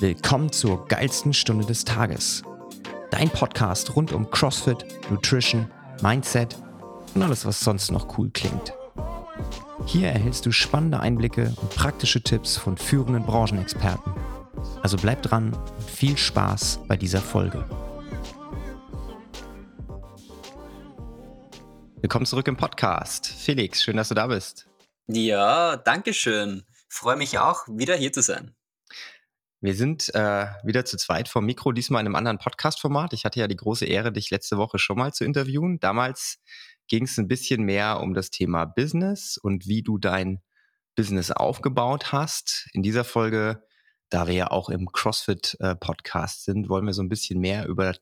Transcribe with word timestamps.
Willkommen 0.00 0.52
zur 0.52 0.86
geilsten 0.86 1.32
Stunde 1.32 1.66
des 1.66 1.84
Tages. 1.84 2.44
Dein 3.10 3.28
Podcast 3.30 3.96
rund 3.96 4.12
um 4.12 4.30
CrossFit, 4.30 4.86
Nutrition, 5.10 5.68
Mindset 6.02 6.56
und 7.16 7.22
alles, 7.22 7.44
was 7.44 7.58
sonst 7.58 7.90
noch 7.90 8.16
cool 8.16 8.30
klingt. 8.30 8.72
Hier 9.86 10.10
erhältst 10.10 10.46
du 10.46 10.52
spannende 10.52 11.00
Einblicke 11.00 11.52
und 11.60 11.70
praktische 11.70 12.22
Tipps 12.22 12.56
von 12.56 12.76
führenden 12.76 13.24
Branchenexperten. 13.26 14.12
Also 14.84 14.96
bleib 14.96 15.20
dran 15.22 15.52
und 15.52 15.90
viel 15.90 16.16
Spaß 16.16 16.78
bei 16.86 16.96
dieser 16.96 17.20
Folge. 17.20 17.68
Willkommen 22.00 22.26
zurück 22.26 22.46
im 22.46 22.56
Podcast. 22.56 23.26
Felix, 23.26 23.82
schön, 23.82 23.96
dass 23.96 24.10
du 24.10 24.14
da 24.14 24.28
bist. 24.28 24.68
Ja, 25.08 25.76
danke 25.76 26.14
schön. 26.14 26.62
Freue 26.88 27.16
mich 27.16 27.40
auch, 27.40 27.66
wieder 27.66 27.96
hier 27.96 28.12
zu 28.12 28.22
sein. 28.22 28.54
Wir 29.60 29.74
sind 29.74 30.14
äh, 30.14 30.46
wieder 30.62 30.84
zu 30.84 30.96
zweit 30.96 31.28
vom 31.28 31.44
Mikro, 31.44 31.72
diesmal 31.72 32.00
in 32.02 32.06
einem 32.06 32.14
anderen 32.14 32.38
Podcast-Format. 32.38 33.12
Ich 33.12 33.24
hatte 33.24 33.40
ja 33.40 33.48
die 33.48 33.56
große 33.56 33.86
Ehre, 33.86 34.12
dich 34.12 34.30
letzte 34.30 34.56
Woche 34.56 34.78
schon 34.78 34.96
mal 34.96 35.12
zu 35.12 35.24
interviewen. 35.24 35.80
Damals 35.80 36.38
ging 36.86 37.04
es 37.04 37.18
ein 37.18 37.26
bisschen 37.26 37.64
mehr 37.64 38.00
um 38.00 38.14
das 38.14 38.30
Thema 38.30 38.66
Business 38.66 39.36
und 39.36 39.66
wie 39.66 39.82
du 39.82 39.98
dein 39.98 40.40
Business 40.94 41.32
aufgebaut 41.32 42.12
hast. 42.12 42.68
In 42.72 42.84
dieser 42.84 43.02
Folge, 43.02 43.64
da 44.10 44.28
wir 44.28 44.34
ja 44.34 44.50
auch 44.52 44.68
im 44.68 44.86
CrossFit-Podcast 44.92 46.40
äh, 46.40 46.52
sind, 46.52 46.68
wollen 46.68 46.86
wir 46.86 46.92
so 46.92 47.02
ein 47.02 47.08
bisschen 47.08 47.40
mehr 47.40 47.66
über 47.66 47.94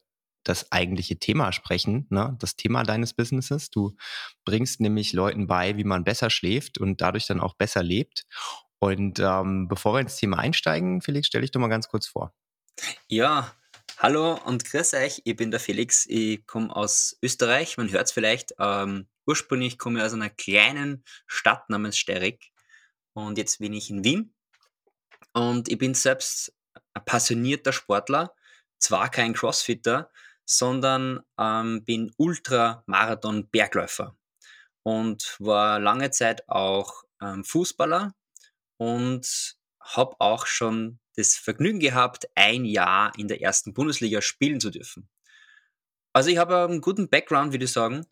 das 0.44 0.70
eigentliche 0.70 1.18
Thema 1.18 1.52
sprechen, 1.52 2.06
ne? 2.10 2.36
das 2.38 2.56
Thema 2.56 2.82
deines 2.82 3.14
Businesses. 3.14 3.70
Du 3.70 3.96
bringst 4.44 4.80
nämlich 4.80 5.14
Leuten 5.14 5.46
bei, 5.46 5.76
wie 5.78 5.84
man 5.84 6.04
besser 6.04 6.28
schläft 6.28 6.78
und 6.78 7.00
dadurch 7.00 7.26
dann 7.26 7.40
auch 7.40 7.54
besser 7.54 7.82
lebt. 7.82 8.26
Und 8.78 9.18
ähm, 9.20 9.68
bevor 9.68 9.94
wir 9.94 10.00
ins 10.00 10.16
Thema 10.16 10.38
einsteigen, 10.38 11.00
Felix, 11.00 11.28
stell 11.28 11.40
dich 11.40 11.50
doch 11.50 11.60
mal 11.60 11.68
ganz 11.68 11.88
kurz 11.88 12.06
vor. 12.06 12.34
Ja, 13.08 13.54
hallo 13.98 14.38
und 14.44 14.64
grüß 14.64 14.94
euch. 14.94 15.22
Ich 15.24 15.36
bin 15.36 15.50
der 15.50 15.60
Felix. 15.60 16.04
Ich 16.08 16.46
komme 16.46 16.74
aus 16.74 17.18
Österreich. 17.22 17.78
Man 17.78 17.90
hört 17.90 18.06
es 18.06 18.12
vielleicht. 18.12 18.54
Ähm, 18.58 19.08
ursprünglich 19.26 19.78
komme 19.78 19.98
ich 19.98 20.04
aus 20.04 20.12
einer 20.12 20.30
kleinen 20.30 21.04
Stadt 21.26 21.70
namens 21.70 21.96
Sterek. 21.96 22.50
Und 23.14 23.38
jetzt 23.38 23.58
bin 23.58 23.72
ich 23.72 23.88
in 23.88 24.04
Wien. 24.04 24.34
Und 25.32 25.70
ich 25.70 25.78
bin 25.78 25.94
selbst 25.94 26.54
ein 26.92 27.04
passionierter 27.04 27.72
Sportler. 27.72 28.34
Zwar 28.78 29.08
kein 29.10 29.32
Crossfitter, 29.32 30.10
sondern 30.44 31.20
ähm, 31.38 31.82
bin 31.84 32.12
Ultramarathon-Bergläufer. 32.18 34.14
Und 34.82 35.36
war 35.38 35.80
lange 35.80 36.10
Zeit 36.10 36.46
auch 36.48 37.04
ähm, 37.22 37.42
Fußballer 37.42 38.14
und 38.76 39.56
habe 39.80 40.16
auch 40.18 40.46
schon 40.46 40.98
das 41.16 41.34
Vergnügen 41.34 41.80
gehabt, 41.80 42.28
ein 42.34 42.64
Jahr 42.64 43.12
in 43.18 43.28
der 43.28 43.40
ersten 43.40 43.72
Bundesliga 43.72 44.20
spielen 44.20 44.60
zu 44.60 44.70
dürfen. 44.70 45.08
Also 46.12 46.30
ich 46.30 46.38
habe 46.38 46.64
einen 46.64 46.80
guten 46.80 47.08
Background, 47.08 47.52
würde 47.52 47.64
ich 47.64 47.72
sagen. 47.72 48.06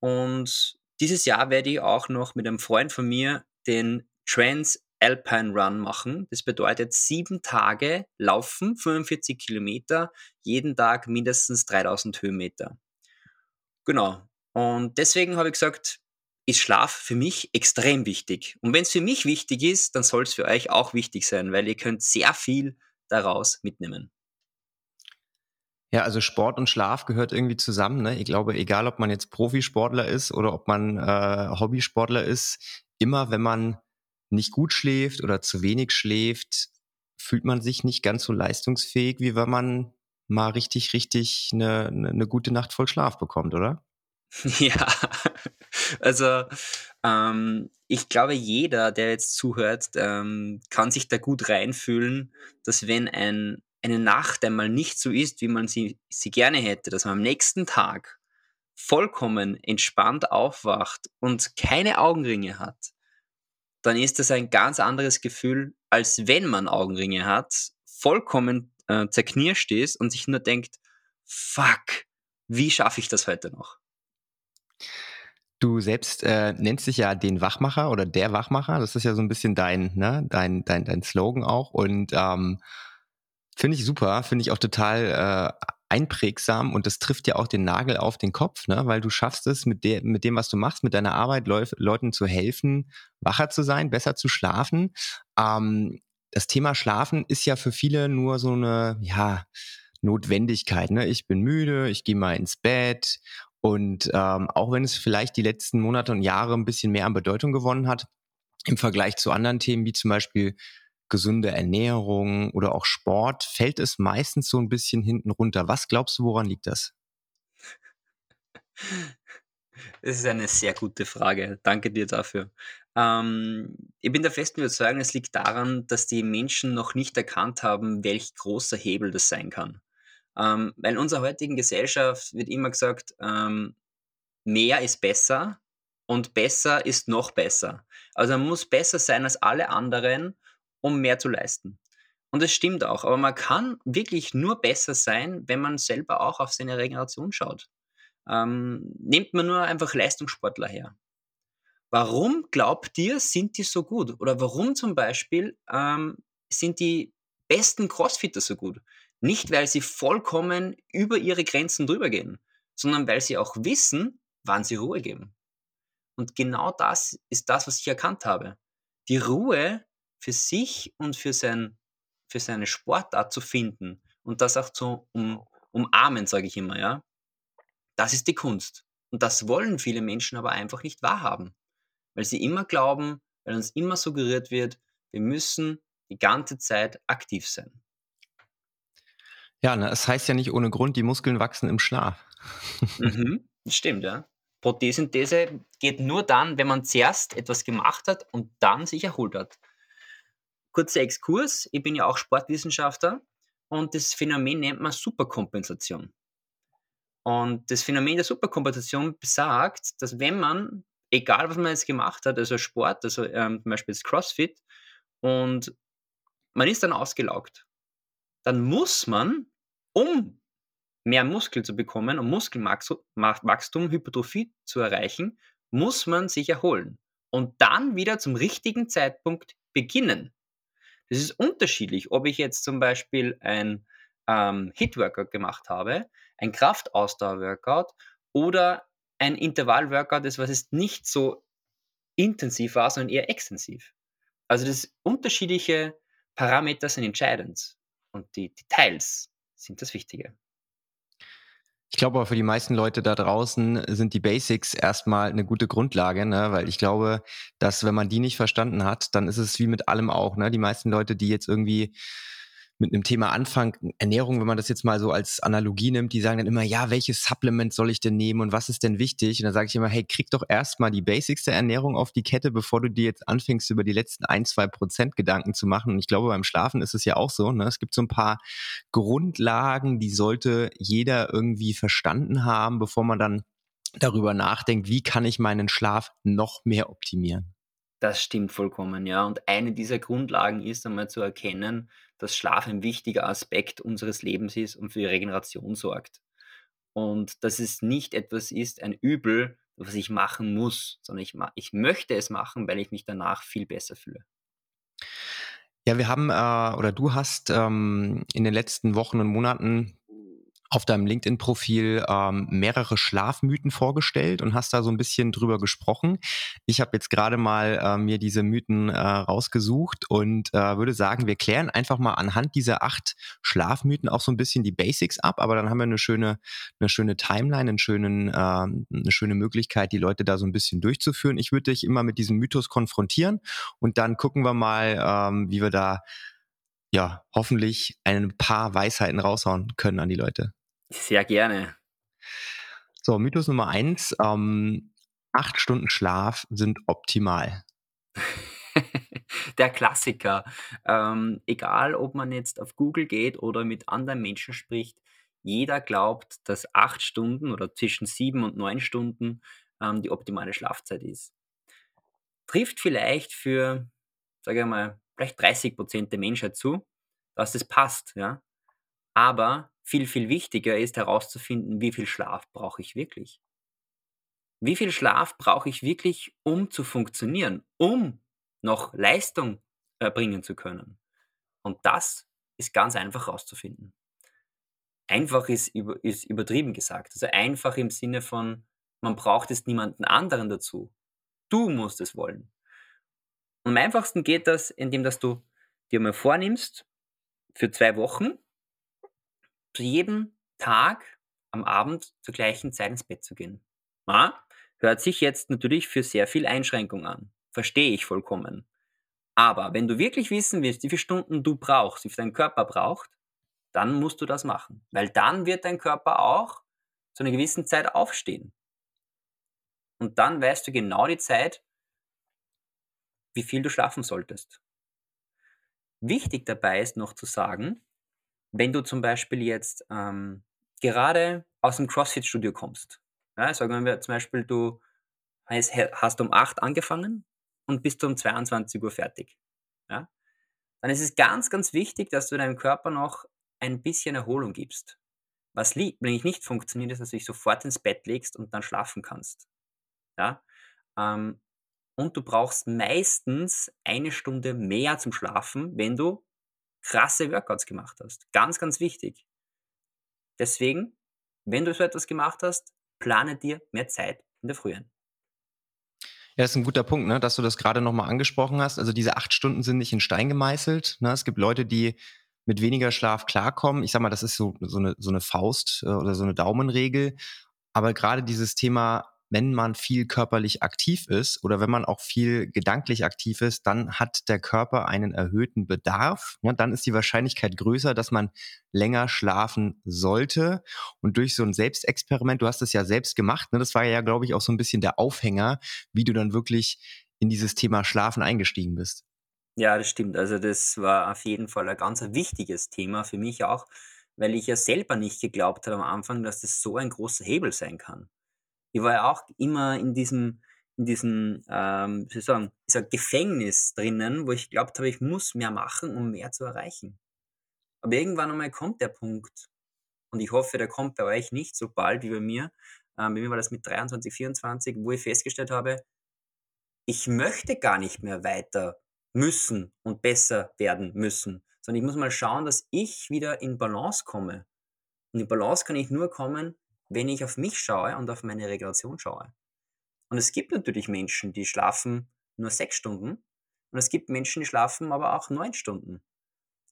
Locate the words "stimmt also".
499.88-500.38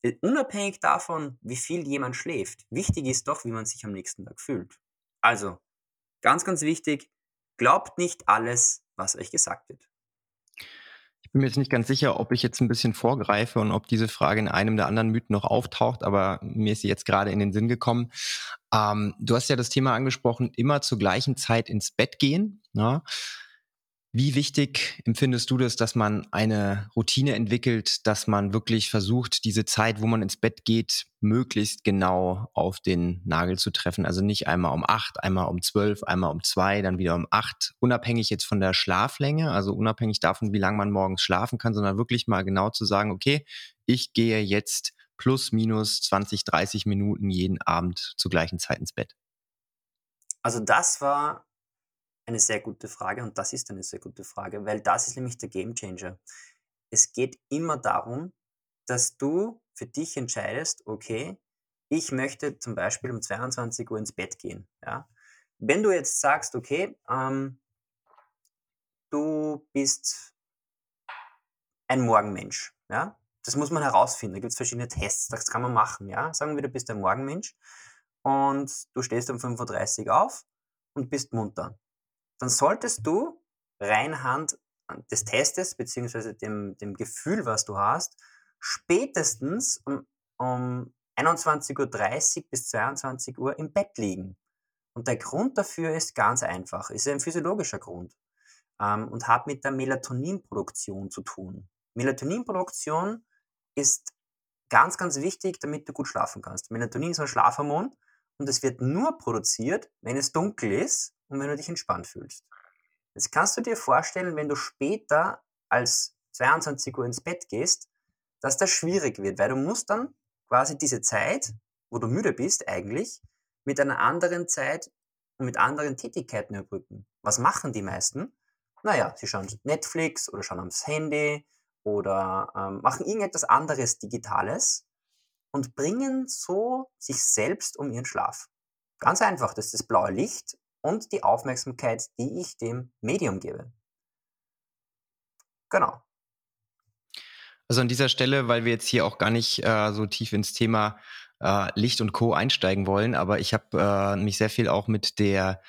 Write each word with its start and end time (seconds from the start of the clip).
Äh, 0.02 0.16
unabhängig 0.20 0.80
davon, 0.80 1.38
wie 1.40 1.56
viel 1.56 1.86
jemand 1.86 2.16
schläft, 2.16 2.66
wichtig 2.70 3.06
ist 3.06 3.28
doch, 3.28 3.44
wie 3.44 3.50
man 3.50 3.66
sich 3.66 3.84
am 3.84 3.92
nächsten 3.92 4.24
Tag 4.24 4.40
fühlt. 4.40 4.78
Also, 5.22 5.58
ganz, 6.22 6.44
ganz 6.44 6.62
wichtig, 6.62 7.10
glaubt 7.56 7.98
nicht 7.98 8.28
alles, 8.28 8.84
was 8.96 9.16
euch 9.16 9.30
gesagt 9.30 9.68
wird. 9.68 9.89
Ich 11.30 11.32
bin 11.32 11.42
mir 11.42 11.46
jetzt 11.46 11.58
nicht 11.58 11.70
ganz 11.70 11.86
sicher, 11.86 12.18
ob 12.18 12.32
ich 12.32 12.42
jetzt 12.42 12.60
ein 12.60 12.66
bisschen 12.66 12.92
vorgreife 12.92 13.60
und 13.60 13.70
ob 13.70 13.86
diese 13.86 14.08
Frage 14.08 14.40
in 14.40 14.48
einem 14.48 14.76
der 14.76 14.88
anderen 14.88 15.10
Mythen 15.10 15.32
noch 15.32 15.44
auftaucht, 15.44 16.02
aber 16.02 16.40
mir 16.42 16.72
ist 16.72 16.82
sie 16.82 16.88
jetzt 16.88 17.06
gerade 17.06 17.30
in 17.30 17.38
den 17.38 17.52
Sinn 17.52 17.68
gekommen. 17.68 18.10
Ähm, 18.74 19.14
du 19.20 19.36
hast 19.36 19.48
ja 19.48 19.54
das 19.54 19.68
Thema 19.68 19.94
angesprochen, 19.94 20.50
immer 20.56 20.80
zur 20.80 20.98
gleichen 20.98 21.36
Zeit 21.36 21.68
ins 21.68 21.92
Bett 21.92 22.18
gehen. 22.18 22.62
Ja? 22.72 23.04
Wie 24.12 24.34
wichtig 24.34 25.00
empfindest 25.06 25.52
du 25.52 25.56
das, 25.56 25.76
dass 25.76 25.94
man 25.94 26.26
eine 26.32 26.90
Routine 26.96 27.36
entwickelt, 27.36 28.04
dass 28.08 28.26
man 28.26 28.52
wirklich 28.52 28.90
versucht, 28.90 29.44
diese 29.44 29.64
Zeit, 29.64 30.00
wo 30.00 30.08
man 30.08 30.20
ins 30.20 30.36
Bett 30.36 30.64
geht, 30.64 31.06
möglichst 31.20 31.84
genau 31.84 32.48
auf 32.52 32.80
den 32.80 33.22
Nagel 33.24 33.56
zu 33.56 33.70
treffen? 33.70 34.04
Also 34.04 34.20
nicht 34.20 34.48
einmal 34.48 34.74
um 34.74 34.84
acht, 34.84 35.22
einmal 35.22 35.46
um 35.46 35.62
zwölf, 35.62 36.02
einmal 36.02 36.32
um 36.32 36.42
zwei, 36.42 36.82
dann 36.82 36.98
wieder 36.98 37.14
um 37.14 37.28
acht, 37.30 37.74
unabhängig 37.78 38.30
jetzt 38.30 38.46
von 38.46 38.58
der 38.58 38.74
Schlaflänge, 38.74 39.52
also 39.52 39.74
unabhängig 39.74 40.18
davon, 40.18 40.52
wie 40.52 40.58
lange 40.58 40.76
man 40.76 40.90
morgens 40.90 41.22
schlafen 41.22 41.58
kann, 41.58 41.72
sondern 41.72 41.96
wirklich 41.96 42.26
mal 42.26 42.42
genau 42.42 42.70
zu 42.70 42.84
sagen, 42.84 43.12
okay, 43.12 43.44
ich 43.86 44.12
gehe 44.12 44.40
jetzt 44.40 44.92
plus 45.18 45.52
minus 45.52 46.00
20, 46.00 46.42
30 46.42 46.84
Minuten 46.84 47.30
jeden 47.30 47.62
Abend 47.62 48.14
zur 48.16 48.30
gleichen 48.32 48.58
Zeit 48.58 48.80
ins 48.80 48.92
Bett. 48.92 49.14
Also 50.42 50.58
das 50.58 51.00
war 51.00 51.46
eine 52.26 52.38
sehr 52.38 52.60
gute 52.60 52.88
Frage 52.88 53.22
und 53.22 53.36
das 53.38 53.52
ist 53.52 53.70
eine 53.70 53.82
sehr 53.82 54.00
gute 54.00 54.24
Frage, 54.24 54.64
weil 54.64 54.80
das 54.80 55.08
ist 55.08 55.16
nämlich 55.16 55.38
der 55.38 55.48
Game 55.48 55.74
Changer. 55.74 56.18
Es 56.90 57.12
geht 57.12 57.38
immer 57.48 57.76
darum, 57.76 58.32
dass 58.86 59.16
du 59.16 59.60
für 59.74 59.86
dich 59.86 60.16
entscheidest, 60.16 60.82
okay, 60.86 61.38
ich 61.88 62.12
möchte 62.12 62.58
zum 62.58 62.74
Beispiel 62.74 63.10
um 63.10 63.20
22 63.20 63.90
Uhr 63.90 63.98
ins 63.98 64.12
Bett 64.12 64.38
gehen. 64.38 64.68
Ja? 64.84 65.08
Wenn 65.58 65.82
du 65.82 65.90
jetzt 65.90 66.20
sagst, 66.20 66.54
okay, 66.54 66.96
ähm, 67.08 67.60
du 69.10 69.66
bist 69.72 70.34
ein 71.88 72.02
Morgenmensch, 72.02 72.72
ja, 72.88 73.18
das 73.44 73.56
muss 73.56 73.70
man 73.70 73.82
herausfinden. 73.82 74.34
Da 74.34 74.40
gibt 74.40 74.52
es 74.52 74.56
verschiedene 74.56 74.88
Tests, 74.88 75.28
das 75.28 75.46
kann 75.46 75.62
man 75.62 75.72
machen. 75.72 76.08
Ja? 76.08 76.32
Sagen 76.32 76.56
wir, 76.56 76.62
du 76.62 76.68
bist 76.68 76.90
ein 76.90 77.00
Morgenmensch 77.00 77.56
und 78.22 78.70
du 78.94 79.02
stehst 79.02 79.30
um 79.30 79.38
5.30 79.38 80.06
Uhr 80.06 80.22
auf 80.22 80.44
und 80.94 81.10
bist 81.10 81.32
munter 81.32 81.78
dann 82.40 82.48
solltest 82.48 83.06
du 83.06 83.40
reinhand 83.78 84.58
des 85.10 85.24
Testes 85.24 85.74
beziehungsweise 85.74 86.34
dem, 86.34 86.76
dem 86.78 86.94
Gefühl, 86.94 87.44
was 87.46 87.64
du 87.64 87.76
hast, 87.76 88.16
spätestens 88.58 89.80
um, 89.84 90.06
um 90.38 90.92
21.30 91.16 92.38
Uhr 92.38 92.44
bis 92.50 92.68
22 92.68 93.38
Uhr 93.38 93.58
im 93.58 93.72
Bett 93.72 93.96
liegen. 93.98 94.36
Und 94.94 95.06
der 95.06 95.16
Grund 95.16 95.56
dafür 95.56 95.94
ist 95.94 96.14
ganz 96.14 96.42
einfach, 96.42 96.90
ist 96.90 97.06
ein 97.06 97.20
physiologischer 97.20 97.78
Grund 97.78 98.16
ähm, 98.80 99.08
und 99.08 99.28
hat 99.28 99.46
mit 99.46 99.62
der 99.64 99.70
Melatoninproduktion 99.70 101.10
zu 101.10 101.22
tun. 101.22 101.68
Melatoninproduktion 101.94 103.24
ist 103.76 104.12
ganz, 104.70 104.96
ganz 104.96 105.20
wichtig, 105.20 105.60
damit 105.60 105.88
du 105.88 105.92
gut 105.92 106.08
schlafen 106.08 106.42
kannst. 106.42 106.70
Melatonin 106.70 107.12
ist 107.12 107.20
ein 107.20 107.28
Schlafhormon 107.28 107.96
und 108.38 108.48
es 108.48 108.62
wird 108.62 108.80
nur 108.80 109.18
produziert, 109.18 109.90
wenn 110.00 110.16
es 110.16 110.32
dunkel 110.32 110.72
ist 110.72 111.14
und 111.30 111.40
wenn 111.40 111.48
du 111.48 111.56
dich 111.56 111.68
entspannt 111.68 112.06
fühlst. 112.06 112.44
Jetzt 113.14 113.32
kannst 113.32 113.56
du 113.56 113.60
dir 113.60 113.76
vorstellen, 113.76 114.36
wenn 114.36 114.48
du 114.48 114.56
später 114.56 115.42
als 115.68 116.14
22 116.32 116.96
Uhr 116.96 117.06
ins 117.06 117.20
Bett 117.20 117.48
gehst, 117.48 117.88
dass 118.40 118.56
das 118.56 118.70
schwierig 118.70 119.18
wird, 119.18 119.38
weil 119.38 119.50
du 119.50 119.56
musst 119.56 119.90
dann 119.90 120.14
quasi 120.48 120.76
diese 120.76 121.00
Zeit, 121.00 121.52
wo 121.90 121.98
du 121.98 122.06
müde 122.06 122.32
bist 122.32 122.68
eigentlich, 122.68 123.20
mit 123.64 123.80
einer 123.80 123.98
anderen 123.98 124.48
Zeit 124.48 124.90
und 125.38 125.46
mit 125.46 125.58
anderen 125.58 125.96
Tätigkeiten 125.96 126.54
überbrücken. 126.54 127.06
Was 127.22 127.38
machen 127.38 127.72
die 127.72 127.82
meisten? 127.82 128.32
Naja, 128.82 129.14
sie 129.16 129.26
schauen 129.26 129.48
Netflix 129.64 130.32
oder 130.32 130.42
schauen 130.42 130.60
aufs 130.60 130.86
Handy 130.86 131.46
oder 131.82 132.52
ähm, 132.56 132.80
machen 132.82 133.06
irgendetwas 133.06 133.44
anderes 133.44 133.98
Digitales 133.98 134.86
und 135.52 135.74
bringen 135.74 136.26
so 136.28 136.90
sich 136.98 137.22
selbst 137.22 137.76
um 137.76 137.90
ihren 137.90 138.04
Schlaf. 138.04 138.48
Ganz 138.98 139.20
einfach, 139.22 139.54
das 139.54 139.66
ist 139.66 139.74
das 139.74 139.82
blaue 139.82 140.10
Licht 140.10 140.56
und 140.82 141.12
die 141.12 141.22
Aufmerksamkeit, 141.22 142.04
die 142.18 142.40
ich 142.40 142.56
dem 142.56 142.92
Medium 143.00 143.40
gebe. 143.40 143.72
Genau. 145.70 146.02
Also 147.68 147.80
an 147.82 147.88
dieser 147.88 148.08
Stelle, 148.08 148.48
weil 148.48 148.64
wir 148.64 148.72
jetzt 148.72 148.88
hier 148.88 149.06
auch 149.06 149.18
gar 149.18 149.30
nicht 149.30 149.64
äh, 149.64 149.92
so 149.92 150.04
tief 150.06 150.32
ins 150.32 150.52
Thema 150.52 150.98
äh, 151.40 151.68
Licht 151.74 152.00
und 152.00 152.12
Co. 152.12 152.32
einsteigen 152.32 152.86
wollen, 152.86 153.14
aber 153.14 153.38
ich 153.38 153.54
habe 153.54 153.78
äh, 153.78 154.16
mich 154.16 154.38
sehr 154.38 154.50
viel 154.50 154.68
auch 154.68 154.88
mit 154.88 155.18
der 155.18 155.62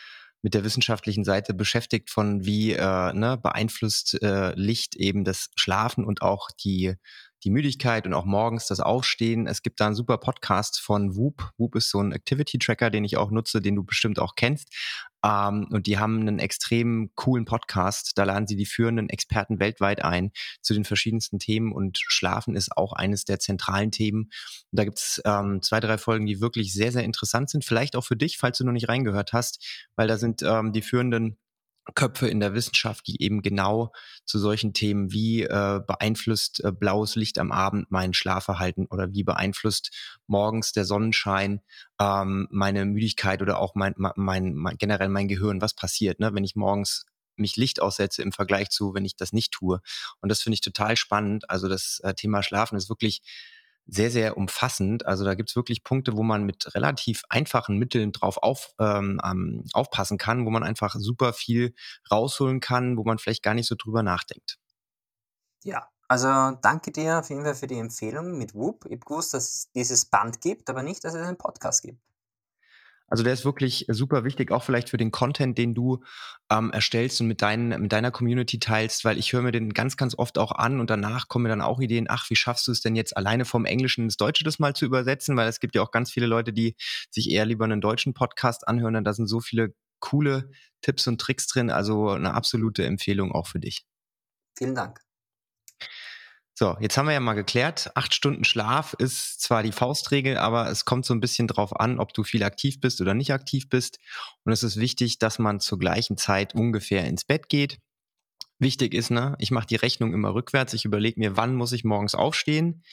mit 0.44 0.56
der 0.56 0.63
wissenschaftlichen 0.63 1.24
Seite 1.24 1.53
beschäftigt 1.53 2.10
von 2.10 2.44
wie 2.46 2.72
äh, 2.72 3.13
ne, 3.13 3.38
beeinflusst 3.41 4.22
äh, 4.24 4.56
Licht 4.56 4.96
eben 4.96 5.24
das 5.24 5.51
Schlafen 5.56 6.03
und 6.03 6.24
auch 6.24 6.50
die 6.63 6.96
die 7.44 7.50
Müdigkeit 7.50 8.06
und 8.06 8.14
auch 8.14 8.26
morgens 8.26 8.68
das 8.68 8.80
Aufstehen. 8.80 9.48
Es 9.48 9.64
gibt 9.64 9.80
da 9.80 9.88
einen 9.88 9.96
super 9.96 10.18
Podcast 10.18 10.80
von 10.80 11.16
Whoop. 11.16 11.52
Whoop 11.58 11.76
ist 11.76 11.90
so 11.90 12.00
ein 12.00 12.12
Activity 12.12 12.60
Tracker, 12.60 12.90
den 12.90 13.04
ich 13.04 13.18
auch 13.18 13.32
nutze, 13.32 13.62
den 13.62 13.76
du 13.76 13.84
bestimmt 13.84 14.20
auch 14.20 14.36
kennst. 14.36 14.70
Ähm, 15.24 15.68
und 15.72 15.88
die 15.88 15.98
haben 15.98 16.22
einen 16.22 16.40
extrem 16.40 17.12
coolen 17.16 17.46
Podcast. 17.46 18.14
Da 18.16 18.24
laden 18.24 18.48
sie 18.48 18.56
die 18.56 18.66
führenden 18.66 19.10
Experten 19.10 19.60
weltweit 19.60 20.04
ein 20.04 20.32
zu 20.62 20.74
den 20.74 20.86
verschiedensten 20.86 21.40
Themen 21.40 21.72
und 21.72 22.00
Schlafen 22.00 22.56
ist 22.56 22.76
auch 22.78 22.94
eines 22.94 23.26
der 23.26 23.40
zentralen 23.40 23.92
Themen. 23.92 24.24
Und 24.72 24.80
da 24.80 24.84
gibt's 24.84 25.22
ähm, 25.26 25.62
zwei, 25.62 25.80
drei 25.80 25.98
Folgen, 25.98 26.26
die 26.26 26.42
wirklich 26.42 26.74
sehr, 26.74 26.92
sehr 26.92 27.04
interessant 27.04 27.50
sind. 27.50 27.66
Vielleicht 27.66 27.96
auch 27.96 28.06
für 28.06 28.18
dich, 28.18 28.38
falls 28.38 28.58
du 28.58 28.66
noch 28.66 28.72
nicht 28.72 28.90
reingehört 28.90 29.34
hast, 29.34 29.66
weil 29.96 30.08
da 30.08 30.18
sind 30.18 30.42
ähm, 30.44 30.74
die 30.74 30.82
führenden 30.82 31.38
Köpfe 31.96 32.28
in 32.28 32.40
der 32.40 32.54
Wissenschaft, 32.54 33.08
die 33.08 33.22
eben 33.22 33.42
genau 33.42 33.92
zu 34.26 34.40
solchen 34.40 34.74
Themen 34.74 35.12
wie 35.12 35.44
äh, 35.44 35.82
beeinflusst 35.86 36.64
äh, 36.64 36.72
blaues 36.72 37.16
Licht 37.16 37.40
am 37.40 37.52
Abend 37.52 37.92
mein 37.92 38.14
Schlafverhalten 38.14 38.86
oder 38.86 39.12
wie 39.14 39.24
beeinflusst 39.24 39.92
morgens 40.28 40.72
der 40.72 40.86
Sonnenschein 40.86 41.62
ähm, 42.00 42.48
meine 42.52 42.86
Müdigkeit 42.86 43.42
oder 43.42 43.60
auch 43.60 43.76
mein, 43.76 43.94
mein, 43.98 44.54
mein 44.54 44.78
generell 44.78 45.10
mein 45.10 45.28
Gehirn, 45.28 45.62
was 45.62 45.74
passiert, 45.74 46.20
ne, 46.20 46.34
wenn 46.34 46.44
ich 46.44 46.56
morgens 46.56 47.06
mich 47.36 47.58
Licht 47.58 47.82
aussetze 47.82 48.22
im 48.22 48.32
Vergleich 48.32 48.70
zu, 48.70 48.94
wenn 48.94 49.06
ich 49.06 49.16
das 49.16 49.34
nicht 49.34 49.52
tue. 49.52 49.82
Und 50.22 50.30
das 50.30 50.42
finde 50.42 50.56
ich 50.56 50.62
total 50.62 50.96
spannend. 50.96 51.50
Also 51.50 51.68
das 51.68 52.00
äh, 52.04 52.14
Thema 52.14 52.44
Schlafen 52.44 52.78
ist 52.78 52.90
wirklich 52.90 53.22
sehr, 53.92 54.10
sehr 54.10 54.38
umfassend. 54.38 55.06
Also 55.06 55.26
da 55.26 55.36
gibt's 55.36 55.56
wirklich 55.56 55.84
Punkte, 55.84 56.16
wo 56.16 56.24
man 56.24 56.44
mit 56.44 56.74
relativ 56.76 57.24
einfachen 57.28 57.78
Mitteln 57.78 58.14
drauf 58.14 58.38
auf, 58.38 58.74
ähm, 58.80 59.20
aufpassen 59.74 60.18
kann, 60.18 60.46
wo 60.46 60.50
man 60.50 60.64
einfach 60.64 60.96
super 60.98 61.34
viel 61.34 61.76
rausholen 62.10 62.62
kann, 62.62 62.98
wo 62.98 63.04
man 63.04 63.18
vielleicht 63.18 63.44
gar 63.44 63.54
nicht 63.54 63.68
so 63.68 63.76
drüber 63.78 64.02
nachdenkt. 64.02 64.58
Ja, 65.64 65.90
also 66.08 66.58
danke 66.62 66.92
dir 66.92 67.20
auf 67.20 67.30
jeden 67.30 67.44
Fall 67.44 67.56
für 67.56 67.68
die 67.68 67.80
Empfehlung 67.80 68.38
mit 68.38 68.56
Whoop. 68.56 68.86
Ich 68.86 68.94
habe 68.94 69.06
gewusst, 69.06 69.34
dass 69.34 69.44
es 69.44 69.72
dieses 69.74 70.06
Band 70.06 70.40
gibt, 70.40 70.70
aber 70.70 70.84
nicht, 70.84 71.04
dass 71.04 71.14
es 71.14 71.28
einen 71.28 71.38
Podcast 71.38 71.84
gibt. 71.84 72.00
Also 73.12 73.25
der 73.25 73.34
ist 73.34 73.44
wirklich 73.44 73.86
super 73.89 74.24
wichtig, 74.24 74.51
auch 74.51 74.63
vielleicht 74.63 74.89
für 74.89 74.96
den 74.96 75.12
Content, 75.12 75.58
den 75.58 75.75
du 75.75 76.01
ähm, 76.50 76.72
erstellst 76.72 77.20
und 77.20 77.27
mit, 77.27 77.41
deinen, 77.41 77.82
mit 77.82 77.91
deiner 77.91 78.10
Community 78.10 78.58
teilst, 78.58 79.03
weil 79.03 79.18
ich 79.18 79.34
höre 79.34 79.41
mir 79.41 79.51
den 79.51 79.74
ganz, 79.74 79.98
ganz 79.98 80.18
oft 80.18 80.38
auch 80.38 80.53
an 80.53 80.80
und 80.80 80.89
danach 80.89 81.27
kommen 81.27 81.44
mir 81.44 81.50
dann 81.50 81.62
auch 81.62 81.82
Ideen, 81.82 82.08
ach, 82.10 82.30
wie 82.30 82.38
schaffst 82.38 82.70
du 82.70 82.72
es 82.72 82.80
denn 82.80 82.96
jetzt 82.96 83.18
alleine 83.18 83.44
vom 83.44 83.65
Englischen 83.65 84.06
ins 84.06 84.15
Deutsche 84.15 84.46
das 84.46 84.60
mal 84.60 84.74
zu 84.74 84.86
übersetzen? 84.86 85.36
Weil 85.36 85.50
es 85.50 85.60
gibt 85.60 85.75
ja 85.75 85.82
auch 85.82 85.91
ganz 85.91 86.10
viele 86.10 86.25
Leute, 86.25 86.53
die 86.53 86.77
sich 87.10 87.30
eher 87.30 87.46
lieber 87.46 87.65
einen 87.65 87.82
deutschen 87.82 88.13
Podcast 88.13 88.65
anhören. 88.65 88.96
Und 88.96 89.03
da 89.03 89.12
sind 89.12 89.27
so 89.27 89.41
viele 89.41 89.75
coole 90.00 90.50
Tipps 90.80 91.06
und 91.06 91.20
Tricks 91.20 91.48
drin. 91.48 91.70
Also 91.70 92.12
eine 92.12 92.34
absolute 92.34 92.86
Empfehlung 92.86 93.34
auch 93.34 93.48
für 93.48 93.60
dich. 93.60 93.86
Vielen 94.58 94.74
Dank. 94.74 95.01
So, 96.53 96.75
jetzt 96.79 96.98
haben 96.98 97.08
wir 97.08 97.13
ja 97.13 97.20
mal 97.20 97.34
geklärt, 97.34 97.91
acht 97.96 98.13
Stunden 98.13 98.43
Schlaf 98.43 98.93
ist 98.93 99.41
zwar 99.41 99.63
die 99.63 99.72
Faustregel, 99.72 100.38
aber 100.38 100.70
es 100.70 100.86
kommt 100.86 101.05
so 101.05 101.13
ein 101.13 101.22
bisschen 101.22 101.48
drauf 101.48 101.79
an, 101.79 102.00
ob 102.00 102.13
du 102.13 102.24
viel 102.24 102.43
aktiv 102.43 102.79
bist 102.81 103.00
oder 103.01 103.13
nicht 103.13 103.31
aktiv 103.34 103.70
bist. 103.70 104.00
Und 104.43 104.51
es 104.51 104.62
ist 104.62 104.77
wichtig, 104.77 105.17
dass 105.17 105.39
man 105.39 105.60
zur 105.60 105.79
gleichen 105.79 106.17
Zeit 106.17 106.53
ungefähr 106.53 107.05
ins 107.05 107.24
Bett 107.24 107.48
geht. 107.50 107.79
Wichtig 108.60 108.93
ist, 108.93 109.12
ne, 109.12 109.36
ich 109.39 109.50
mache 109.50 109.65
die 109.65 109.77
Rechnung 109.77 110.13
immer 110.13 110.36
rückwärts. 110.36 110.74
Ich 110.74 110.86
überlege 110.86 111.20
mir, 111.20 111.38
wann 111.38 111.55
muss 111.55 111.72
ich 111.72 111.84
morgens 111.84 112.15
aufstehen? 112.15 112.84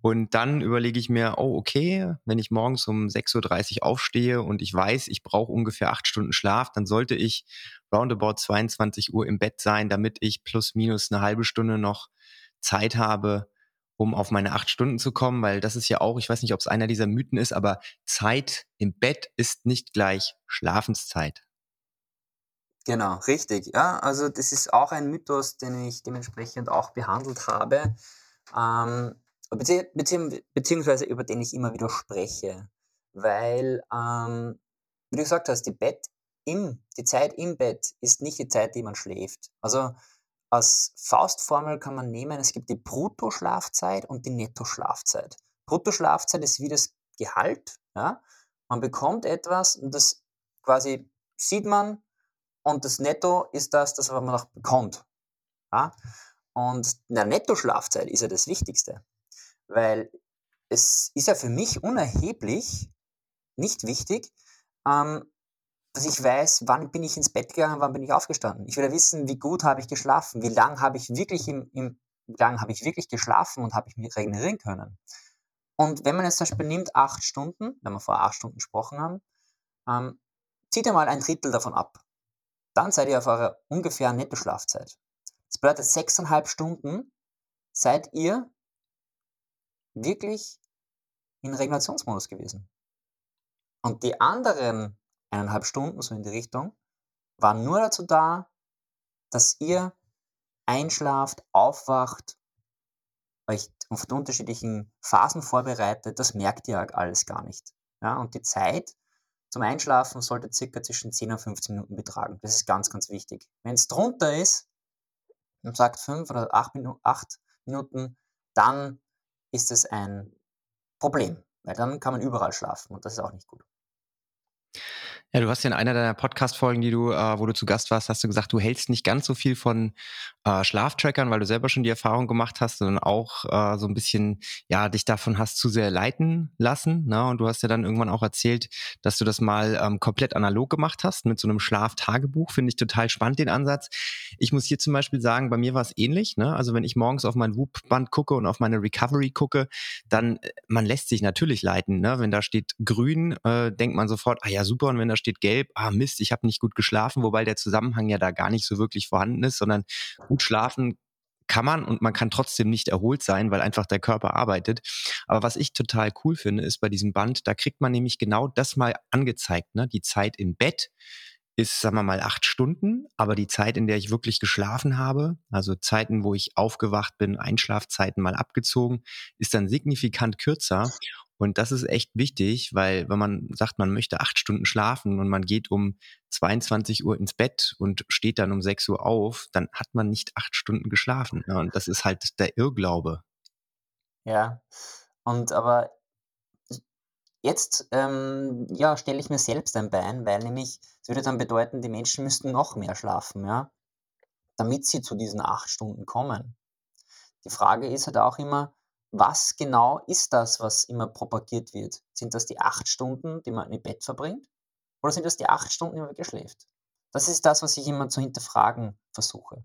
Und 0.00 0.34
dann 0.34 0.60
überlege 0.60 1.00
ich 1.00 1.08
mir, 1.08 1.34
oh, 1.38 1.56
okay, 1.56 2.14
wenn 2.24 2.38
ich 2.38 2.52
morgens 2.52 2.86
um 2.86 3.08
6.30 3.08 3.78
Uhr 3.78 3.86
aufstehe 3.86 4.42
und 4.42 4.62
ich 4.62 4.72
weiß, 4.72 5.08
ich 5.08 5.24
brauche 5.24 5.50
ungefähr 5.50 5.90
acht 5.90 6.06
Stunden 6.06 6.32
Schlaf, 6.32 6.70
dann 6.72 6.86
sollte 6.86 7.16
ich 7.16 7.44
roundabout 7.92 8.34
22 8.34 9.12
Uhr 9.12 9.26
im 9.26 9.40
Bett 9.40 9.60
sein, 9.60 9.88
damit 9.88 10.18
ich 10.20 10.44
plus 10.44 10.76
minus 10.76 11.10
eine 11.10 11.20
halbe 11.20 11.42
Stunde 11.42 11.78
noch 11.78 12.08
Zeit 12.60 12.96
habe, 12.96 13.50
um 13.96 14.14
auf 14.14 14.30
meine 14.30 14.52
acht 14.52 14.70
Stunden 14.70 14.98
zu 14.98 15.12
kommen, 15.12 15.42
weil 15.42 15.60
das 15.60 15.76
ist 15.76 15.88
ja 15.88 16.00
auch, 16.00 16.18
ich 16.18 16.28
weiß 16.28 16.42
nicht, 16.42 16.54
ob 16.54 16.60
es 16.60 16.68
einer 16.68 16.86
dieser 16.86 17.06
Mythen 17.06 17.38
ist, 17.38 17.52
aber 17.52 17.80
Zeit 18.06 18.66
im 18.78 18.96
Bett 18.98 19.30
ist 19.36 19.66
nicht 19.66 19.92
gleich 19.92 20.34
Schlafenszeit. 20.46 21.44
Genau, 22.86 23.16
richtig. 23.26 23.70
Ja, 23.74 23.98
also 23.98 24.30
das 24.30 24.52
ist 24.52 24.72
auch 24.72 24.92
ein 24.92 25.10
Mythos, 25.10 25.58
den 25.58 25.86
ich 25.86 26.02
dementsprechend 26.02 26.70
auch 26.70 26.92
behandelt 26.92 27.46
habe. 27.46 27.94
Ähm, 28.56 29.14
bezieh 29.50 29.84
bezieh 29.92 30.42
beziehungsweise 30.54 31.04
über 31.04 31.24
den 31.24 31.42
ich 31.42 31.52
immer 31.52 31.74
wieder 31.74 31.90
spreche. 31.90 32.70
Weil, 33.12 33.82
ähm, 33.92 34.58
wie 35.10 35.16
du 35.16 35.22
gesagt 35.22 35.50
hast, 35.50 35.62
die 35.62 35.72
Bett 35.72 36.06
im, 36.46 36.82
die 36.96 37.04
Zeit 37.04 37.34
im 37.34 37.58
Bett 37.58 37.94
ist 38.00 38.22
nicht 38.22 38.38
die 38.38 38.48
Zeit, 38.48 38.74
die 38.74 38.82
man 38.82 38.94
schläft. 38.94 39.50
Also 39.60 39.94
als 40.50 40.92
Faustformel 40.96 41.78
kann 41.78 41.94
man 41.94 42.10
nehmen, 42.10 42.40
es 42.40 42.52
gibt 42.52 42.70
die 42.70 42.76
Bruttoschlafzeit 42.76 44.06
und 44.06 44.24
die 44.26 44.30
Nettoschlafzeit. 44.30 45.36
Bruttoschlafzeit 45.66 46.42
ist 46.42 46.60
wie 46.60 46.68
das 46.68 46.94
Gehalt. 47.18 47.78
Ja? 47.94 48.22
Man 48.68 48.80
bekommt 48.80 49.26
etwas 49.26 49.76
und 49.76 49.94
das 49.94 50.22
quasi 50.62 51.10
sieht 51.36 51.66
man 51.66 52.02
und 52.62 52.84
das 52.84 52.98
Netto 52.98 53.48
ist 53.52 53.74
das, 53.74 53.94
das 53.94 54.10
man 54.10 54.26
noch 54.26 54.46
bekommt. 54.46 55.04
Ja? 55.72 55.94
Und 56.54 56.96
der 57.08 57.26
Nettoschlafzeit 57.26 58.08
ist 58.08 58.22
ja 58.22 58.28
das 58.28 58.46
Wichtigste. 58.46 59.04
Weil 59.68 60.10
es 60.70 61.10
ist 61.14 61.28
ja 61.28 61.34
für 61.34 61.48
mich 61.50 61.82
unerheblich 61.82 62.90
nicht 63.56 63.84
wichtig, 63.84 64.32
ähm, 64.86 65.30
dass 65.98 66.06
ich 66.06 66.22
weiß, 66.22 66.62
wann 66.66 66.92
bin 66.92 67.02
ich 67.02 67.16
ins 67.16 67.30
Bett 67.30 67.54
gegangen, 67.54 67.80
wann 67.80 67.92
bin 67.92 68.04
ich 68.04 68.12
aufgestanden. 68.12 68.68
Ich 68.68 68.76
will 68.76 68.84
ja 68.84 68.92
wissen, 68.92 69.26
wie 69.26 69.36
gut 69.36 69.64
habe 69.64 69.80
ich 69.80 69.88
geschlafen, 69.88 70.42
wie 70.42 70.48
lange 70.48 70.80
habe 70.80 70.96
ich 70.96 71.08
wirklich 71.08 71.48
im, 71.48 71.70
im 71.74 72.00
wie 72.28 72.36
lange 72.38 72.60
habe 72.60 72.70
ich 72.70 72.84
wirklich 72.84 73.08
geschlafen 73.08 73.64
und 73.64 73.74
habe 73.74 73.88
ich 73.88 73.96
mich 73.96 74.14
regenerieren 74.14 74.58
können. 74.58 74.96
Und 75.76 76.04
wenn 76.04 76.14
man 76.14 76.24
jetzt 76.24 76.36
zum 76.36 76.46
Beispiel 76.46 76.66
nimmt 76.66 76.94
acht 76.94 77.24
Stunden, 77.24 77.80
wenn 77.82 77.92
wir 77.92 78.00
vor 78.00 78.20
acht 78.20 78.34
Stunden 78.34 78.56
gesprochen 78.56 79.00
haben, 79.00 79.22
ähm, 79.88 80.20
zieht 80.70 80.86
ihr 80.86 80.92
mal 80.92 81.08
ein 81.08 81.20
Drittel 81.20 81.50
davon 81.50 81.74
ab. 81.74 81.98
Dann 82.74 82.92
seid 82.92 83.08
ihr 83.08 83.18
auf 83.18 83.26
eurer 83.26 83.58
ungefähren 83.68 84.16
Nettoschlafzeit. 84.16 84.98
Das 85.48 85.58
bedeutet, 85.58 85.86
sechseinhalb 85.86 86.48
Stunden 86.48 87.12
seid 87.72 88.10
ihr 88.12 88.48
wirklich 89.94 90.60
in 91.40 91.54
Regulationsmodus 91.54 92.28
gewesen. 92.28 92.68
Und 93.82 94.02
die 94.02 94.20
anderen 94.20 94.97
eineinhalb 95.30 95.64
Stunden, 95.64 96.00
so 96.02 96.14
in 96.14 96.22
die 96.22 96.30
Richtung, 96.30 96.76
waren 97.38 97.64
nur 97.64 97.80
dazu 97.80 98.04
da, 98.04 98.50
dass 99.30 99.56
ihr 99.60 99.92
einschlaft, 100.66 101.44
aufwacht, 101.52 102.36
euch 103.46 103.70
auf 103.88 104.06
die 104.06 104.14
unterschiedlichen 104.14 104.92
Phasen 105.00 105.42
vorbereitet, 105.42 106.18
das 106.18 106.34
merkt 106.34 106.68
ihr 106.68 106.94
alles 106.96 107.24
gar 107.26 107.42
nicht. 107.42 107.72
Ja, 108.02 108.16
und 108.18 108.34
die 108.34 108.42
Zeit 108.42 108.94
zum 109.50 109.62
Einschlafen 109.62 110.20
sollte 110.20 110.52
circa 110.52 110.82
zwischen 110.82 111.12
10 111.12 111.32
und 111.32 111.40
15 111.40 111.74
Minuten 111.74 111.96
betragen. 111.96 112.38
Das 112.42 112.54
ist 112.54 112.66
ganz, 112.66 112.90
ganz 112.90 113.08
wichtig. 113.08 113.48
Wenn 113.62 113.74
es 113.74 113.88
drunter 113.88 114.36
ist, 114.36 114.68
man 115.62 115.74
sagt 115.74 115.98
5 115.98 116.28
oder 116.30 116.54
8 116.54 116.74
Minuten, 117.64 118.16
dann 118.54 119.00
ist 119.50 119.70
es 119.70 119.86
ein 119.86 120.34
Problem, 120.98 121.42
weil 121.62 121.74
dann 121.74 122.00
kann 122.00 122.12
man 122.12 122.20
überall 122.20 122.52
schlafen 122.52 122.94
und 122.94 123.04
das 123.04 123.14
ist 123.14 123.20
auch 123.20 123.32
nicht 123.32 123.46
gut. 123.46 123.64
Ja, 125.34 125.42
du 125.42 125.48
hast 125.50 125.62
ja 125.62 125.68
in 125.68 125.74
einer 125.76 125.92
deiner 125.92 126.14
Podcast-Folgen, 126.14 126.80
die 126.80 126.90
du, 126.90 127.12
äh, 127.12 127.38
wo 127.38 127.44
du 127.44 127.52
zu 127.52 127.66
Gast 127.66 127.90
warst, 127.90 128.08
hast 128.08 128.24
du 128.24 128.28
gesagt, 128.28 128.50
du 128.50 128.58
hältst 128.58 128.88
nicht 128.88 129.04
ganz 129.04 129.26
so 129.26 129.34
viel 129.34 129.56
von 129.56 129.92
äh, 130.44 130.64
Schlaftrackern, 130.64 131.28
weil 131.28 131.40
du 131.40 131.44
selber 131.44 131.68
schon 131.68 131.82
die 131.82 131.90
Erfahrung 131.90 132.26
gemacht 132.26 132.62
hast, 132.62 132.78
sondern 132.78 132.98
auch 132.98 133.44
äh, 133.44 133.76
so 133.76 133.86
ein 133.86 133.92
bisschen, 133.92 134.40
ja, 134.68 134.88
dich 134.88 135.04
davon 135.04 135.36
hast 135.36 135.58
zu 135.58 135.68
sehr 135.68 135.90
leiten 135.90 136.54
lassen. 136.56 137.04
Ne? 137.04 137.22
Und 137.26 137.42
du 137.42 137.46
hast 137.46 137.62
ja 137.62 137.68
dann 137.68 137.84
irgendwann 137.84 138.08
auch 138.08 138.22
erzählt, 138.22 138.70
dass 139.02 139.18
du 139.18 139.26
das 139.26 139.42
mal 139.42 139.78
ähm, 139.82 140.00
komplett 140.00 140.34
analog 140.34 140.70
gemacht 140.70 141.04
hast 141.04 141.26
mit 141.26 141.38
so 141.38 141.46
einem 141.46 141.60
Schlaftagebuch. 141.60 142.50
Finde 142.50 142.70
ich 142.70 142.76
total 142.76 143.10
spannend, 143.10 143.38
den 143.38 143.50
Ansatz. 143.50 143.90
Ich 144.38 144.52
muss 144.52 144.64
hier 144.64 144.78
zum 144.78 144.94
Beispiel 144.94 145.20
sagen, 145.20 145.50
bei 145.50 145.58
mir 145.58 145.74
war 145.74 145.82
es 145.82 145.92
ähnlich. 145.96 146.38
Ne? 146.38 146.56
Also 146.56 146.72
wenn 146.72 146.84
ich 146.84 146.96
morgens 146.96 147.26
auf 147.26 147.34
mein 147.34 147.54
Whoop-Band 147.54 148.10
gucke 148.10 148.32
und 148.32 148.46
auf 148.46 148.60
meine 148.60 148.80
Recovery 148.80 149.30
gucke, 149.30 149.68
dann, 150.08 150.38
äh, 150.38 150.52
man 150.68 150.86
lässt 150.86 151.10
sich 151.10 151.20
natürlich 151.20 151.60
leiten. 151.60 152.00
Ne? 152.00 152.18
Wenn 152.18 152.30
da 152.30 152.40
steht 152.40 152.72
grün, 152.82 153.36
äh, 153.44 153.70
denkt 153.70 153.94
man 153.94 154.08
sofort, 154.08 154.38
ah 154.40 154.48
ja, 154.48 154.64
super. 154.64 154.86
Und 154.86 154.98
wenn 154.98 155.08
da 155.08 155.17
steht 155.18 155.40
gelb, 155.40 155.68
ah 155.74 155.90
Mist, 155.90 156.20
ich 156.20 156.32
habe 156.32 156.46
nicht 156.46 156.60
gut 156.60 156.74
geschlafen, 156.74 157.22
wobei 157.22 157.44
der 157.44 157.56
Zusammenhang 157.56 158.08
ja 158.08 158.18
da 158.18 158.30
gar 158.30 158.50
nicht 158.50 158.66
so 158.66 158.78
wirklich 158.78 159.08
vorhanden 159.08 159.42
ist, 159.44 159.58
sondern 159.58 159.84
gut 160.28 160.42
schlafen 160.42 160.96
kann 161.48 161.64
man 161.64 161.84
und 161.84 162.02
man 162.02 162.12
kann 162.12 162.30
trotzdem 162.30 162.70
nicht 162.70 162.88
erholt 162.88 163.22
sein, 163.22 163.50
weil 163.50 163.60
einfach 163.60 163.86
der 163.86 163.98
Körper 163.98 164.34
arbeitet. 164.36 164.80
Aber 165.26 165.42
was 165.42 165.56
ich 165.56 165.72
total 165.72 166.12
cool 166.24 166.36
finde, 166.36 166.62
ist 166.62 166.78
bei 166.78 166.88
diesem 166.88 167.12
Band, 167.12 167.46
da 167.46 167.54
kriegt 167.54 167.80
man 167.80 167.90
nämlich 167.90 168.18
genau 168.18 168.48
das 168.48 168.76
mal 168.76 168.94
angezeigt, 169.10 169.74
ne? 169.74 169.88
Die 169.88 170.02
Zeit 170.02 170.36
im 170.38 170.54
Bett 170.56 170.90
ist, 171.56 171.80
sagen 171.80 171.96
wir 171.96 172.04
mal, 172.04 172.20
acht 172.20 172.46
Stunden, 172.46 173.06
aber 173.16 173.34
die 173.34 173.48
Zeit, 173.48 173.76
in 173.76 173.88
der 173.88 173.96
ich 173.96 174.10
wirklich 174.10 174.38
geschlafen 174.38 174.96
habe, 174.96 175.38
also 175.50 175.74
Zeiten, 175.74 176.22
wo 176.22 176.34
ich 176.34 176.52
aufgewacht 176.54 177.18
bin, 177.18 177.36
Einschlafzeiten 177.36 178.22
mal 178.22 178.36
abgezogen, 178.36 179.02
ist 179.38 179.54
dann 179.54 179.68
signifikant 179.68 180.38
kürzer. 180.38 180.88
Und 181.38 181.56
das 181.56 181.72
ist 181.72 181.88
echt 181.88 182.10
wichtig, 182.14 182.74
weil 182.74 183.08
wenn 183.08 183.18
man 183.18 183.48
sagt, 183.54 183.78
man 183.78 183.92
möchte 183.92 184.20
acht 184.20 184.38
Stunden 184.38 184.64
schlafen 184.64 185.20
und 185.20 185.28
man 185.28 185.42
geht 185.42 185.70
um 185.70 185.96
22 186.30 187.04
Uhr 187.04 187.18
ins 187.18 187.32
Bett 187.32 187.74
und 187.78 188.04
steht 188.08 188.38
dann 188.38 188.52
um 188.52 188.60
6 188.60 188.88
Uhr 188.88 189.06
auf, 189.06 189.46
dann 189.52 189.68
hat 189.72 189.88
man 189.92 190.08
nicht 190.08 190.32
acht 190.34 190.54
Stunden 190.54 190.90
geschlafen. 190.90 191.44
Und 191.46 191.74
das 191.74 191.86
ist 191.86 192.04
halt 192.04 192.38
der 192.40 192.56
Irrglaube. 192.58 193.22
Ja, 194.24 194.60
und 195.24 195.52
aber 195.52 195.90
jetzt 197.42 197.88
ähm, 197.92 198.66
ja, 198.70 198.96
stelle 198.96 199.20
ich 199.20 199.30
mir 199.30 199.38
selbst 199.38 199.76
ein 199.76 199.90
Bein, 199.90 200.26
weil 200.26 200.40
nämlich 200.40 200.80
es 201.02 201.08
würde 201.08 201.22
dann 201.22 201.38
bedeuten, 201.38 201.82
die 201.82 201.88
Menschen 201.88 202.24
müssten 202.24 202.50
noch 202.50 202.76
mehr 202.76 202.94
schlafen, 202.94 203.46
ja, 203.46 203.70
damit 204.56 204.86
sie 204.86 205.02
zu 205.02 205.14
diesen 205.14 205.40
acht 205.40 205.68
Stunden 205.70 206.04
kommen. 206.04 206.56
Die 207.44 207.50
Frage 207.50 207.88
ist 207.88 208.06
halt 208.06 208.16
auch 208.16 208.38
immer, 208.38 208.74
was 209.10 209.56
genau 209.56 210.00
ist 210.06 210.32
das, 210.32 210.60
was 210.60 210.84
immer 210.84 211.06
propagiert 211.06 211.72
wird? 211.74 212.02
Sind 212.12 212.34
das 212.34 212.46
die 212.46 212.60
acht 212.60 212.88
Stunden, 212.88 213.42
die 213.42 213.50
man 213.50 213.72
im 213.72 213.82
Bett 213.82 214.04
verbringt? 214.04 214.46
Oder 215.02 215.12
sind 215.12 215.26
das 215.26 215.36
die 215.36 215.48
acht 215.48 215.72
Stunden, 215.72 215.96
die 215.96 216.02
man 216.02 216.14
geschläft? 216.14 216.66
Das 217.12 217.28
ist 217.28 217.46
das, 217.46 217.62
was 217.62 217.76
ich 217.76 217.86
immer 217.86 218.08
zu 218.08 218.20
hinterfragen 218.20 218.98
versuche. 219.12 219.64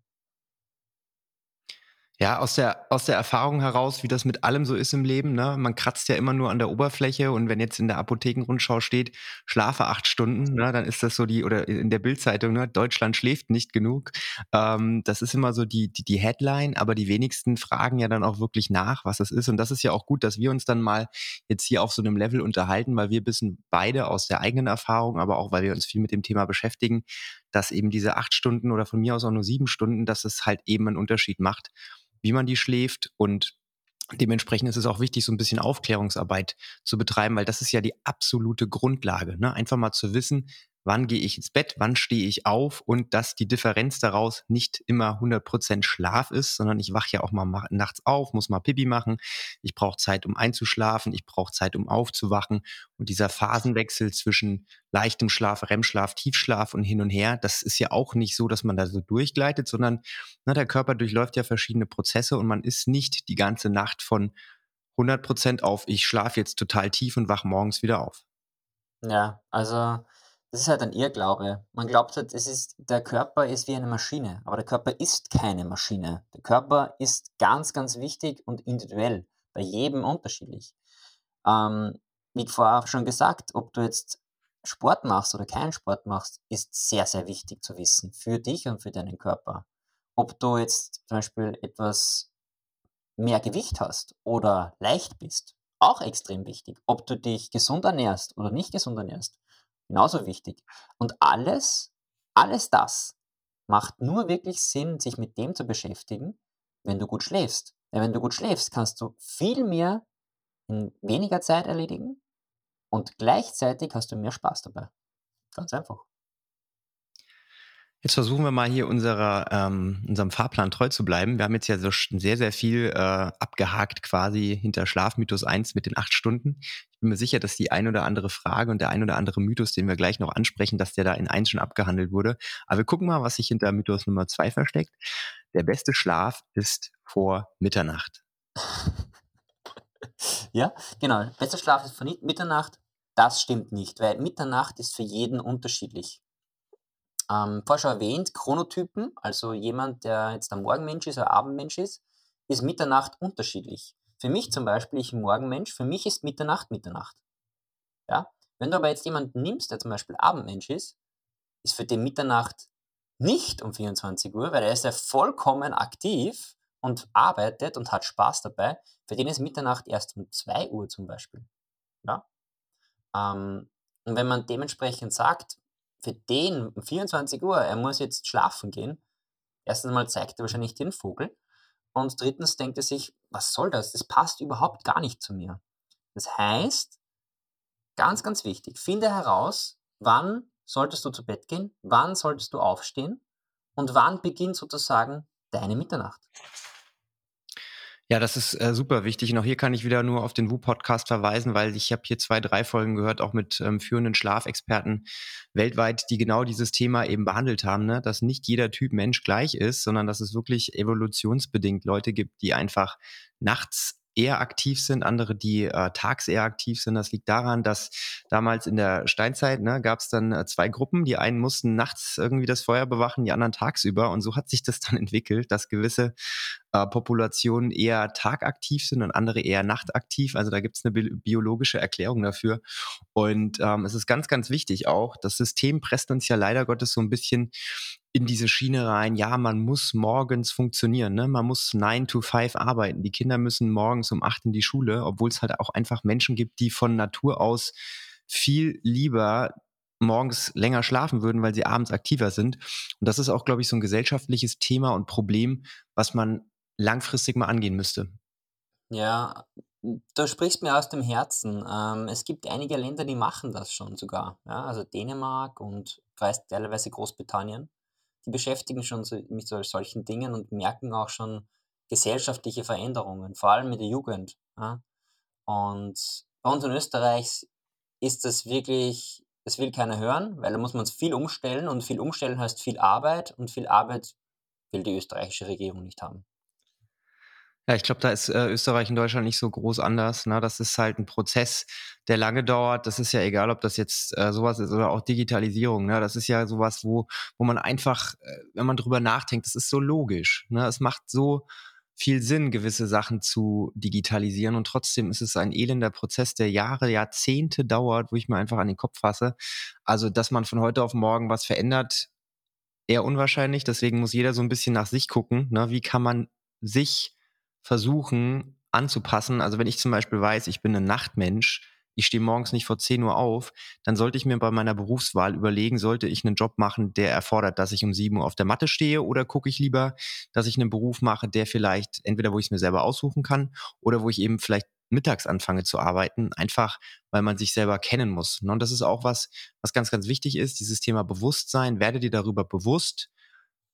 Ja, 2.19 2.38
aus 2.38 2.54
der, 2.56 2.86
aus 2.91 3.06
der 3.06 3.15
Erfahrung 3.15 3.60
heraus, 3.60 4.04
wie 4.04 4.08
das 4.08 4.23
mit 4.23 4.43
allem 4.43 4.65
so 4.65 4.76
ist 4.76 4.93
im 4.93 5.04
Leben, 5.04 5.34
ne? 5.34 5.56
Man 5.58 5.73
kratzt 5.73 6.08
ja 6.10 6.15
immer 6.15 6.32
nur 6.32 6.52
an 6.52 6.60
der 6.60 6.69
Oberfläche 6.69 7.32
und 7.32 7.49
wenn 7.49 7.60
jetzt 7.60 7.80
in 7.80 7.88
der 7.88 7.97
Apothekenrundschau 7.97 8.82
steht, 8.82 9.17
schlafe 9.47 9.86
acht 9.88 10.08
Stunden, 10.08 10.43
ne, 10.54 10.71
dann 10.71 10.86
ist 10.86 11.02
das 11.02 11.15
so 11.15 11.26
die, 11.26 11.43
oder 11.43 11.67
in 11.67 11.89
der 11.89 11.97
Bildzeitung, 11.97 12.54
ne, 12.54 12.67
Deutschland 12.67 13.17
schläft 13.17 13.49
nicht 13.49 13.73
genug. 13.73 14.12
Ähm, 14.54 15.02
das 15.04 15.23
ist 15.23 15.34
immer 15.34 15.54
so 15.54 15.65
die, 15.65 15.91
die, 15.91 16.04
die 16.04 16.17
Headline, 16.17 16.78
aber 16.78 16.93
die 16.93 17.08
wenigsten 17.08 17.58
fragen 17.58 17.97
ja 17.97 18.08
dann 18.08 18.23
auch 18.23 18.39
wirklich 18.39 18.69
nach, 18.69 19.04
was 19.06 19.17
das 19.17 19.32
ist. 19.32 19.49
Und 19.49 19.58
das 19.58 19.71
ist 19.71 19.82
ja 19.82 19.91
auch 19.91 20.06
gut, 20.06 20.23
dass 20.23 20.38
wir 20.38 20.52
uns 20.52 20.65
dann 20.65 20.82
mal 20.82 21.08
jetzt 21.49 21.65
hier 21.65 21.82
auf 21.82 21.93
so 21.93 22.04
einem 22.04 22.15
Level 22.15 22.41
unterhalten, 22.41 22.95
weil 22.95 23.10
wir 23.10 23.26
wissen 23.26 23.63
beide 23.71 24.08
aus 24.08 24.28
der 24.28 24.39
eigenen 24.41 24.67
Erfahrung, 24.67 25.19
aber 25.19 25.38
auch 25.39 25.52
weil 25.52 25.63
wir 25.63 25.73
uns 25.73 25.86
viel 25.86 25.99
mit 26.02 26.12
dem 26.12 26.21
Thema 26.21 26.45
beschäftigen, 26.45 27.04
dass 27.54 27.72
eben 27.72 27.89
diese 27.89 28.18
acht 28.18 28.34
Stunden 28.34 28.72
oder 28.72 28.86
von 28.86 29.00
mir 29.00 29.16
aus 29.16 29.24
auch 29.24 29.32
nur 29.32 29.44
sieben 29.44 29.68
Stunden, 29.68 30.06
dass 30.06 30.26
es 30.26 30.46
halt 30.46 30.60
eben 30.66 30.88
einen 30.88 30.98
Unterschied 30.98 31.39
macht 31.39 31.70
wie 32.24 32.32
man 32.32 32.48
die 32.48 32.58
schläft 32.58 33.12
und 33.18 33.56
Dementsprechend 34.12 34.68
ist 34.68 34.76
es 34.76 34.86
auch 34.86 35.00
wichtig, 35.00 35.24
so 35.24 35.32
ein 35.32 35.38
bisschen 35.38 35.60
Aufklärungsarbeit 35.60 36.58
zu 36.84 36.98
betreiben, 36.98 37.38
weil 37.38 37.46
das 37.46 37.62
ist 37.62 37.72
ja 37.72 37.80
die 37.80 37.94
absolute 38.04 38.68
Grundlage. 38.68 39.39
Ne? 39.39 39.54
Einfach 39.54 39.78
mal 39.78 39.94
zu 39.94 40.13
wissen, 40.13 40.50
wann 40.84 41.08
gehe 41.08 41.19
ich 41.19 41.38
ins 41.38 41.50
Bett, 41.50 41.76
wann 41.78 41.96
stehe 41.96 42.28
ich 42.28 42.46
auf 42.46 42.82
und 42.82 43.13
dass 43.13 43.36
die 43.36 43.48
Differenz 43.48 44.00
daraus 44.00 44.43
nicht 44.48 44.84
immer 44.86 45.19
100% 45.22 45.84
Schlaf 45.84 46.32
ist, 46.32 46.56
sondern 46.56 46.80
ich 46.80 46.93
wache 46.93 47.10
ja 47.12 47.22
auch 47.22 47.32
mal 47.32 47.46
nachts 47.69 48.02
auf, 48.06 48.34
muss 48.34 48.50
mal 48.50 48.60
Pipi 48.60 48.86
machen, 48.86 49.17
ich 49.62 49.76
brauche 49.76 49.98
Zeit, 49.98 50.26
um 50.26 50.36
einzuschlafen, 50.36 51.13
ich 51.13 51.26
brauche 51.26 51.52
Zeit, 51.52 51.76
um 51.76 51.88
aufzuwachen 51.88 52.62
und 52.98 53.10
dieser 53.10 53.30
Phasenwechsel 53.30 54.12
zwischen 54.12 54.67
leichtem 54.91 55.30
Schlaf, 55.30 55.69
REM-Schlaf, 55.69 56.15
Tiefschlaf 56.15 56.74
und 56.74 56.84
hin 56.84 57.02
und 57.02 57.10
her, 57.10 57.38
das 57.38 57.62
ist 57.62 57.80
ja 57.80 57.91
auch 57.91 58.15
nicht 58.15 58.36
so, 58.36 58.48
dass 58.48 58.63
man 58.63 58.78
da 58.78 58.86
so 58.86 59.02
durchgleitet, 59.02 59.67
sondern 59.67 60.02
na, 60.46 60.54
der 60.54 60.65
Körper 60.65 60.96
durchläuft 60.96 61.36
ja 61.36 61.43
verschiedene 61.43 61.86
Prozesse 61.86 62.38
und 62.38 62.48
man 62.48 62.63
ist 62.63 62.88
nicht 62.88 63.28
die 63.30 63.36
ganze 63.36 63.69
Nacht 63.69 64.02
von 64.02 64.34
100% 64.98 65.62
auf, 65.62 65.84
ich 65.88 66.06
schlafe 66.06 66.39
jetzt 66.39 66.60
total 66.60 66.89
tief 66.89 67.17
und 67.17 67.28
wach 67.30 67.43
morgens 67.43 67.82
wieder 67.82 68.00
auf. 68.00 68.24
Ja, 69.02 69.41
also 69.50 70.06
das 70.54 70.62
ist 70.62 70.68
halt 70.68 70.84
ein 70.84 70.94
Irrglaube. 70.94 71.66
Man 71.72 71.88
glaubt 71.88 72.16
halt, 72.16 72.32
es 72.32 72.46
ist, 72.46 72.76
der 72.78 73.04
Körper 73.04 73.48
ist 73.48 73.68
wie 73.68 73.76
eine 73.76 73.88
Maschine, 73.88 74.39
aber 74.46 74.58
der 74.58 74.66
Körper 74.66 74.92
ist 75.00 75.32
keine 75.32 75.66
Maschine. 75.66 76.28
Der 76.36 76.44
Körper 76.44 76.94
ist 77.00 77.32
ganz, 77.39 77.74
ganz 77.74 77.98
wichtig 77.98 78.44
und 78.46 78.62
individuell, 78.62 79.26
bei 79.54 79.62
jedem 79.62 80.04
unterschiedlich. 80.04 80.76
Ähm, 81.44 82.00
wie 82.36 82.46
vorher 82.46 82.86
schon 82.86 83.04
gesagt, 83.04 83.56
ob 83.56 83.74
du 83.74 83.82
jetzt 83.82 84.22
Sport 84.63 85.06
machst 85.06 85.34
oder 85.34 85.48
keinen 85.48 85.72
Sport 85.72 86.06
machst, 86.06 86.39
ist 86.50 86.88
sehr, 86.88 87.08
sehr 87.08 87.26
wichtig 87.26 87.63
zu 87.63 87.76
wissen 87.80 88.13
für 88.13 88.38
dich 88.38 88.68
und 88.68 88.84
für 88.84 88.92
deinen 88.92 89.18
Körper. 89.18 89.66
Ob 90.16 90.39
du 90.39 90.58
jetzt 90.58 91.02
zum 91.08 91.18
Beispiel 91.18 91.58
etwas 91.63 92.30
mehr 93.18 93.39
Gewicht 93.39 93.80
hast 93.80 94.13
oder 94.24 94.76
leicht 94.78 95.18
bist, 95.18 95.56
auch 95.80 96.02
extrem 96.02 96.46
wichtig. 96.46 96.78
Ob 96.86 97.08
du 97.08 97.18
dich 97.18 97.50
gesund 97.50 97.86
ernährst 97.86 98.38
oder 98.38 98.52
nicht 98.52 98.72
gesund 98.72 99.00
ernährst, 99.00 99.39
Genauso 99.93 100.25
wichtig. 100.25 100.63
Und 100.97 101.13
alles, 101.19 101.93
alles 102.34 102.71
das 102.71 103.15
macht 103.69 104.01
nur 104.01 104.27
wirklich 104.27 104.60
Sinn, 104.60 104.99
sich 104.99 105.19
mit 105.19 105.38
dem 105.38 105.53
zu 105.53 105.65
beschäftigen, 105.65 106.39
wenn 106.84 106.97
du 106.97 107.06
gut 107.06 107.21
schläfst. 107.21 107.75
Denn 107.91 108.01
wenn 108.01 108.12
du 108.12 108.19
gut 108.19 108.34
schläfst, 108.34 108.71
kannst 108.71 108.99
du 109.01 109.13
viel 109.19 109.63
mehr 109.63 110.03
in 110.67 110.95
weniger 111.03 111.41
Zeit 111.41 111.67
erledigen 111.67 112.23
und 112.89 113.19
gleichzeitig 113.19 113.93
hast 113.93 114.12
du 114.12 114.15
mehr 114.15 114.32
Spaß 114.32 114.63
dabei. 114.63 114.89
Ganz 115.53 115.73
einfach. 115.73 115.99
Jetzt 118.04 118.16
versuchen 118.16 118.44
wir 118.44 118.52
mal 118.52 118.70
hier 118.70 118.89
unserer, 118.89 119.48
ähm, 119.50 120.04
unserem 120.06 120.30
Fahrplan 120.30 120.72
treu 120.72 120.89
zu 120.89 121.06
bleiben. 121.06 121.38
Wir 121.38 121.46
haben 121.46 121.54
jetzt 121.54 121.68
ja 121.68 121.78
so 121.80 121.89
sehr, 121.89 122.36
sehr 122.36 122.52
viel 122.52 122.92
äh, 122.94 122.98
abgehakt 122.98 124.04
quasi 124.04 124.60
hinter 124.62 124.86
Schlafmythos 124.86 125.46
1 125.46 125.74
mit 125.74 125.86
den 125.86 125.96
acht 125.96 126.13
Stunden. 126.13 126.58
Ich 126.60 127.00
bin 127.00 127.08
mir 127.08 127.16
sicher, 127.16 127.39
dass 127.39 127.56
die 127.56 127.72
ein 127.72 127.88
oder 127.88 128.04
andere 128.04 128.30
Frage 128.30 128.72
und 128.72 128.82
der 128.82 128.89
ein 128.89 129.04
oder 129.04 129.16
andere 129.16 129.39
Mythos, 129.39 129.72
den 129.72 129.88
wir 129.88 129.96
gleich 129.96 130.20
noch 130.20 130.36
ansprechen, 130.36 130.78
dass 130.78 130.92
der 130.92 131.06
da 131.06 131.13
in 131.13 131.30
1 131.30 131.50
schon 131.50 131.62
abgehandelt 131.62 132.12
wurde. 132.12 132.36
Aber 132.68 132.80
wir 132.80 132.86
gucken 132.86 133.08
mal, 133.08 133.22
was 133.22 133.38
sich 133.38 133.48
hinter 133.48 133.72
Mythos 133.72 134.06
Nummer 134.06 134.28
2 134.28 134.52
versteckt. 134.52 134.92
Der 135.54 135.63
beste 135.63 135.94
Schlaf 135.94 136.42
ist 136.56 136.92
vor 137.06 137.48
Mitternacht. 137.60 138.26
ja, 140.52 140.74
genau. 141.00 141.32
Bester 141.39 141.58
Schlaf 141.58 141.86
ist 141.86 141.96
vor 141.96 142.06
Mitternacht. 142.22 142.80
Das 143.16 143.42
stimmt 143.42 143.72
nicht, 143.72 144.02
weil 144.02 144.20
Mitternacht 144.20 144.78
ist 144.80 144.94
für 144.94 145.04
jeden 145.04 145.39
unterschiedlich. 145.39 146.20
Ähm, 147.34 147.63
vorher 147.65 147.80
schon 147.80 147.91
erwähnt, 147.91 148.34
Chronotypen, 148.34 149.12
also 149.15 149.54
jemand, 149.54 150.04
der 150.04 150.32
jetzt 150.34 150.52
ein 150.54 150.62
Morgenmensch 150.62 151.08
ist, 151.08 151.17
ein 151.17 151.24
Abendmensch 151.24 151.78
ist, 151.78 152.04
ist 152.48 152.62
Mitternacht 152.62 153.13
unterschiedlich. 153.19 153.96
Für 154.19 154.30
mich 154.30 154.52
zum 154.52 154.65
Beispiel, 154.65 155.00
ich 155.00 155.13
Morgenmensch, 155.13 155.74
für 155.74 155.86
mich 155.86 156.06
ist 156.06 156.24
Mitternacht 156.24 156.69
Mitternacht. 156.69 157.15
Ja? 158.10 158.32
Wenn 158.60 158.69
du 158.69 158.78
aber 158.78 158.89
jetzt 158.89 159.06
jemanden 159.06 159.41
nimmst, 159.41 159.72
der 159.72 159.80
zum 159.80 159.89
Beispiel 159.89 160.15
Abendmensch 160.19 160.69
ist, 160.69 160.98
ist 161.63 161.76
für 161.76 161.86
den 161.86 162.04
Mitternacht 162.04 162.69
nicht 163.17 163.62
um 163.62 163.74
24 163.74 164.34
Uhr, 164.36 164.52
weil 164.52 164.63
er 164.63 164.74
ist 164.74 164.84
ja 164.84 164.91
vollkommen 164.91 165.74
aktiv 165.74 166.56
und 166.82 167.08
arbeitet 167.13 167.78
und 167.78 167.91
hat 167.91 168.06
Spaß 168.06 168.41
dabei. 168.41 168.78
Für 169.08 169.15
den 169.15 169.28
ist 169.28 169.39
Mitternacht 169.39 169.88
erst 169.88 170.17
um 170.17 170.30
2 170.30 170.69
Uhr 170.69 170.88
zum 170.88 171.08
Beispiel. 171.08 171.46
Ja? 172.04 172.28
Ähm, 173.15 173.69
und 174.06 174.15
wenn 174.15 174.28
man 174.28 174.46
dementsprechend 174.46 175.13
sagt, 175.13 175.58
für 176.04 176.13
den 176.13 176.68
um 176.68 176.82
24 176.84 177.42
Uhr, 177.42 177.58
er 177.58 177.76
muss 177.76 178.00
jetzt 178.00 178.28
schlafen 178.28 178.72
gehen, 178.72 179.02
erstens 179.66 179.94
mal 179.94 180.08
zeigt 180.10 180.39
er 180.39 180.44
wahrscheinlich 180.44 180.76
den 180.76 180.92
Vogel 180.92 181.36
und 181.94 182.20
drittens 182.20 182.58
denkt 182.58 182.78
er 182.78 182.84
sich, 182.84 183.16
was 183.30 183.54
soll 183.54 183.72
das? 183.72 183.92
Das 183.92 184.04
passt 184.04 184.42
überhaupt 184.42 184.84
gar 184.84 185.00
nicht 185.00 185.22
zu 185.22 185.34
mir. 185.34 185.62
Das 186.13 186.38
heißt, 186.38 187.00
ganz, 187.96 188.24
ganz 188.24 188.44
wichtig, 188.44 188.78
finde 188.78 189.10
heraus, 189.10 189.80
wann 190.00 190.52
solltest 190.66 191.06
du 191.06 191.10
zu 191.12 191.26
Bett 191.26 191.48
gehen, 191.48 191.76
wann 191.82 192.16
solltest 192.16 192.54
du 192.54 192.60
aufstehen 192.60 193.24
und 193.76 193.94
wann 193.94 194.22
beginnt 194.22 194.56
sozusagen 194.56 195.28
deine 195.52 195.76
Mitternacht. 195.76 196.22
Ja, 198.13 198.19
das 198.19 198.38
ist 198.38 198.54
äh, 198.62 198.76
super 198.76 199.06
wichtig. 199.06 199.32
Und 199.32 199.39
auch 199.39 199.43
hier 199.43 199.56
kann 199.56 199.73
ich 199.73 199.86
wieder 199.86 200.04
nur 200.04 200.23
auf 200.23 200.36
den 200.36 200.52
Wu-Podcast 200.52 201.08
verweisen, 201.08 201.56
weil 201.56 201.76
ich 201.76 201.91
habe 201.91 202.04
hier 202.06 202.19
zwei, 202.19 202.39
drei 202.39 202.63
Folgen 202.63 202.93
gehört, 202.93 203.21
auch 203.21 203.34
mit 203.34 203.60
ähm, 203.60 203.80
führenden 203.80 204.13
Schlafexperten 204.13 205.06
weltweit, 205.56 206.04
die 206.12 206.19
genau 206.19 206.43
dieses 206.43 206.71
Thema 206.71 207.06
eben 207.06 207.26
behandelt 207.26 207.63
haben, 207.63 207.88
ne? 207.88 208.02
dass 208.04 208.21
nicht 208.21 208.47
jeder 208.47 208.69
Typ 208.69 208.93
Mensch 208.93 209.23
gleich 209.23 209.56
ist, 209.56 209.82
sondern 209.82 210.06
dass 210.06 210.21
es 210.21 210.36
wirklich 210.36 210.76
evolutionsbedingt 210.76 211.86
Leute 211.86 212.13
gibt, 212.13 212.39
die 212.43 212.54
einfach 212.54 212.99
nachts 213.39 214.03
eher 214.15 214.41
aktiv 214.41 214.82
sind, 214.82 215.04
andere, 215.04 215.36
die 215.36 215.65
äh, 215.65 215.89
tags 215.93 216.28
eher 216.28 216.43
aktiv 216.43 216.82
sind. 216.82 216.95
Das 216.95 217.12
liegt 217.12 217.28
daran, 217.30 217.63
dass 217.63 217.89
damals 218.30 218.67
in 218.67 218.76
der 218.76 219.08
Steinzeit 219.08 219.62
ne, 219.62 219.82
gab 219.82 219.99
es 219.99 220.10
dann 220.10 220.32
äh, 220.32 220.45
zwei 220.45 220.69
Gruppen. 220.69 221.06
Die 221.06 221.17
einen 221.17 221.39
mussten 221.39 221.76
nachts 221.76 222.17
irgendwie 222.17 222.45
das 222.45 222.62
Feuer 222.62 222.86
bewachen, 222.86 223.26
die 223.26 223.32
anderen 223.32 223.52
tagsüber. 223.52 224.12
Und 224.12 224.21
so 224.21 224.36
hat 224.36 224.49
sich 224.49 224.63
das 224.63 224.80
dann 224.80 224.97
entwickelt, 224.97 225.52
dass 225.52 225.69
gewisse 225.69 226.13
äh, 226.73 226.86
Populationen 226.88 227.71
eher 227.71 228.13
tagaktiv 228.13 228.86
sind 228.88 229.02
und 229.02 229.12
andere 229.12 229.41
eher 229.41 229.63
nachtaktiv. 229.63 230.36
Also 230.36 230.52
da 230.52 230.60
gibt 230.60 230.78
es 230.78 230.86
eine 230.86 230.91
bi 230.91 231.10
biologische 231.23 231.80
Erklärung 231.80 232.21
dafür. 232.21 232.62
Und 233.13 233.60
ähm, 233.60 233.86
es 233.86 233.93
ist 233.93 234.08
ganz, 234.08 234.28
ganz 234.28 234.49
wichtig 234.49 234.88
auch, 234.88 235.17
das 235.17 235.38
System 235.38 235.82
presst 235.82 236.12
uns 236.12 236.28
ja 236.28 236.36
leider 236.36 236.65
Gottes 236.65 236.91
so 236.91 237.02
ein 237.02 237.10
bisschen 237.10 237.52
in 238.13 238.28
diese 238.28 238.47
Schiene 238.47 238.88
rein, 238.88 239.15
ja, 239.15 239.38
man 239.39 239.60
muss 239.60 239.95
morgens 239.95 240.52
funktionieren, 240.52 241.15
ne? 241.15 241.28
man 241.28 241.47
muss 241.47 241.73
9 241.73 242.08
to 242.08 242.21
5 242.21 242.56
arbeiten. 242.56 243.02
Die 243.02 243.12
Kinder 243.12 243.39
müssen 243.39 243.71
morgens 243.71 244.12
um 244.12 244.21
8 244.21 244.45
in 244.45 244.54
die 244.54 244.62
Schule, 244.62 245.04
obwohl 245.04 245.30
es 245.30 245.41
halt 245.41 245.60
auch 245.60 245.71
einfach 245.71 246.04
Menschen 246.04 246.36
gibt, 246.36 246.60
die 246.60 246.69
von 246.69 246.95
Natur 246.95 247.41
aus 247.41 247.73
viel 248.28 248.80
lieber 248.84 249.56
morgens 249.99 250.52
länger 250.54 250.84
schlafen 250.84 251.23
würden, 251.23 251.41
weil 251.41 251.56
sie 251.56 251.65
abends 251.65 251.91
aktiver 251.91 252.30
sind. 252.30 252.58
Und 252.99 253.08
das 253.08 253.17
ist 253.17 253.30
auch, 253.30 253.45
glaube 253.45 253.62
ich, 253.62 253.67
so 253.67 253.76
ein 253.76 253.82
gesellschaftliches 253.82 254.60
Thema 254.60 254.91
und 254.91 255.08
Problem, 255.08 255.63
was 255.95 256.13
man 256.13 256.41
langfristig 256.78 257.36
mal 257.36 257.45
angehen 257.47 257.76
müsste. 257.76 258.12
Ja, 258.89 259.45
du 259.82 260.28
sprichst 260.28 260.62
mir 260.62 260.78
aus 260.78 260.89
dem 260.89 261.02
Herzen. 261.02 261.65
Ähm, 261.67 262.08
es 262.10 262.26
gibt 262.26 262.47
einige 262.47 262.78
Länder, 262.78 263.06
die 263.06 263.15
machen 263.15 263.54
das 263.54 263.73
schon 263.73 263.95
sogar. 263.95 264.39
Ja, 264.45 264.65
also 264.65 264.84
Dänemark 264.84 265.60
und 265.60 265.99
teilweise 266.15 266.91
Großbritannien 266.91 267.69
die 268.25 268.31
beschäftigen 268.31 268.83
schon 268.83 269.03
so, 269.03 269.21
mit 269.29 269.47
so, 269.47 269.62
solchen 269.63 270.05
Dingen 270.05 270.33
und 270.33 270.51
merken 270.51 270.93
auch 270.93 271.09
schon 271.09 271.47
gesellschaftliche 271.89 272.63
Veränderungen, 272.63 273.36
vor 273.36 273.51
allem 273.51 273.69
mit 273.69 273.79
der 273.79 273.88
Jugend. 273.88 274.38
Ja? 274.57 274.81
Und 275.45 276.25
bei 276.41 276.51
uns 276.51 276.63
in 276.63 276.71
Österreich 276.71 277.47
ist 278.01 278.25
das 278.25 278.45
wirklich, 278.45 279.23
das 279.45 279.57
will 279.59 279.71
keiner 279.71 279.97
hören, 279.97 280.41
weil 280.41 280.51
da 280.51 280.57
muss 280.57 280.73
man 280.73 280.86
viel 280.86 281.13
umstellen 281.13 281.67
und 281.67 281.83
viel 281.83 281.99
umstellen 281.99 282.39
heißt 282.39 282.62
viel 282.62 282.77
Arbeit 282.79 283.31
und 283.38 283.51
viel 283.51 283.67
Arbeit 283.67 284.15
will 284.71 284.83
die 284.83 284.97
österreichische 284.97 285.47
Regierung 285.47 285.83
nicht 285.83 286.01
haben. 286.01 286.25
Ja, 287.67 287.76
ich 287.76 287.84
glaube, 287.84 288.02
da 288.02 288.12
ist 288.12 288.28
äh, 288.28 288.47
Österreich 288.49 288.89
und 288.89 288.97
Deutschland 288.97 289.26
nicht 289.26 289.38
so 289.38 289.49
groß 289.49 289.80
anders. 289.80 290.26
Ne? 290.26 290.41
Das 290.41 290.60
ist 290.60 290.78
halt 290.78 290.99
ein 290.99 291.06
Prozess, 291.06 291.65
der 292.10 292.17
lange 292.17 292.43
dauert. 292.43 292.88
Das 292.88 292.99
ist 292.99 293.13
ja 293.13 293.21
egal, 293.21 293.49
ob 293.49 293.62
das 293.62 293.78
jetzt 293.78 294.17
äh, 294.17 294.34
sowas 294.34 294.60
ist 294.60 294.71
oder 294.71 294.89
auch 294.89 294.99
Digitalisierung. 294.99 295.86
Ne? 295.86 296.02
Das 296.02 296.17
ist 296.17 296.28
ja 296.28 296.45
sowas, 296.45 296.84
wo, 296.84 297.08
wo 297.38 297.45
man 297.45 297.58
einfach, 297.58 298.15
äh, 298.15 298.38
wenn 298.54 298.65
man 298.65 298.76
drüber 298.76 298.99
nachdenkt, 298.99 299.45
das 299.45 299.56
ist 299.56 299.69
so 299.69 299.80
logisch. 299.80 300.45
Ne? 300.49 300.67
Es 300.67 300.82
macht 300.82 301.04
so 301.08 301.47
viel 301.95 302.21
Sinn, 302.21 302.52
gewisse 302.52 302.86
Sachen 302.86 303.21
zu 303.21 303.71
digitalisieren. 303.76 304.56
Und 304.56 304.67
trotzdem 304.67 305.10
ist 305.10 305.21
es 305.21 305.38
ein 305.38 305.54
elender 305.54 305.89
Prozess, 305.89 306.34
der 306.34 306.52
Jahre, 306.52 306.89
Jahrzehnte 306.89 307.63
dauert, 307.63 308.12
wo 308.12 308.17
ich 308.17 308.28
mir 308.28 308.38
einfach 308.38 308.58
an 308.58 308.67
den 308.67 308.78
Kopf 308.78 308.99
fasse. 308.99 309.36
Also, 309.86 310.10
dass 310.10 310.32
man 310.32 310.43
von 310.43 310.60
heute 310.60 310.84
auf 310.84 310.93
morgen 310.93 311.30
was 311.30 311.45
verändert, 311.45 312.10
eher 312.88 313.06
unwahrscheinlich. 313.06 313.63
Deswegen 313.63 314.02
muss 314.02 314.12
jeder 314.12 314.34
so 314.34 314.41
ein 314.41 314.49
bisschen 314.49 314.73
nach 314.73 314.88
sich 314.88 315.08
gucken. 315.08 315.47
Ne? 315.52 315.69
Wie 315.69 315.82
kann 315.82 316.02
man 316.02 316.28
sich 316.62 317.12
versuchen 317.63 318.60
anzupassen. 318.71 319.41
Also 319.41 319.58
wenn 319.58 319.67
ich 319.67 319.80
zum 319.80 319.91
Beispiel 319.91 320.21
weiß, 320.21 320.47
ich 320.47 320.62
bin 320.62 320.76
ein 320.76 320.84
Nachtmensch, 320.84 321.69
ich 321.95 322.08
stehe 322.08 322.21
morgens 322.21 322.54
nicht 322.54 322.65
vor 322.65 322.78
10 322.78 323.04
Uhr 323.04 323.15
auf, 323.15 323.54
dann 323.84 323.95
sollte 323.95 324.17
ich 324.17 324.26
mir 324.26 324.38
bei 324.39 324.52
meiner 324.52 324.73
Berufswahl 324.73 325.36
überlegen, 325.36 325.78
sollte 325.78 326.08
ich 326.08 326.26
einen 326.26 326.36
Job 326.36 326.58
machen, 326.58 326.93
der 326.93 327.12
erfordert, 327.12 327.60
dass 327.60 327.71
ich 327.71 327.84
um 327.84 327.93
7 327.93 328.17
Uhr 328.17 328.26
auf 328.26 328.36
der 328.36 328.45
Matte 328.45 328.67
stehe 328.67 329.04
oder 329.04 329.26
gucke 329.26 329.49
ich 329.49 329.60
lieber, 329.60 329.95
dass 330.32 330.47
ich 330.47 330.58
einen 330.58 330.69
Beruf 330.69 331.02
mache, 331.02 331.28
der 331.28 331.45
vielleicht 331.45 331.99
entweder, 332.04 332.34
wo 332.34 332.39
ich 332.39 332.47
es 332.47 332.52
mir 332.52 332.60
selber 332.60 332.84
aussuchen 332.84 333.21
kann 333.21 333.54
oder 333.80 334.02
wo 334.02 334.10
ich 334.10 334.19
eben 334.19 334.39
vielleicht 334.39 334.67
mittags 334.89 335.28
anfange 335.28 335.63
zu 335.63 335.80
arbeiten, 335.80 336.32
einfach 336.34 336.80
weil 337.12 337.21
man 337.21 337.38
sich 337.38 337.54
selber 337.54 337.80
kennen 337.80 338.10
muss. 338.10 338.41
Ne? 338.41 338.52
Und 338.52 338.60
das 338.60 338.71
ist 338.71 338.82
auch 338.82 339.04
was, 339.04 339.30
was 339.62 339.73
ganz, 339.73 339.91
ganz 339.91 340.08
wichtig 340.08 340.38
ist, 340.38 340.60
dieses 340.60 340.80
Thema 340.80 341.04
Bewusstsein. 341.04 341.80
Werde 341.80 341.99
dir 341.99 342.12
darüber 342.12 342.43
bewusst, 342.43 343.10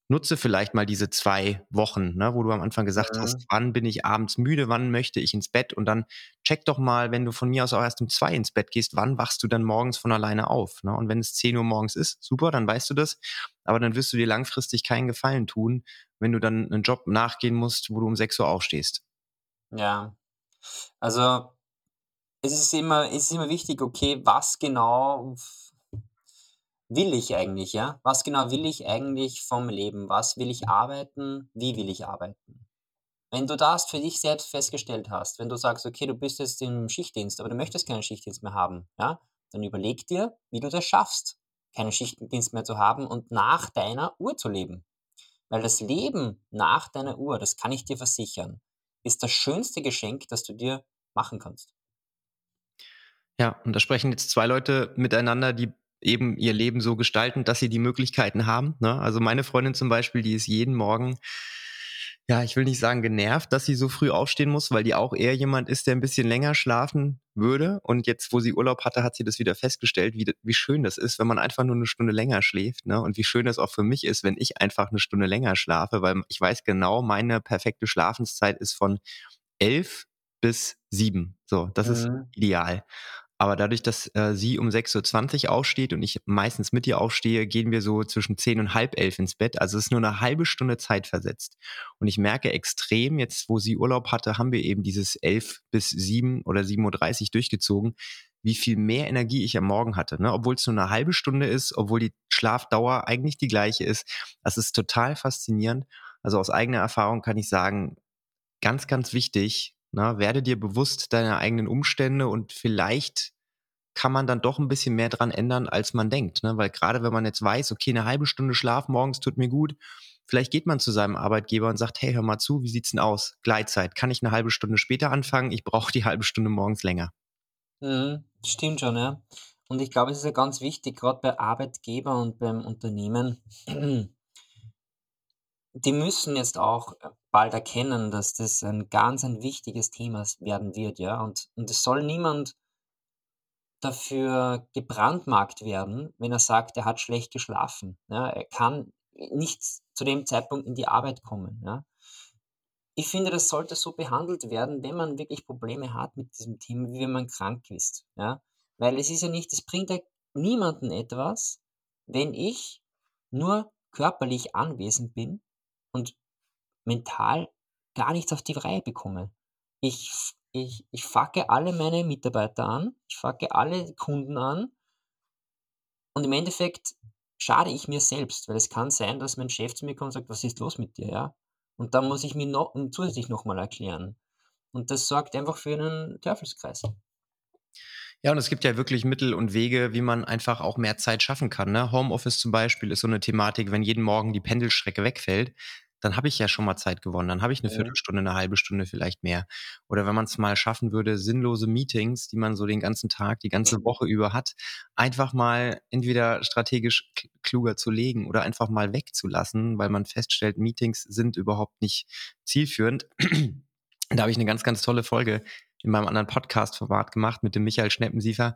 nutze 0.10 0.38
vielleicht 0.38 0.74
mal 0.74 0.88
diese 0.88 1.10
zwei 1.10 1.66
Wochen, 1.70 2.16
ne, 2.18 2.34
wo 2.34 2.44
du 2.44 2.52
am 2.52 2.62
Anfang 2.62 2.86
gesagt 2.86 3.16
ja. 3.16 3.22
hast, 3.22 3.46
wann 3.50 3.74
bin 3.74 3.86
ich 3.86 4.06
abends 4.06 4.38
müde, 4.38 4.68
wann 4.68 4.90
möchte 4.90 5.20
ich 5.20 5.34
ins 5.34 5.48
Bett 5.48 5.72
und 5.72 5.86
dann 5.86 6.06
check 6.44 6.66
doch 6.66 6.80
mal, 6.80 7.12
wenn 7.12 7.26
du 7.26 7.32
von 7.32 7.50
mir 7.50 7.64
aus 7.64 7.74
auch 7.74 7.82
erst 7.82 8.02
um 8.02 8.10
zwei 8.10 8.34
ins 8.34 8.52
Bett 8.52 8.72
gehst, 8.72 8.96
wann 8.96 9.18
wachst 9.20 9.44
du 9.44 9.48
dann 9.48 9.64
morgens 9.64 9.98
von 9.98 10.12
alleine 10.12 10.50
auf? 10.50 10.84
Ne? 10.84 10.96
Und 10.96 11.08
wenn 11.10 11.20
es 11.20 11.36
10 11.36 11.56
Uhr 11.56 11.64
morgens 11.64 11.96
ist, 11.96 12.18
super, 12.24 12.50
dann 12.50 12.68
weißt 12.68 12.90
du 12.90 12.96
das, 12.96 13.20
aber 13.64 13.80
dann 13.80 13.94
wirst 13.96 14.12
du 14.12 14.18
dir 14.18 14.28
langfristig 14.28 14.84
keinen 14.84 15.08
Gefallen 15.08 15.46
tun, 15.46 15.84
wenn 16.20 16.32
du 16.32 16.40
dann 16.40 16.72
einen 16.72 16.84
Job 16.84 17.06
nachgehen 17.06 17.56
musst, 17.56 17.92
wo 17.92 18.00
du 18.00 18.08
um 18.08 18.16
6 18.16 18.40
Uhr 18.40 18.48
aufstehst. 18.48 19.04
Ja, 19.72 20.16
also 21.00 21.54
es 22.42 22.54
ist 22.54 22.74
immer, 22.74 23.08
es 23.12 23.24
ist 23.26 23.32
immer 23.32 23.50
wichtig, 23.50 23.82
okay, 23.82 24.22
was 24.24 24.58
genau 24.58 25.36
will 26.90 27.14
ich 27.14 27.36
eigentlich, 27.36 27.74
ja? 27.74 28.00
Was 28.04 28.24
genau 28.24 28.52
will 28.52 28.66
ich 28.66 28.88
eigentlich 28.88 29.44
vom 29.44 29.70
Leben? 29.70 30.10
Was 30.10 30.38
will 30.38 30.50
ich 30.50 30.68
arbeiten? 30.68 31.50
Wie 31.54 31.76
will 31.76 31.90
ich 31.90 32.06
arbeiten? 32.06 32.68
Wenn 33.32 33.46
du 33.46 33.56
das 33.56 33.86
für 33.86 34.00
dich 34.00 34.20
selbst 34.20 34.50
festgestellt 34.50 35.10
hast, 35.12 35.38
wenn 35.38 35.50
du 35.50 35.56
sagst, 35.56 35.86
okay, 35.86 36.08
du 36.08 36.16
bist 36.16 36.40
jetzt 36.40 36.62
im 36.64 36.90
Schichtdienst, 36.90 37.40
aber 37.40 37.50
du 37.50 37.56
möchtest 37.56 37.88
keinen 37.88 38.02
Schichtdienst 38.02 38.42
mehr 38.42 38.56
haben, 38.56 38.88
ja, 38.98 39.22
dann 39.52 39.64
überleg 39.64 40.08
dir, 40.08 40.36
wie 40.50 40.60
du 40.60 40.70
das 40.70 40.84
schaffst, 40.84 41.40
keinen 41.76 41.92
Schichtdienst 41.92 42.54
mehr 42.54 42.64
zu 42.64 42.78
haben 42.78 43.06
und 43.06 43.30
nach 43.30 43.70
deiner 43.70 44.16
Uhr 44.20 44.36
zu 44.36 44.50
leben. 44.50 44.84
Weil 45.50 45.62
das 45.62 45.80
Leben 45.80 46.44
nach 46.50 46.88
deiner 46.90 47.20
Uhr, 47.20 47.38
das 47.38 47.56
kann 47.56 47.72
ich 47.72 47.86
dir 47.86 47.98
versichern, 47.98 48.62
ist 49.04 49.22
das 49.22 49.32
schönste 49.32 49.84
Geschenk, 49.84 50.28
das 50.30 50.44
du 50.44 50.54
dir 50.54 50.84
machen 51.14 51.38
kannst. 51.40 51.74
Ja, 53.40 53.62
und 53.64 53.74
da 53.74 53.80
sprechen 53.80 54.12
jetzt 54.12 54.32
zwei 54.32 54.48
Leute 54.48 54.94
miteinander, 54.98 55.54
die 55.54 55.72
eben 56.02 56.38
ihr 56.38 56.54
Leben 56.54 56.82
so 56.82 56.96
gestalten, 56.96 57.44
dass 57.44 57.60
sie 57.60 57.70
die 57.70 57.80
Möglichkeiten 57.80 58.46
haben. 58.46 58.76
Ne? 58.80 59.00
Also 59.00 59.20
meine 59.20 59.44
Freundin 59.44 59.74
zum 59.74 59.90
Beispiel, 59.90 60.22
die 60.22 60.34
ist 60.34 60.48
jeden 60.48 60.76
Morgen, 60.76 61.18
ja, 62.30 62.44
ich 62.44 62.56
will 62.56 62.64
nicht 62.64 62.80
sagen 62.80 63.02
genervt, 63.02 63.52
dass 63.52 63.66
sie 63.66 63.74
so 63.74 63.90
früh 63.90 64.12
aufstehen 64.12 64.52
muss, 64.52 64.70
weil 64.70 64.84
die 64.84 64.94
auch 64.94 65.16
eher 65.16 65.36
jemand 65.36 65.68
ist, 65.68 65.88
der 65.88 65.96
ein 65.96 66.00
bisschen 66.00 66.28
länger 66.28 66.54
schlafen 66.54 67.22
würde. 67.34 67.80
Und 67.82 68.06
jetzt, 68.06 68.32
wo 68.32 68.40
sie 68.40 68.54
Urlaub 68.54 68.86
hatte, 68.86 69.02
hat 69.02 69.16
sie 69.16 69.24
das 69.24 69.40
wieder 69.40 69.56
festgestellt, 69.56 70.14
wie, 70.14 70.32
wie 70.44 70.54
schön 70.54 70.84
das 70.84 71.00
ist, 71.00 71.18
wenn 71.18 71.26
man 71.26 71.40
einfach 71.40 71.64
nur 71.64 71.76
eine 71.76 71.88
Stunde 71.88 72.14
länger 72.14 72.44
schläft. 72.44 72.86
Ne? 72.86 73.02
Und 73.02 73.18
wie 73.18 73.24
schön 73.24 73.48
das 73.48 73.58
auch 73.58 73.72
für 73.72 73.82
mich 73.82 74.04
ist, 74.04 74.24
wenn 74.24 74.36
ich 74.38 74.62
einfach 74.62 74.92
eine 74.92 75.00
Stunde 75.00 75.26
länger 75.26 75.56
schlafe, 75.56 76.04
weil 76.04 76.22
ich 76.28 76.40
weiß 76.40 76.64
genau, 76.64 77.02
meine 77.02 77.42
perfekte 77.42 77.88
Schlafenszeit 77.88 78.60
ist 78.60 78.74
von 78.74 79.00
elf 79.58 80.06
bis 80.40 80.78
sieben. 80.92 81.36
So, 81.48 81.72
das 81.74 81.88
mhm. 81.88 81.94
ist 81.94 82.10
ideal. 82.36 82.86
Aber 83.42 83.56
dadurch, 83.56 83.82
dass 83.82 84.14
äh, 84.16 84.36
sie 84.36 84.60
um 84.60 84.68
6.20 84.68 85.46
Uhr 85.46 85.52
aufsteht 85.54 85.94
und 85.94 86.04
ich 86.04 86.20
meistens 86.26 86.74
mit 86.74 86.86
ihr 86.86 87.00
aufstehe, 87.00 87.48
gehen 87.48 87.72
wir 87.72 87.82
so 87.82 88.04
zwischen 88.04 88.38
10 88.38 88.60
und 88.60 88.74
halb 88.74 89.00
elf 89.00 89.18
ins 89.18 89.34
Bett. 89.34 89.62
Also 89.62 89.78
es 89.78 89.86
ist 89.86 89.92
nur 89.92 90.00
eine 90.00 90.20
halbe 90.20 90.46
Stunde 90.46 90.76
Zeit 90.76 91.08
versetzt. 91.08 91.58
Und 92.00 92.10
ich 92.10 92.18
merke 92.18 92.52
extrem, 92.52 93.18
jetzt 93.18 93.48
wo 93.48 93.58
sie 93.58 93.78
Urlaub 93.78 94.12
hatte, 94.12 94.38
haben 94.38 94.52
wir 94.52 94.62
eben 94.62 94.84
dieses 94.84 95.16
11 95.16 95.62
bis 95.72 95.90
7 95.90 96.42
oder 96.44 96.62
7.30 96.62 97.22
Uhr 97.22 97.28
durchgezogen, 97.32 97.96
wie 98.44 98.56
viel 98.56 98.76
mehr 98.76 99.08
Energie 99.08 99.46
ich 99.46 99.58
am 99.58 99.64
Morgen 99.64 99.96
hatte. 99.96 100.22
Ne? 100.22 100.34
Obwohl 100.34 100.56
es 100.56 100.68
nur 100.68 100.78
eine 100.78 100.90
halbe 100.90 101.14
Stunde 101.14 101.48
ist, 101.48 101.78
obwohl 101.78 102.02
die 102.02 102.14
Schlafdauer 102.28 103.08
eigentlich 103.08 103.38
die 103.38 103.48
gleiche 103.48 103.86
ist. 103.86 104.06
Das 104.44 104.58
ist 104.58 104.74
total 104.76 105.16
faszinierend. 105.16 105.86
Also 106.24 106.40
aus 106.40 106.50
eigener 106.50 106.80
Erfahrung 106.80 107.22
kann 107.22 107.38
ich 107.38 107.48
sagen, 107.48 107.96
ganz, 108.62 108.88
ganz 108.88 109.14
wichtig, 109.14 109.76
na, 109.92 110.18
werde 110.18 110.44
dir 110.44 110.60
bewusst 110.60 111.14
deiner 111.14 111.40
eigenen 111.40 111.68
Umstände 111.68 112.28
und 112.28 112.54
vielleicht 112.54 113.34
kann 113.96 114.12
man 114.12 114.28
dann 114.28 114.42
doch 114.42 114.60
ein 114.60 114.68
bisschen 114.68 114.96
mehr 114.96 115.10
dran 115.10 115.32
ändern, 115.32 115.68
als 115.68 115.94
man 115.94 116.10
denkt. 116.10 116.44
Ne? 116.44 116.58
Weil 116.58 116.70
gerade 116.70 117.04
wenn 117.04 117.12
man 117.12 117.26
jetzt 117.26 117.42
weiß, 117.42 117.72
okay, 117.72 117.90
eine 117.90 118.06
halbe 118.06 118.26
Stunde 118.26 118.54
Schlaf 118.54 118.88
morgens 118.88 119.20
tut 119.20 119.38
mir 119.38 119.50
gut, 119.50 119.76
vielleicht 120.26 120.52
geht 120.52 120.68
man 120.68 120.80
zu 120.80 120.92
seinem 120.92 121.16
Arbeitgeber 121.16 121.68
und 121.70 121.78
sagt, 121.78 122.02
hey, 122.02 122.14
hör 122.14 122.22
mal 122.22 122.38
zu, 122.38 122.62
wie 122.62 122.70
sieht's 122.70 122.92
denn 122.92 123.00
aus? 123.00 123.38
Gleitzeit, 123.44 123.96
kann 123.96 124.12
ich 124.12 124.24
eine 124.24 124.32
halbe 124.32 124.52
Stunde 124.52 124.78
später 124.78 125.12
anfangen? 125.12 125.52
Ich 125.52 125.64
brauche 125.64 125.92
die 125.92 126.06
halbe 126.06 126.24
Stunde 126.24 126.50
morgens 126.50 126.84
länger. 126.84 127.12
Mhm, 127.82 128.24
stimmt 128.46 128.80
schon, 128.80 128.96
ja. 128.96 129.22
Und 129.68 129.82
ich 129.82 129.92
glaube, 129.92 130.12
es 130.12 130.20
ist 130.20 130.24
ja 130.24 130.32
ganz 130.32 130.62
wichtig, 130.62 130.98
gerade 130.98 131.20
bei 131.22 131.40
Arbeitgeber 131.40 132.20
und 132.22 132.40
beim 132.40 132.66
Unternehmen, 132.66 133.44
die 135.74 135.92
müssen 135.92 136.36
jetzt 136.36 136.58
auch 136.58 136.94
bald 137.32 137.54
erkennen, 137.54 138.12
dass 138.12 138.34
das 138.34 138.64
ein 138.64 138.90
ganz 138.90 139.24
ein 139.24 139.42
wichtiges 139.42 139.92
Thema 139.92 140.24
werden 140.40 140.76
wird, 140.76 141.00
ja. 141.00 141.22
Und, 141.22 141.50
und 141.56 141.70
es 141.70 141.84
soll 141.84 142.04
niemand 142.04 142.56
dafür 143.82 144.68
gebrandmarkt 144.74 145.64
werden, 145.64 146.14
wenn 146.18 146.32
er 146.32 146.40
sagt, 146.40 146.76
er 146.78 146.86
hat 146.86 147.00
schlecht 147.00 147.32
geschlafen. 147.32 147.98
Ja. 148.08 148.28
Er 148.30 148.46
kann 148.46 148.92
nicht 149.14 149.62
zu 149.94 150.04
dem 150.04 150.26
Zeitpunkt 150.26 150.68
in 150.68 150.76
die 150.76 150.88
Arbeit 150.88 151.24
kommen. 151.24 151.62
Ja. 151.64 151.86
Ich 152.96 153.08
finde, 153.08 153.32
das 153.32 153.48
sollte 153.48 153.76
so 153.76 153.94
behandelt 153.94 154.50
werden, 154.50 154.84
wenn 154.84 154.96
man 154.96 155.18
wirklich 155.18 155.46
Probleme 155.46 155.94
hat 155.94 156.18
mit 156.18 156.38
diesem 156.38 156.60
Thema, 156.60 156.90
wie 156.92 157.00
wenn 157.00 157.12
man 157.12 157.28
krank 157.28 157.70
ist. 157.70 158.06
Ja. 158.16 158.42
Weil 158.78 158.98
es 158.98 159.10
ist 159.10 159.22
ja 159.22 159.30
nicht, 159.30 159.54
es 159.54 159.62
bringt 159.62 159.90
ja 159.90 160.00
niemanden 160.34 160.92
etwas, 160.92 161.62
wenn 162.06 162.34
ich 162.34 162.82
nur 163.32 163.72
körperlich 163.92 164.56
anwesend 164.56 165.14
bin 165.14 165.42
und 165.92 166.16
mental 166.86 167.50
gar 167.96 168.14
nichts 168.14 168.34
auf 168.34 168.42
die 168.42 168.54
Reihe 168.54 168.82
bekomme. 168.82 169.32
Ich, 169.82 170.34
ich, 170.52 170.86
ich 170.92 171.06
facke 171.06 171.50
alle 171.50 171.74
meine 171.74 172.04
Mitarbeiter 172.04 172.66
an, 172.66 172.96
ich 173.08 173.18
facke 173.18 173.52
alle 173.52 173.94
Kunden 173.96 174.38
an 174.38 174.72
und 176.14 176.24
im 176.24 176.34
Endeffekt 176.34 176.96
schade 177.38 177.72
ich 177.72 177.88
mir 177.88 178.02
selbst, 178.02 178.48
weil 178.48 178.58
es 178.58 178.70
kann 178.70 178.92
sein, 178.92 179.20
dass 179.20 179.38
mein 179.38 179.50
Chef 179.50 179.74
zu 179.74 179.86
mir 179.86 179.96
kommt 179.96 180.10
und 180.10 180.12
sagt, 180.14 180.30
was 180.30 180.44
ist 180.44 180.60
los 180.60 180.78
mit 180.78 180.98
dir, 180.98 181.08
ja? 181.08 181.36
Und 181.78 181.94
dann 181.94 182.08
muss 182.08 182.26
ich 182.26 182.36
mir 182.36 182.46
noch, 182.46 182.76
zusätzlich 182.92 183.30
nochmal 183.30 183.58
erklären. 183.58 184.18
Und 184.72 184.92
das 184.92 185.08
sorgt 185.08 185.36
einfach 185.36 185.56
für 185.56 185.74
einen 185.74 186.20
Teufelskreis. 186.20 186.84
Ja, 188.22 188.32
und 188.34 188.38
es 188.38 188.50
gibt 188.50 188.66
ja 188.66 188.76
wirklich 188.76 189.06
Mittel 189.06 189.34
und 189.34 189.54
Wege, 189.54 189.94
wie 189.94 190.02
man 190.02 190.26
einfach 190.26 190.60
auch 190.60 190.78
mehr 190.78 190.98
Zeit 190.98 191.24
schaffen 191.24 191.50
kann. 191.50 191.72
Ne? 191.72 191.92
Homeoffice 191.94 192.38
zum 192.38 192.52
Beispiel 192.52 192.92
ist 192.92 193.00
so 193.00 193.08
eine 193.08 193.22
Thematik, 193.22 193.72
wenn 193.72 193.82
jeden 193.82 194.04
Morgen 194.04 194.34
die 194.34 194.42
Pendelstrecke 194.42 195.04
wegfällt, 195.06 195.54
dann 196.02 196.16
habe 196.16 196.28
ich 196.28 196.40
ja 196.40 196.48
schon 196.48 196.66
mal 196.66 196.76
Zeit 196.76 197.02
gewonnen. 197.02 197.28
Dann 197.28 197.42
habe 197.42 197.54
ich 197.54 197.64
eine 197.64 197.72
Viertelstunde, 197.72 198.20
eine 198.20 198.34
halbe 198.34 198.58
Stunde 198.58 198.86
vielleicht 198.86 199.24
mehr. 199.24 199.48
Oder 199.88 200.06
wenn 200.06 200.16
man 200.16 200.26
es 200.26 200.38
mal 200.38 200.56
schaffen 200.56 200.92
würde, 200.92 201.18
sinnlose 201.18 201.68
Meetings, 201.68 202.28
die 202.28 202.38
man 202.38 202.56
so 202.56 202.66
den 202.66 202.80
ganzen 202.80 203.10
Tag, 203.10 203.40
die 203.42 203.50
ganze 203.50 203.84
Woche 203.84 204.06
über 204.06 204.34
hat, 204.34 204.54
einfach 204.96 205.34
mal 205.34 205.82
entweder 205.90 206.44
strategisch 206.44 207.12
kluger 207.42 207.76
zu 207.76 207.92
legen 207.92 208.28
oder 208.28 208.44
einfach 208.44 208.70
mal 208.70 208.94
wegzulassen, 208.94 209.78
weil 209.78 209.90
man 209.90 210.06
feststellt, 210.06 210.58
Meetings 210.58 211.04
sind 211.04 211.38
überhaupt 211.38 211.82
nicht 211.82 212.06
zielführend. 212.46 213.08
da 214.10 214.22
habe 214.22 214.32
ich 214.32 214.38
eine 214.38 214.46
ganz, 214.46 214.64
ganz 214.64 214.82
tolle 214.82 215.04
Folge 215.04 215.44
in 215.84 215.92
meinem 215.92 216.08
anderen 216.08 216.28
Podcast-Format 216.28 217.12
gemacht 217.12 217.44
mit 217.44 217.56
dem 217.56 217.64
Michael 217.64 217.92
Schneppensiefer. 217.92 218.56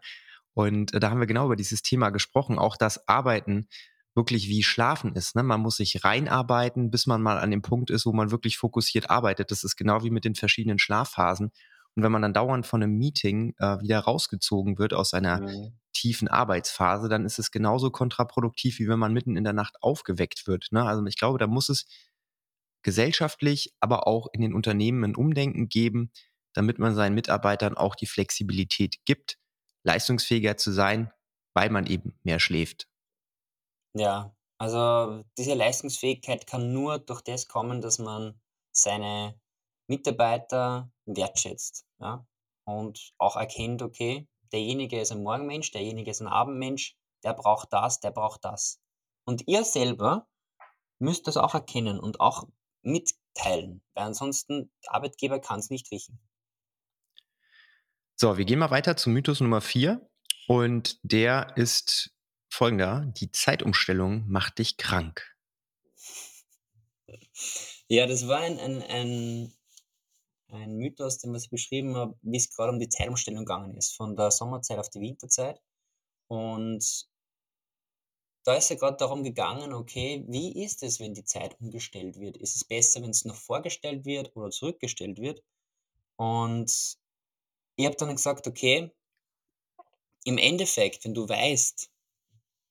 Und 0.54 0.94
äh, 0.94 1.00
da 1.00 1.10
haben 1.10 1.20
wir 1.20 1.28
genau 1.28 1.46
über 1.46 1.56
dieses 1.56 1.82
Thema 1.82 2.10
gesprochen, 2.10 2.60
auch 2.60 2.78
das 2.78 3.08
Arbeiten 3.08 3.68
wirklich 4.16 4.48
wie 4.48 4.64
Schlafen 4.64 5.16
ist. 5.16 5.36
Ne? 5.36 5.44
Man 5.44 5.62
muss 5.62 5.78
sich 5.78 6.04
reinarbeiten, 6.04 6.92
bis 6.92 7.08
man 7.08 7.22
mal 7.22 7.40
an 7.40 7.52
dem 7.52 7.62
Punkt 7.62 7.90
ist, 7.90 8.06
wo 8.06 8.14
man 8.14 8.32
wirklich 8.32 8.58
fokussiert 8.58 9.10
arbeitet. 9.10 9.52
Das 9.52 9.64
ist 9.64 9.76
genau 9.76 10.04
wie 10.04 10.12
mit 10.12 10.26
den 10.26 10.36
verschiedenen 10.36 10.78
Schlafphasen. 10.78 11.52
Und 11.96 12.04
wenn 12.04 12.12
man 12.12 12.22
dann 12.22 12.34
dauernd 12.34 12.66
von 12.66 12.82
einem 12.82 12.98
Meeting 12.98 13.54
äh, 13.60 13.80
wieder 13.80 14.00
rausgezogen 14.00 14.78
wird 14.78 14.94
aus 14.94 15.14
einer 15.14 15.42
mhm. 15.42 15.80
tiefen 15.94 16.28
Arbeitsphase, 16.28 17.10
dann 17.10 17.26
ist 17.26 17.40
es 17.40 17.52
genauso 17.52 17.92
kontraproduktiv, 17.92 18.80
wie 18.80 18.88
wenn 18.88 19.00
man 19.00 19.14
mitten 19.14 19.36
in 19.36 19.44
der 19.44 19.54
Nacht 19.54 19.76
aufgeweckt 19.82 20.48
wird. 20.48 20.68
Ne? 20.72 20.84
Also 20.84 21.04
ich 21.06 21.18
glaube, 21.18 21.40
da 21.40 21.48
muss 21.48 21.70
es 21.70 21.86
gesellschaftlich, 22.84 23.74
aber 23.80 24.08
auch 24.08 24.28
in 24.34 24.42
den 24.42 24.54
Unternehmen 24.54 25.04
ein 25.04 25.16
Umdenken 25.16 25.70
geben, 25.70 26.12
damit 26.54 26.80
man 26.80 26.96
seinen 26.96 27.16
Mitarbeitern 27.16 27.76
auch 27.76 27.96
die 27.96 28.06
Flexibilität 28.06 29.04
gibt, 29.06 29.38
leistungsfähiger 29.84 30.58
zu 30.58 30.72
sein, 30.72 31.12
weil 31.54 31.70
man 31.70 31.86
eben 31.86 32.18
mehr 32.24 32.40
schläft. 32.40 32.88
Ja, 33.96 34.36
also 34.58 35.24
diese 35.38 35.54
Leistungsfähigkeit 35.54 36.48
kann 36.48 36.74
nur 36.74 37.00
durch 37.00 37.22
das 37.22 37.48
kommen, 37.48 37.82
dass 37.82 38.00
man 38.00 38.40
seine 38.72 39.40
Mitarbeiter 39.88 40.92
wertschätzt, 41.06 41.86
ja? 42.00 42.26
Und 42.66 43.14
auch 43.18 43.36
erkennt, 43.36 43.82
okay, 43.82 44.28
derjenige 44.54 45.00
ist 45.00 45.12
ein 45.12 45.22
Morgenmensch, 45.22 45.72
derjenige 45.72 46.12
ist 46.12 46.22
ein 46.22 46.28
Abendmensch, 46.28 46.96
der 47.24 47.34
braucht 47.34 47.74
das, 47.74 48.00
der 48.00 48.12
braucht 48.12 48.46
das. 48.46 48.80
Und 49.26 49.48
ihr 49.48 49.66
selber 49.66 50.28
müsst 51.00 51.28
das 51.28 51.38
auch 51.38 51.54
erkennen 51.54 52.00
und 52.00 52.22
auch 52.22 52.48
mitteilen, 52.82 53.84
weil 53.94 54.06
ansonsten 54.06 54.72
der 54.86 54.96
Arbeitgeber 54.96 55.40
kann 55.40 55.60
es 55.60 55.70
nicht 55.70 55.92
riechen. 55.92 56.20
So, 58.16 58.38
wir 58.38 58.46
gehen 58.46 58.60
mal 58.60 58.70
weiter 58.70 58.96
zu 58.96 59.10
Mythos 59.10 59.40
Nummer 59.40 59.60
4 59.60 60.08
und 60.48 61.00
der 61.02 61.58
ist 61.58 62.12
folgender. 62.50 63.12
Die 63.18 63.32
Zeitumstellung 63.32 64.30
macht 64.30 64.60
dich 64.60 64.78
krank. 64.78 65.36
Ja, 67.88 68.06
das 68.06 68.28
war 68.28 68.40
ein, 68.40 68.60
ein, 68.60 68.84
ein, 68.84 69.54
ein 70.50 70.78
Mythos, 70.78 71.18
den 71.18 71.34
ich 71.34 71.50
beschrieben 71.50 71.96
habe, 71.96 72.16
wie 72.22 72.38
es 72.38 72.50
gerade 72.50 72.72
um 72.72 72.80
die 72.80 72.90
Zeitumstellung 72.90 73.46
gegangen 73.46 73.76
ist, 73.78 73.96
von 73.96 74.16
der 74.16 74.30
Sommerzeit 74.30 74.78
auf 74.78 74.90
die 74.90 75.02
Winterzeit. 75.02 75.60
Und 76.28 77.08
da 78.44 78.56
ist 78.56 78.70
ja 78.70 78.76
gerade 78.76 78.98
darum 78.98 79.24
gegangen, 79.24 79.74
okay, 79.74 80.24
wie 80.28 80.64
ist 80.64 80.84
es, 80.84 81.00
wenn 81.00 81.14
die 81.16 81.24
Zeit 81.24 81.60
umgestellt 81.60 82.20
wird? 82.20 82.38
Ist 82.38 82.56
es 82.56 82.64
besser, 82.64 83.02
wenn 83.02 83.10
es 83.10 83.26
noch 83.26 83.36
vorgestellt 83.36 84.06
wird 84.06 84.36
oder 84.36 84.52
zurückgestellt 84.52 85.20
wird? 85.20 85.44
Und 86.16 86.98
ich 87.76 87.86
habe 87.86 87.96
dann 87.96 88.16
gesagt, 88.16 88.48
okay, 88.48 88.92
im 90.26 90.38
Endeffekt, 90.38 91.04
wenn 91.06 91.14
du 91.14 91.28
weißt, 91.28 91.92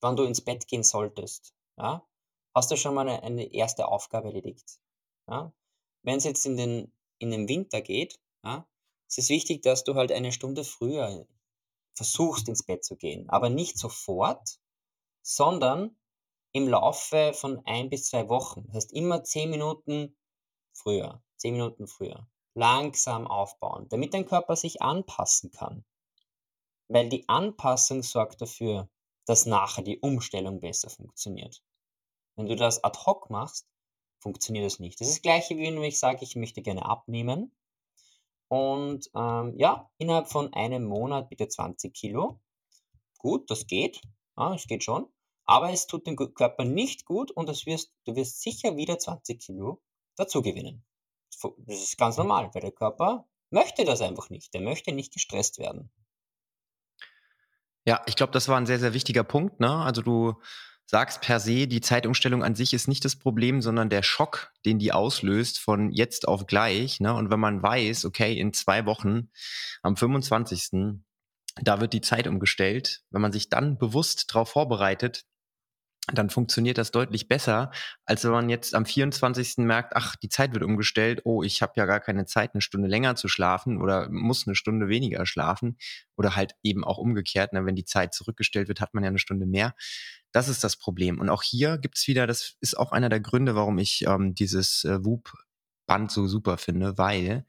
wann 0.01 0.17
du 0.17 0.25
ins 0.25 0.41
Bett 0.41 0.67
gehen 0.69 0.83
solltest, 0.83 1.55
ja, 1.77 2.07
hast 2.55 2.71
du 2.71 2.77
schon 2.77 2.95
mal 2.95 3.09
eine, 3.09 3.23
eine 3.23 3.53
erste 3.53 3.89
Aufgabe 3.89 4.29
erledigt. 4.29 4.81
Ja? 5.29 5.53
Wenn 6.03 6.19
es 6.19 6.25
jetzt 6.25 6.47
in 6.47 6.57
den, 6.57 6.93
in 7.19 7.31
den 7.31 7.49
Winter 7.49 7.81
geht, 7.81 8.19
ja, 8.45 8.67
ist 9.09 9.19
es 9.19 9.29
wichtig, 9.29 9.63
dass 9.63 9.85
du 9.85 9.95
halt 9.95 10.13
eine 10.13 10.33
Stunde 10.33 10.65
früher 10.65 11.27
versuchst, 11.95 12.49
ins 12.49 12.63
Bett 12.63 12.85
zu 12.85 12.97
gehen. 12.97 13.29
Aber 13.29 13.51
nicht 13.51 13.79
sofort, 13.79 14.59
sondern 15.23 15.97
im 16.53 16.69
Laufe 16.69 17.33
von 17.35 17.65
ein 17.67 17.91
bis 17.91 18.09
zwei 18.09 18.29
Wochen. 18.29 18.67
Das 18.67 18.77
heißt 18.77 18.93
immer 18.93 19.23
zehn 19.25 19.51
Minuten 19.51 20.17
früher, 20.73 21.23
zehn 21.37 21.53
Minuten 21.53 21.87
früher. 21.87 22.27
Langsam 22.55 23.27
aufbauen, 23.27 23.89
damit 23.89 24.15
dein 24.15 24.27
Körper 24.27 24.57
sich 24.57 24.83
anpassen 24.83 25.53
kann. 25.53 25.85
Weil 26.89 27.09
die 27.09 27.29
Anpassung 27.29 28.03
sorgt 28.03 28.41
dafür, 28.43 28.89
dass 29.27 29.47
nachher 29.47 29.83
die 29.83 29.99
Umstellung 30.01 30.61
besser 30.61 30.91
funktioniert. 30.91 31.63
Wenn 32.37 32.47
du 32.47 32.57
das 32.57 32.83
ad 32.85 32.99
hoc 33.07 33.31
machst, 33.31 33.67
funktioniert 34.19 34.65
das 34.67 34.79
nicht. 34.79 35.01
Das 35.01 35.09
ist 35.09 35.17
das 35.17 35.23
gleiche, 35.23 35.57
wie 35.57 35.65
wenn 35.65 35.83
ich 35.83 35.99
sage, 35.99 36.23
ich 36.23 36.37
möchte 36.37 36.63
gerne 36.63 36.85
abnehmen. 36.85 37.55
Und 38.49 39.11
ähm, 39.15 39.55
ja, 39.59 39.91
innerhalb 39.99 40.29
von 40.29 40.53
einem 40.53 40.85
Monat 40.85 41.31
bitte 41.31 41.49
20 41.49 41.95
Kilo. 41.95 42.41
Gut, 43.19 43.51
das 43.51 43.67
geht. 43.67 44.01
Ja, 44.37 44.55
es 44.55 44.67
geht 44.67 44.85
schon. 44.85 45.09
Aber 45.45 45.71
es 45.71 45.87
tut 45.87 46.07
dem 46.07 46.17
Körper 46.17 46.65
nicht 46.65 47.05
gut 47.05 47.31
und 47.31 47.49
wirst, 47.67 47.93
du 48.05 48.15
wirst 48.15 48.43
sicher 48.43 48.77
wieder 48.77 48.99
20 48.99 49.41
Kilo 49.41 49.81
dazu 50.17 50.43
gewinnen. 50.43 50.85
Das 51.41 51.83
ist 51.83 51.99
ganz 51.99 52.17
normal, 52.17 52.51
weil 52.53 52.63
der 52.63 52.73
Körper 52.73 53.27
möchte 53.51 53.85
das 53.85 54.01
einfach 54.01 54.31
nicht. 54.31 54.55
Der 54.55 54.61
möchte 54.61 54.93
nicht 54.93 55.13
gestresst 55.13 55.59
werden. 55.59 55.91
Ja, 57.85 58.03
ich 58.07 58.17
glaube, 58.17 58.33
das 58.33 58.49
war 58.49 58.57
ein 58.59 58.67
sehr, 58.67 58.79
sehr 58.79 58.95
wichtiger 58.95 59.25
Punkt. 59.25 59.61
Ne? 59.61 59.71
Also 59.71 60.03
du 60.03 60.41
sagst 60.87 61.21
per 61.21 61.41
se, 61.41 61.67
die 61.67 61.81
Zeitumstellung 61.81 62.45
an 62.45 62.55
sich 62.55 62.75
ist 62.75 62.87
nicht 62.87 63.05
das 63.05 63.17
Problem, 63.17 63.63
sondern 63.63 63.89
der 63.89 64.03
Schock, 64.03 64.53
den 64.65 64.79
die 64.79 64.93
auslöst 64.93 65.59
von 65.59 65.91
jetzt 65.91 66.29
auf 66.29 66.47
gleich. 66.47 67.01
Ne? 67.01 67.15
Und 67.15 67.31
wenn 67.31 67.41
man 67.41 67.63
weiß, 67.63 68.05
okay, 68.05 68.39
in 68.39 68.53
zwei 68.53 68.87
Wochen, 68.87 69.31
am 69.83 69.97
25. 69.97 71.01
Da 71.57 71.81
wird 71.81 71.93
die 71.93 72.01
Zeit 72.01 72.27
umgestellt. 72.27 73.03
Wenn 73.11 73.21
man 73.21 73.33
sich 73.33 73.49
dann 73.49 73.79
bewusst 73.79 74.31
darauf 74.31 74.51
vorbereitet, 74.51 75.25
dann 76.09 76.31
funktioniert 76.31 76.79
das 76.79 76.91
deutlich 76.91 77.29
besser, 77.29 77.71
als 78.05 78.25
wenn 78.25 78.33
man 78.33 78.49
jetzt 78.49 78.75
am 78.75 78.85
24. 78.85 79.59
merkt, 79.59 79.95
ach, 79.95 80.17
die 80.17 80.29
Zeit 80.29 80.53
wird 80.53 80.65
umgestellt, 80.65 81.23
oh, 81.25 81.45
ich 81.45 81.63
habe 81.63 81.75
ja 81.77 81.87
gar 81.87 82.01
keine 82.01 82.27
Zeit, 82.27 82.55
eine 82.55 82.61
Stunde 82.61 82.89
länger 82.89 83.15
zu 83.15 83.29
schlafen 83.29 83.81
oder 83.81 84.09
muss 84.11 84.47
eine 84.47 84.57
Stunde 84.57 84.89
weniger 84.89 85.27
schlafen 85.27 85.79
oder 86.17 86.35
halt 86.35 86.55
eben 86.65 86.83
auch 86.83 86.99
umgekehrt, 86.99 87.53
ne, 87.53 87.65
wenn 87.67 87.77
die 87.77 87.85
Zeit 87.85 88.15
zurückgestellt 88.15 88.67
wird, 88.67 88.81
hat 88.81 88.95
man 88.95 89.05
ja 89.05 89.11
eine 89.11 89.21
Stunde 89.21 89.47
mehr. 89.47 89.75
Das 90.33 90.49
ist 90.49 90.65
das 90.65 90.77
Problem. 90.77 91.21
Und 91.21 91.29
auch 91.29 91.43
hier 91.45 91.79
gibt's 91.79 92.09
wieder, 92.09 92.27
das 92.27 92.57
ist 92.61 92.77
auch 92.77 92.91
einer 92.91 93.09
der 93.09 93.21
Gründe, 93.21 93.55
warum 93.55 93.79
ich 93.79 94.05
ähm, 94.07 94.35
dieses 94.35 94.83
äh, 94.85 95.05
WUP-Band 95.05 96.11
so 96.11 96.27
super 96.27 96.59
finde, 96.59 96.99
weil 96.99 97.45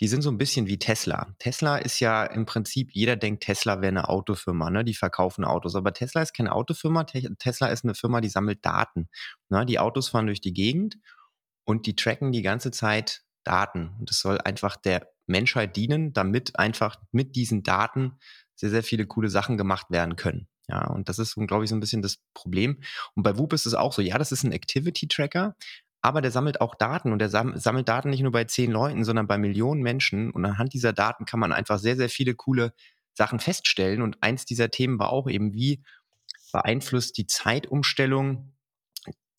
die 0.00 0.08
sind 0.08 0.22
so 0.22 0.30
ein 0.30 0.38
bisschen 0.38 0.66
wie 0.66 0.78
Tesla. 0.78 1.34
Tesla 1.38 1.76
ist 1.76 2.00
ja 2.00 2.24
im 2.24 2.44
Prinzip, 2.44 2.90
jeder 2.92 3.16
denkt, 3.16 3.44
Tesla 3.44 3.80
wäre 3.80 3.88
eine 3.88 4.08
Autofirma, 4.08 4.70
ne? 4.70 4.84
Die 4.84 4.94
verkaufen 4.94 5.44
Autos. 5.44 5.76
Aber 5.76 5.92
Tesla 5.92 6.22
ist 6.22 6.34
keine 6.34 6.52
Autofirma. 6.52 7.04
Tesla 7.04 7.68
ist 7.68 7.84
eine 7.84 7.94
Firma, 7.94 8.20
die 8.20 8.28
sammelt 8.28 8.64
Daten. 8.64 9.08
Ne? 9.48 9.64
Die 9.64 9.78
Autos 9.78 10.08
fahren 10.08 10.26
durch 10.26 10.40
die 10.40 10.54
Gegend 10.54 10.96
und 11.64 11.86
die 11.86 11.94
tracken 11.94 12.32
die 12.32 12.42
ganze 12.42 12.70
Zeit 12.70 13.22
Daten. 13.44 13.94
Und 13.98 14.10
das 14.10 14.18
soll 14.18 14.38
einfach 14.38 14.76
der 14.76 15.08
Menschheit 15.26 15.76
dienen, 15.76 16.12
damit 16.12 16.58
einfach 16.58 16.96
mit 17.12 17.36
diesen 17.36 17.62
Daten 17.62 18.18
sehr, 18.54 18.70
sehr 18.70 18.82
viele 18.82 19.06
coole 19.06 19.28
Sachen 19.28 19.56
gemacht 19.56 19.86
werden 19.90 20.16
können. 20.16 20.48
Ja, 20.68 20.86
und 20.88 21.08
das 21.08 21.18
ist, 21.18 21.34
glaube 21.34 21.64
ich, 21.64 21.70
so 21.70 21.76
ein 21.76 21.80
bisschen 21.80 22.02
das 22.02 22.18
Problem. 22.34 22.80
Und 23.14 23.24
bei 23.24 23.36
Whoop 23.36 23.52
ist 23.52 23.66
es 23.66 23.74
auch 23.74 23.92
so, 23.92 24.00
ja, 24.02 24.18
das 24.18 24.32
ist 24.32 24.44
ein 24.44 24.52
Activity 24.52 25.08
Tracker, 25.08 25.56
aber 26.02 26.20
der 26.20 26.32
sammelt 26.32 26.60
auch 26.60 26.74
Daten 26.74 27.12
und 27.12 27.20
der 27.20 27.28
sammelt 27.28 27.88
Daten 27.88 28.10
nicht 28.10 28.22
nur 28.22 28.32
bei 28.32 28.44
zehn 28.44 28.72
Leuten, 28.72 29.04
sondern 29.04 29.28
bei 29.28 29.38
Millionen 29.38 29.82
Menschen. 29.82 30.32
Und 30.32 30.44
anhand 30.44 30.74
dieser 30.74 30.92
Daten 30.92 31.24
kann 31.24 31.38
man 31.38 31.52
einfach 31.52 31.78
sehr, 31.78 31.96
sehr 31.96 32.08
viele 32.08 32.34
coole 32.34 32.74
Sachen 33.14 33.38
feststellen. 33.38 34.02
Und 34.02 34.20
eins 34.20 34.44
dieser 34.44 34.70
Themen 34.70 34.98
war 34.98 35.10
auch 35.10 35.28
eben, 35.30 35.52
wie 35.52 35.84
beeinflusst 36.52 37.16
die 37.18 37.26
Zeitumstellung 37.28 38.52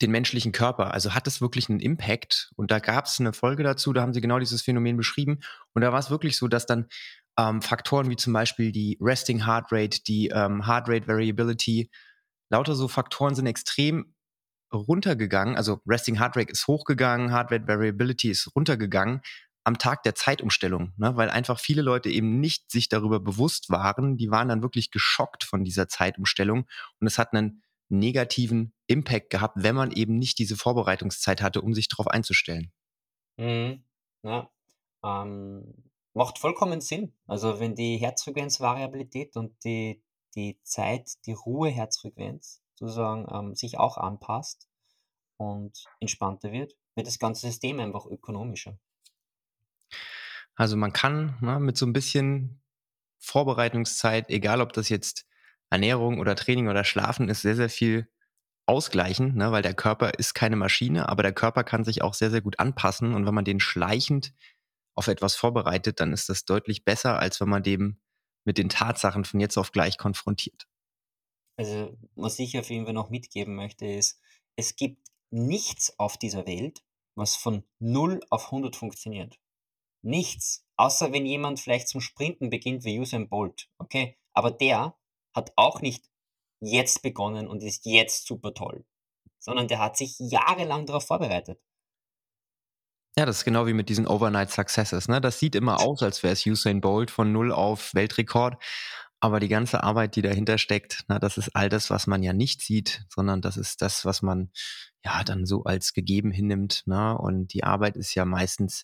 den 0.02 0.12
menschlichen 0.12 0.54
Körper? 0.54 0.94
Also 0.94 1.14
hat 1.14 1.28
es 1.28 1.42
wirklich 1.42 1.70
einen 1.70 1.82
Impact? 1.82 2.54
Und 2.56 2.72
da 2.72 2.80
gab 2.80 3.06
es 3.06 3.20
eine 3.20 3.34
Folge 3.34 3.64
dazu, 3.64 3.92
da 3.92 4.02
haben 4.02 4.14
sie 4.14 4.22
genau 4.22 4.40
dieses 4.40 4.62
Phänomen 4.62 4.96
beschrieben. 4.96 5.42
Und 5.74 5.82
da 5.82 5.92
war 5.92 6.00
es 6.00 6.10
wirklich 6.10 6.38
so, 6.38 6.48
dass 6.48 6.66
dann 6.66 6.88
ähm, 7.38 7.62
Faktoren 7.62 8.10
wie 8.10 8.16
zum 8.16 8.32
Beispiel 8.32 8.72
die 8.72 8.98
Resting 9.02 9.46
Heart 9.46 9.72
Rate, 9.72 10.04
die 10.08 10.30
ähm, 10.30 10.66
Heart 10.66 10.88
Rate 10.88 11.08
Variability, 11.10 11.90
lauter 12.50 12.76
so 12.76 12.88
Faktoren 12.88 13.36
sind 13.36 13.48
extrem 13.48 14.13
runtergegangen, 14.74 15.56
also 15.56 15.80
Resting 15.88 16.20
Heart 16.20 16.38
Rate 16.38 16.52
ist 16.52 16.68
hochgegangen, 16.68 17.32
Heart 17.32 17.52
Rate 17.52 17.68
Variability 17.68 18.30
ist 18.30 18.50
runtergegangen 18.56 19.22
am 19.64 19.78
Tag 19.78 20.04
der 20.04 20.16
Zeitumstellung, 20.16 20.94
ne? 20.98 21.16
weil 21.16 21.30
einfach 21.30 21.60
viele 21.60 21.82
Leute 21.82 22.10
eben 22.10 22.40
nicht 22.40 22.70
sich 22.70 22.90
darüber 22.90 23.20
bewusst 23.20 23.70
waren. 23.70 24.18
Die 24.18 24.30
waren 24.30 24.50
dann 24.50 24.62
wirklich 24.62 24.92
geschockt 24.92 25.44
von 25.44 25.64
dieser 25.64 25.88
Zeitumstellung 25.88 26.68
und 27.00 27.08
es 27.08 27.18
hat 27.18 27.34
einen 27.34 27.64
negativen 27.90 28.74
Impact 28.88 29.30
gehabt, 29.30 29.56
wenn 29.60 29.76
man 29.76 29.92
eben 29.92 30.18
nicht 30.18 30.40
diese 30.40 30.58
Vorbereitungszeit 30.58 31.42
hatte, 31.42 31.62
um 31.62 31.74
sich 31.74 31.88
darauf 31.88 32.08
einzustellen. 32.08 32.72
Mhm. 33.38 33.84
Ja, 34.24 34.50
ähm, 35.04 35.92
macht 36.14 36.40
vollkommen 36.40 36.82
Sinn. 36.82 37.14
Also 37.28 37.60
wenn 37.60 37.76
die 37.76 37.98
Herzfrequenzvariabilität 37.98 39.36
und 39.36 39.64
die, 39.64 40.02
die 40.36 40.60
Zeit, 40.64 41.26
die 41.26 41.34
Ruheherzfrequenz 41.34 42.63
sozusagen 42.84 43.28
ähm, 43.34 43.56
sich 43.56 43.78
auch 43.80 43.98
anpasst 43.98 44.68
und 45.38 45.86
entspannter 46.00 46.52
wird, 46.52 46.74
wird 46.96 47.08
das 47.08 47.20
ganze 47.20 47.48
System 47.48 47.80
einfach 47.80 48.06
ökonomischer. 48.06 48.78
Also 50.56 50.78
man 50.78 50.94
kann 50.94 51.38
ne, 51.42 51.60
mit 51.60 51.78
so 51.78 51.86
ein 51.86 51.94
bisschen 51.94 52.62
Vorbereitungszeit, 53.20 54.30
egal 54.30 54.62
ob 54.62 54.74
das 54.74 54.90
jetzt 54.90 55.26
Ernährung 55.70 56.20
oder 56.20 56.36
Training 56.36 56.68
oder 56.68 56.84
Schlafen 56.84 57.30
ist, 57.30 57.42
sehr, 57.42 57.56
sehr 57.56 57.70
viel 57.70 58.08
ausgleichen, 58.66 59.36
ne, 59.36 59.52
weil 59.52 59.62
der 59.62 59.74
Körper 59.74 60.12
ist 60.20 60.34
keine 60.36 60.56
Maschine, 60.56 61.10
aber 61.10 61.24
der 61.24 61.34
Körper 61.34 61.64
kann 61.64 61.84
sich 61.84 62.02
auch 62.02 62.14
sehr, 62.14 62.32
sehr 62.32 62.42
gut 62.42 62.60
anpassen. 62.60 63.16
Und 63.16 63.26
wenn 63.26 63.34
man 63.34 63.46
den 63.46 63.60
schleichend 63.60 64.34
auf 64.96 65.08
etwas 65.08 65.36
vorbereitet, 65.36 66.00
dann 66.00 66.14
ist 66.14 66.30
das 66.30 66.46
deutlich 66.46 66.86
besser, 66.86 67.18
als 67.18 67.42
wenn 67.42 67.50
man 67.50 67.64
dem 67.64 68.00
mit 68.46 68.58
den 68.58 68.70
Tatsachen 68.70 69.26
von 69.26 69.40
jetzt 69.40 69.58
auf 69.58 69.72
gleich 69.72 69.98
konfrontiert. 69.98 70.68
Also, 71.56 71.96
was 72.16 72.40
ich 72.40 72.58
auf 72.58 72.70
jeden 72.70 72.86
Fall 72.86 72.94
noch 72.94 73.10
mitgeben 73.10 73.56
möchte, 73.56 73.86
ist, 73.86 74.20
es 74.56 74.76
gibt 74.76 75.08
nichts 75.30 75.98
auf 76.00 76.18
dieser 76.18 76.46
Welt, 76.48 76.84
was 77.16 77.36
von 77.36 77.64
0 77.80 78.22
auf 78.30 78.46
100 78.46 78.76
funktioniert. 78.76 79.40
Nichts. 80.02 80.66
Außer 80.76 81.14
wenn 81.14 81.26
jemand 81.26 81.60
vielleicht 81.60 81.88
zum 81.88 82.02
Sprinten 82.02 82.50
beginnt 82.50 82.84
wie 82.84 83.00
Usain 83.00 83.30
Bolt. 83.30 83.70
Okay? 83.78 84.18
Aber 84.34 84.52
der 84.52 84.96
hat 85.34 85.54
auch 85.56 85.82
nicht 85.82 86.10
jetzt 86.60 87.02
begonnen 87.02 87.48
und 87.48 87.64
ist 87.64 87.86
jetzt 87.86 88.26
super 88.28 88.54
toll. 88.54 88.86
Sondern 89.40 89.68
der 89.68 89.80
hat 89.80 89.98
sich 89.98 90.16
jahrelang 90.20 90.86
darauf 90.86 91.06
vorbereitet. 91.06 91.60
Ja, 93.16 93.28
das 93.28 93.38
ist 93.38 93.46
genau 93.46 93.68
wie 93.68 93.74
mit 93.74 93.90
diesen 93.90 94.08
Overnight 94.08 94.50
Successes. 94.50 95.08
Ne? 95.08 95.22
Das 95.22 95.38
sieht 95.38 95.54
immer 95.54 95.82
aus, 95.82 96.02
als 96.02 96.24
wäre 96.24 96.34
es 96.34 96.46
Usain 96.46 96.82
Bolt 96.82 97.12
von 97.12 97.32
0 97.32 97.52
auf 97.52 97.94
Weltrekord. 97.94 98.62
Aber 99.24 99.40
die 99.40 99.48
ganze 99.48 99.84
Arbeit, 99.84 100.18
die 100.18 100.22
dahinter 100.22 100.58
steckt, 100.58 101.06
na, 101.08 101.18
das 101.18 101.38
ist 101.38 101.56
all 101.56 101.70
das, 101.70 101.90
was 101.90 102.08
man 102.08 102.24
ja 102.24 102.34
nicht 102.34 102.60
sieht, 102.60 103.06
sondern 103.08 103.42
das 103.42 103.56
ist 103.56 103.82
das, 103.82 104.04
was 104.04 104.22
man 104.22 104.52
ja 105.02 105.24
dann 105.24 105.46
so 105.46 105.64
als 105.64 105.94
gegeben 105.94 106.30
hinnimmt. 106.30 106.84
Na? 106.88 107.14
Und 107.14 107.54
die 107.54 107.64
Arbeit 107.64 107.96
ist 107.96 108.16
ja 108.16 108.26
meistens 108.26 108.84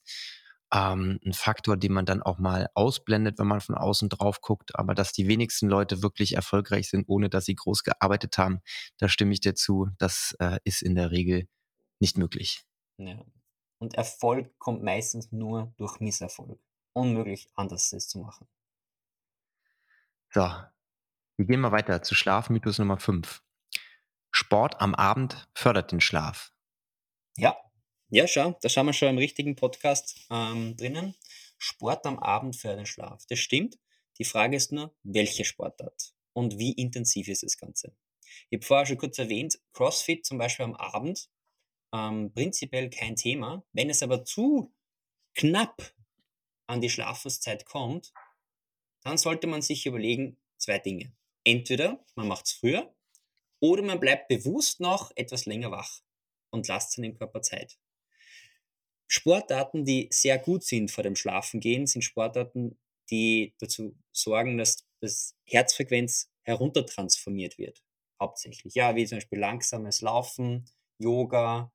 ähm, 0.73 1.19
ein 1.25 1.33
Faktor, 1.33 1.75
den 1.75 1.91
man 1.91 2.05
dann 2.05 2.23
auch 2.23 2.39
mal 2.39 2.69
ausblendet, 2.73 3.37
wenn 3.37 3.47
man 3.47 3.59
von 3.59 3.75
außen 3.75 4.07
drauf 4.07 4.39
guckt. 4.39 4.79
Aber 4.79 4.95
dass 4.95 5.11
die 5.11 5.27
wenigsten 5.27 5.67
Leute 5.67 6.01
wirklich 6.01 6.37
erfolgreich 6.37 6.89
sind, 6.89 7.09
ohne 7.09 7.27
dass 7.27 7.43
sie 7.43 7.55
groß 7.55 7.83
gearbeitet 7.83 8.37
haben, 8.37 8.61
da 8.97 9.09
stimme 9.09 9.33
ich 9.33 9.41
dir 9.41 9.55
zu. 9.55 9.89
Das 9.97 10.37
äh, 10.39 10.59
ist 10.63 10.81
in 10.81 10.95
der 10.95 11.11
Regel 11.11 11.49
nicht 11.99 12.17
möglich. 12.17 12.63
Ja. 12.97 13.25
Und 13.77 13.95
Erfolg 13.95 14.57
kommt 14.57 14.83
meistens 14.83 15.33
nur 15.33 15.73
durch 15.75 15.99
Misserfolg. 15.99 16.61
Unmöglich, 16.93 17.49
anders 17.55 17.91
es 17.91 18.07
zu 18.07 18.19
machen. 18.19 18.47
So, 20.31 20.41
wir 20.41 21.45
gehen 21.45 21.59
mal 21.59 21.71
weiter 21.71 22.03
zu 22.03 22.13
Schlafmythos 22.13 22.77
Nummer 22.77 22.99
5. 22.99 23.41
Sport 24.29 24.79
am 24.79 24.93
Abend 24.93 25.49
fördert 25.55 25.91
den 25.91 26.01
Schlaf. 26.01 26.53
Ja, 27.35 27.57
ja, 28.09 28.27
schau, 28.27 28.55
da 28.61 28.69
schauen 28.69 28.85
wir 28.85 28.93
schon 28.93 29.07
im 29.07 29.17
richtigen 29.17 29.55
Podcast 29.55 30.27
ähm, 30.29 30.77
drinnen. 30.77 31.15
Sport 31.57 32.05
am 32.05 32.19
Abend 32.19 32.55
für 32.55 32.75
den 32.75 32.85
Schlaf. 32.85 33.25
Das 33.27 33.39
stimmt. 33.39 33.79
Die 34.19 34.23
Frage 34.23 34.55
ist 34.55 34.71
nur, 34.71 34.95
welche 35.01 35.45
Sportart 35.45 36.13
und 36.33 36.59
wie 36.59 36.73
intensiv 36.73 37.27
ist 37.27 37.41
das 37.41 37.57
Ganze. 37.57 37.95
Ich 38.51 38.57
habe 38.57 38.65
vorher 38.65 38.85
schon 38.85 38.97
kurz 38.99 39.17
erwähnt, 39.17 39.59
CrossFit 39.73 40.27
zum 40.27 40.37
Beispiel 40.37 40.65
am 40.65 40.75
Abend, 40.75 41.27
ähm, 41.91 42.31
prinzipiell 42.35 42.91
kein 42.91 43.15
Thema. 43.15 43.63
Wenn 43.73 43.89
es 43.89 44.03
aber 44.03 44.25
zu 44.25 44.71
knapp 45.33 45.91
an 46.67 46.81
die 46.81 46.89
Schlafenszeit 46.91 47.65
kommt, 47.65 48.13
dann 49.03 49.17
sollte 49.17 49.47
man 49.47 49.61
sich 49.61 49.85
überlegen, 49.85 50.37
zwei 50.57 50.79
Dinge. 50.79 51.11
Entweder 51.43 52.03
man 52.15 52.27
macht 52.27 52.45
es 52.45 52.53
früher 52.53 52.93
oder 53.59 53.81
man 53.81 53.99
bleibt 53.99 54.27
bewusst 54.27 54.79
noch 54.79 55.11
etwas 55.15 55.45
länger 55.45 55.71
wach 55.71 56.01
und 56.51 56.67
lasst 56.67 56.93
seinem 56.93 57.17
Körper 57.17 57.41
Zeit. 57.41 57.77
Sportarten, 59.07 59.85
die 59.85 60.07
sehr 60.11 60.37
gut 60.37 60.63
sind 60.63 60.91
vor 60.91 61.03
dem 61.03 61.15
Schlafengehen, 61.15 61.87
sind 61.87 62.03
Sportarten, 62.03 62.77
die 63.09 63.55
dazu 63.59 63.97
sorgen, 64.11 64.57
dass 64.57 64.85
das 65.01 65.35
Herzfrequenz 65.45 66.29
heruntertransformiert 66.43 67.57
wird. 67.57 67.83
Hauptsächlich. 68.21 68.75
Ja, 68.75 68.95
wie 68.95 69.05
zum 69.05 69.17
Beispiel 69.17 69.39
langsames 69.39 70.01
Laufen, 70.01 70.69
Yoga 70.99 71.71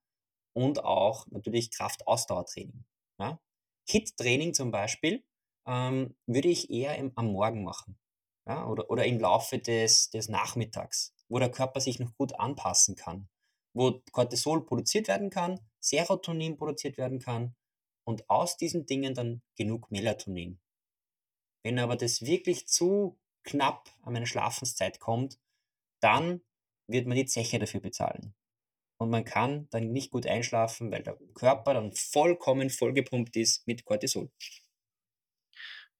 und 0.52 0.84
auch 0.84 1.26
natürlich 1.28 1.70
Kraft-Ausdauertraining. 1.70 2.84
Ja? 3.18 3.40
Hit-Training 3.88 4.54
zum 4.54 4.70
Beispiel 4.70 5.24
ähm, 5.66 6.14
würde 6.26 6.48
ich 6.48 6.70
eher 6.70 6.96
im, 6.96 7.12
am 7.16 7.32
Morgen 7.32 7.64
machen. 7.64 7.98
Ja? 8.46 8.66
Oder, 8.66 8.90
oder 8.90 9.04
im 9.04 9.18
Laufe 9.18 9.58
des, 9.58 10.10
des 10.10 10.28
Nachmittags, 10.28 11.14
wo 11.28 11.38
der 11.38 11.50
Körper 11.50 11.80
sich 11.80 11.98
noch 11.98 12.14
gut 12.16 12.34
anpassen 12.38 12.96
kann. 12.96 13.28
Wo 13.74 14.00
Cortisol 14.12 14.64
produziert 14.64 15.08
werden 15.08 15.30
kann, 15.30 15.60
Serotonin 15.80 16.56
produziert 16.56 16.96
werden 16.96 17.18
kann 17.18 17.54
und 18.06 18.28
aus 18.30 18.56
diesen 18.56 18.86
Dingen 18.86 19.14
dann 19.14 19.42
genug 19.56 19.90
Melatonin. 19.90 20.60
Wenn 21.64 21.78
aber 21.78 21.96
das 21.96 22.22
wirklich 22.22 22.68
zu 22.68 23.18
knapp 23.42 23.90
an 24.02 24.12
meine 24.12 24.26
Schlafenszeit 24.26 25.00
kommt, 25.00 25.38
dann 26.00 26.42
wird 26.86 27.06
man 27.06 27.16
die 27.16 27.26
Zeche 27.26 27.58
dafür 27.58 27.80
bezahlen. 27.80 28.34
Und 28.98 29.10
man 29.10 29.24
kann 29.24 29.68
dann 29.70 29.92
nicht 29.92 30.10
gut 30.10 30.26
einschlafen, 30.26 30.92
weil 30.92 31.02
der 31.02 31.18
Körper 31.34 31.74
dann 31.74 31.92
vollkommen 31.92 32.70
vollgepumpt 32.70 33.36
ist 33.36 33.66
mit 33.66 33.84
Cortisol. 33.84 34.30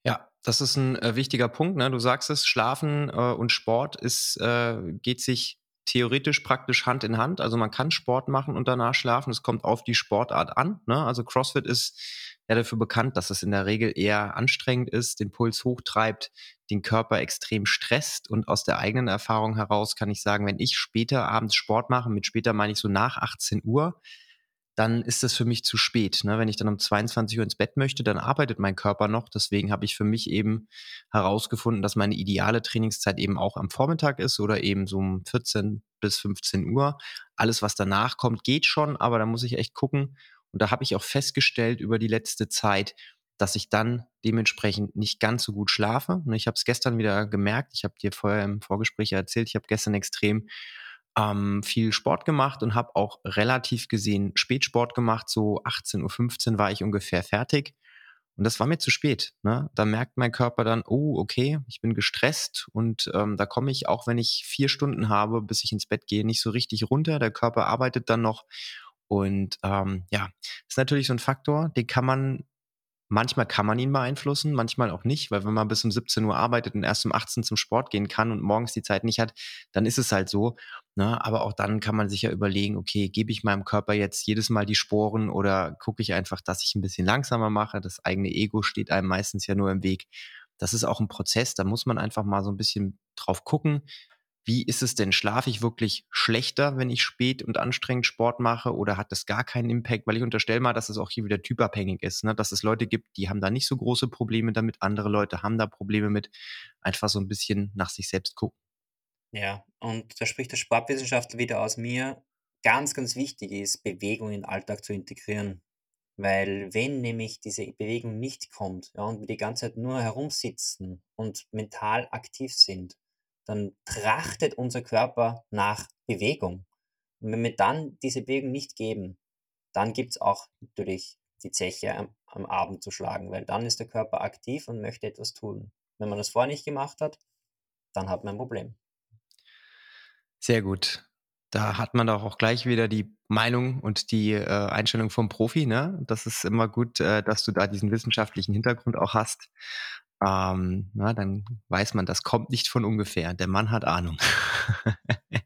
Ja, 0.05 0.28
das 0.42 0.61
ist 0.61 0.76
ein 0.76 0.96
äh, 0.96 1.16
wichtiger 1.16 1.48
Punkt. 1.48 1.76
Ne? 1.76 1.90
Du 1.90 1.98
sagst 1.98 2.30
es, 2.30 2.46
Schlafen 2.46 3.09
äh, 3.09 3.12
und 3.12 3.50
Sport 3.50 3.96
ist, 3.96 4.36
äh, 4.40 4.76
geht 5.02 5.20
sich 5.20 5.59
theoretisch 5.86 6.40
praktisch 6.40 6.86
Hand 6.86 7.05
in 7.05 7.18
Hand. 7.18 7.40
Also 7.40 7.57
man 7.57 7.70
kann 7.70 7.90
Sport 7.90 8.28
machen 8.28 8.57
und 8.57 8.68
danach 8.68 8.94
schlafen. 8.94 9.30
Es 9.30 9.42
kommt 9.42 9.64
auf 9.64 9.84
die 9.84 9.94
Sportart 9.94 10.57
an. 10.57 10.80
Ne? 10.86 11.05
Also 11.05 11.24
CrossFit 11.24 11.66
ist 11.66 12.00
ja 12.48 12.55
dafür 12.55 12.78
bekannt, 12.78 13.16
dass 13.16 13.30
es 13.30 13.42
in 13.42 13.50
der 13.50 13.66
Regel 13.66 13.92
eher 13.94 14.36
anstrengend 14.36 14.90
ist, 14.90 15.20
den 15.20 15.30
Puls 15.30 15.64
hochtreibt, 15.64 16.30
den 16.70 16.82
Körper 16.82 17.20
extrem 17.20 17.66
stresst. 17.66 18.30
Und 18.30 18.48
aus 18.48 18.64
der 18.64 18.78
eigenen 18.78 19.09
Erfahrung 19.09 19.57
heraus 19.57 19.96
kann 19.96 20.11
ich 20.11 20.22
sagen, 20.22 20.46
wenn 20.46 20.59
ich 20.59 20.76
später 20.76 21.28
abends 21.28 21.55
Sport 21.55 21.90
mache, 21.90 22.11
mit 22.11 22.26
später 22.26 22.52
meine 22.52 22.72
ich 22.72 22.78
so 22.78 22.88
nach 22.88 23.16
18 23.18 23.62
Uhr, 23.64 24.00
dann 24.76 25.02
ist 25.02 25.22
das 25.22 25.34
für 25.34 25.44
mich 25.44 25.64
zu 25.64 25.76
spät. 25.76 26.22
Ne? 26.24 26.38
Wenn 26.38 26.48
ich 26.48 26.56
dann 26.56 26.68
um 26.68 26.78
22 26.78 27.38
Uhr 27.38 27.44
ins 27.44 27.54
Bett 27.54 27.76
möchte, 27.76 28.02
dann 28.02 28.18
arbeitet 28.18 28.58
mein 28.58 28.74
Körper 28.74 29.06
noch. 29.06 29.28
Deswegen 29.28 29.70
habe 29.70 29.84
ich 29.84 29.96
für 29.96 30.04
mich 30.04 30.28
eben 30.28 30.68
herausgefunden, 31.12 31.82
dass 31.82 31.94
meine 31.94 32.14
ideale 32.14 32.60
Trainingszeit 32.60 33.18
eben 33.18 33.38
auch 33.38 33.56
am 33.56 33.70
Vormittag 33.70 34.18
ist 34.18 34.40
oder 34.40 34.64
eben 34.64 34.86
so 34.86 34.98
um 34.98 35.24
14 35.26 35.82
bis 36.00 36.18
15 36.18 36.68
Uhr. 36.70 36.98
Alles, 37.36 37.62
was 37.62 37.76
danach 37.76 38.16
kommt, 38.16 38.42
geht 38.42 38.66
schon, 38.66 38.96
aber 38.96 39.18
da 39.18 39.26
muss 39.26 39.44
ich 39.44 39.58
echt 39.58 39.74
gucken. 39.74 40.16
Und 40.50 40.60
da 40.60 40.70
habe 40.70 40.82
ich 40.82 40.96
auch 40.96 41.02
festgestellt 41.02 41.80
über 41.80 41.98
die 41.98 42.08
letzte 42.08 42.48
Zeit, 42.48 42.94
dass 43.38 43.56
ich 43.56 43.68
dann 43.68 44.04
dementsprechend 44.24 44.96
nicht 44.96 45.20
ganz 45.20 45.44
so 45.44 45.52
gut 45.52 45.70
schlafe. 45.70 46.22
Und 46.24 46.32
ich 46.32 46.46
habe 46.46 46.54
es 46.54 46.64
gestern 46.64 46.98
wieder 46.98 47.26
gemerkt. 47.26 47.72
Ich 47.74 47.84
habe 47.84 47.94
dir 48.00 48.12
vorher 48.12 48.44
im 48.44 48.60
Vorgespräch 48.60 49.12
erzählt, 49.12 49.48
ich 49.48 49.54
habe 49.54 49.66
gestern 49.68 49.94
extrem 49.94 50.48
ähm, 51.16 51.62
viel 51.62 51.92
Sport 51.92 52.24
gemacht 52.24 52.62
und 52.62 52.74
habe 52.74 52.94
auch 52.94 53.20
relativ 53.24 53.88
gesehen 53.88 54.32
Spätsport 54.34 54.94
gemacht. 54.94 55.28
So 55.28 55.62
18.15 55.62 56.52
Uhr 56.52 56.58
war 56.58 56.72
ich 56.72 56.82
ungefähr 56.82 57.22
fertig. 57.22 57.74
Und 58.36 58.44
das 58.44 58.58
war 58.58 58.66
mir 58.66 58.78
zu 58.78 58.90
spät. 58.90 59.32
Ne? 59.42 59.70
Da 59.74 59.84
merkt 59.84 60.16
mein 60.16 60.32
Körper 60.32 60.64
dann, 60.64 60.82
oh, 60.86 61.18
okay, 61.20 61.60
ich 61.68 61.80
bin 61.80 61.94
gestresst 61.94 62.66
und 62.72 63.08
ähm, 63.14 63.36
da 63.36 63.46
komme 63.46 63.70
ich, 63.70 63.88
auch 63.88 64.08
wenn 64.08 64.18
ich 64.18 64.42
vier 64.44 64.68
Stunden 64.68 65.08
habe, 65.08 65.40
bis 65.40 65.62
ich 65.62 65.70
ins 65.70 65.86
Bett 65.86 66.08
gehe, 66.08 66.26
nicht 66.26 66.42
so 66.42 66.50
richtig 66.50 66.90
runter. 66.90 67.20
Der 67.20 67.30
Körper 67.30 67.66
arbeitet 67.66 68.10
dann 68.10 68.22
noch. 68.22 68.44
Und 69.06 69.58
ähm, 69.62 70.04
ja, 70.10 70.30
ist 70.68 70.78
natürlich 70.78 71.06
so 71.06 71.12
ein 71.12 71.20
Faktor, 71.20 71.68
den 71.76 71.86
kann 71.86 72.04
man 72.04 72.44
Manchmal 73.08 73.46
kann 73.46 73.66
man 73.66 73.78
ihn 73.78 73.92
beeinflussen, 73.92 74.54
manchmal 74.54 74.90
auch 74.90 75.04
nicht, 75.04 75.30
weil 75.30 75.44
wenn 75.44 75.52
man 75.52 75.68
bis 75.68 75.84
um 75.84 75.92
17 75.92 76.24
Uhr 76.24 76.36
arbeitet 76.36 76.74
und 76.74 76.84
erst 76.84 77.04
um 77.04 77.12
18 77.12 77.44
zum 77.44 77.56
Sport 77.56 77.90
gehen 77.90 78.08
kann 78.08 78.32
und 78.32 78.42
morgens 78.42 78.72
die 78.72 78.82
Zeit 78.82 79.04
nicht 79.04 79.20
hat, 79.20 79.34
dann 79.72 79.84
ist 79.84 79.98
es 79.98 80.10
halt 80.10 80.28
so. 80.30 80.56
Ne? 80.97 81.24
Aber 81.24 81.42
auch 81.42 81.53
dann 81.53 81.80
kann 81.80 81.97
man 81.97 82.09
sich 82.09 82.22
ja 82.22 82.30
überlegen, 82.30 82.76
okay, 82.76 83.09
gebe 83.09 83.32
ich 83.32 83.42
meinem 83.42 83.64
Körper 83.64 83.95
jetzt 83.95 84.26
jedes 84.26 84.49
Mal 84.51 84.64
die 84.64 84.76
Sporen 84.76 85.28
oder 85.28 85.76
gucke 85.80 86.03
ich 86.03 86.14
einfach, 86.14 86.40
dass 86.40 86.62
ich 86.62 86.74
ein 86.74 86.82
bisschen 86.82 87.07
langsamer 87.07 87.51
mache. 87.51 87.80
Das 87.80 88.05
eigene 88.05 88.28
Ego 88.28 88.62
steht 88.62 88.90
einem 88.90 89.09
meistens 89.09 89.47
ja 89.47 89.55
nur 89.55 89.70
im 89.72 89.82
Weg. 89.82 90.07
Das 90.59 90.72
ist 90.72 90.84
auch 90.84 91.01
ein 91.01 91.09
Prozess, 91.09 91.55
da 91.55 91.64
muss 91.64 91.84
man 91.84 91.99
einfach 91.99 92.22
mal 92.24 92.45
so 92.45 92.51
ein 92.51 92.57
bisschen 92.57 92.99
drauf 93.16 93.45
gucken, 93.45 93.82
wie 94.47 94.62
ist 94.62 94.82
es 94.82 94.95
denn? 94.95 95.12
Schlafe 95.12 95.49
ich 95.49 95.62
wirklich 95.62 96.07
schlechter, 96.11 96.76
wenn 96.76 96.90
ich 96.90 97.03
spät 97.03 97.42
und 97.42 97.57
anstrengend 97.57 98.07
Sport 98.07 98.40
mache 98.40 98.74
oder 98.74 98.97
hat 98.99 99.11
das 99.11 99.24
gar 99.24 99.42
keinen 99.42 99.70
Impact? 99.70 100.07
Weil 100.07 100.18
ich 100.18 100.22
unterstelle 100.22 100.61
mal, 100.61 100.74
dass 100.74 100.90
es 100.90 100.99
auch 100.99 101.11
hier 101.11 101.24
wieder 101.24 101.42
typabhängig 101.42 102.03
ist, 102.03 102.24
ne? 102.24 102.34
dass 102.34 102.53
es 102.53 102.62
Leute 102.62 102.86
gibt, 102.86 103.16
die 103.16 103.30
haben 103.30 103.40
da 103.40 103.51
nicht 103.51 103.66
so 103.66 103.76
große 103.76 104.09
Probleme 104.09 104.53
damit, 104.53 104.76
andere 104.80 105.09
Leute 105.09 105.42
haben 105.42 105.57
da 105.57 105.66
Probleme 105.66 106.11
mit. 106.11 106.30
Einfach 106.82 107.09
so 107.09 107.18
ein 107.20 107.28
bisschen 107.28 107.72
nach 107.74 107.88
sich 107.88 108.09
selbst 108.09 108.34
gucken. 108.34 108.63
Ja, 109.35 109.64
und 109.80 110.20
da 110.20 110.26
spricht 110.26 110.53
der 110.53 110.57
Sportwissenschaftler 110.57 111.41
wieder 111.41 111.61
aus 111.61 111.76
mir. 111.76 112.22
Ganz, 112.62 112.95
ganz 112.95 113.16
wichtig 113.16 113.51
ist, 113.51 113.82
Bewegung 113.82 114.28
in 114.28 114.43
den 114.43 114.45
Alltag 114.45 114.85
zu 114.85 114.93
integrieren. 114.93 115.61
Weil 116.16 116.72
wenn 116.72 117.01
nämlich 117.01 117.41
diese 117.41 117.72
Bewegung 117.72 118.20
nicht 118.20 118.53
kommt 118.53 118.93
ja, 118.95 119.03
und 119.03 119.18
wir 119.18 119.26
die 119.26 119.37
ganze 119.37 119.66
Zeit 119.66 119.76
nur 119.76 120.01
herumsitzen 120.01 121.03
und 121.16 121.49
mental 121.51 122.07
aktiv 122.12 122.55
sind, 122.55 122.97
dann 123.45 123.76
trachtet 123.85 124.55
unser 124.55 124.82
Körper 124.82 125.45
nach 125.51 125.89
Bewegung. 126.07 126.64
Und 127.20 127.32
wenn 127.32 127.43
wir 127.43 127.57
dann 127.57 127.99
diese 128.05 128.22
Bewegung 128.22 128.53
nicht 128.53 128.76
geben, 128.76 129.18
dann 129.72 129.95
gibt 129.95 130.12
es 130.12 130.20
auch 130.20 130.47
natürlich 130.61 131.18
die 131.43 131.51
Zeche 131.51 131.97
am, 131.97 132.14
am, 132.26 132.47
Abend 132.47 132.85
zu 132.85 132.93
schlagen, 132.93 133.32
weil 133.32 133.45
dann 133.45 133.66
ist 133.66 133.80
der 133.80 133.89
Körper 133.89 134.20
aktiv 134.20 134.68
und 134.68 134.80
möchte 134.80 135.09
etwas 135.09 135.35
tun. 135.35 135.72
Wenn 135.99 136.09
man 136.09 136.18
das 136.18 136.28
vorher 136.28 136.49
nicht 136.49 136.64
gemacht 136.64 137.01
hat, 137.01 137.18
dann 137.95 138.09
hat 138.09 138.22
man 138.22 138.37
ein 138.37 138.39
Problem. 138.39 138.76
Sehr 140.45 140.62
gut. 140.62 141.09
Da 141.51 141.78
hat 141.78 141.95
man 141.95 142.09
doch 142.09 142.24
auch 142.24 142.36
gleich 142.36 142.66
wieder 142.66 142.88
die 142.88 143.16
Meinung 143.28 143.80
und 143.80 144.11
die 144.11 144.32
äh, 144.32 144.47
Einstellung 144.47 145.09
vom 145.09 145.28
Profi. 145.28 145.66
Ne? 145.66 145.99
Das 146.07 146.26
ist 146.26 146.45
immer 146.45 146.68
gut, 146.68 147.01
äh, 147.01 147.22
dass 147.22 147.45
du 147.45 147.53
da 147.53 147.66
diesen 147.66 147.90
wissenschaftlichen 147.90 148.53
Hintergrund 148.53 148.97
auch 148.97 149.14
hast 149.14 149.49
ähm, 150.24 150.90
na, 150.95 151.12
dann 151.12 151.45
weiß 151.68 151.95
man, 151.95 152.07
das 152.07 152.22
kommt 152.22 152.51
nicht 152.51 152.68
von 152.68 152.84
ungefähr. 152.84 153.34
Der 153.34 153.47
Mann 153.47 153.70
hat 153.70 153.84
Ahnung. 153.84 154.16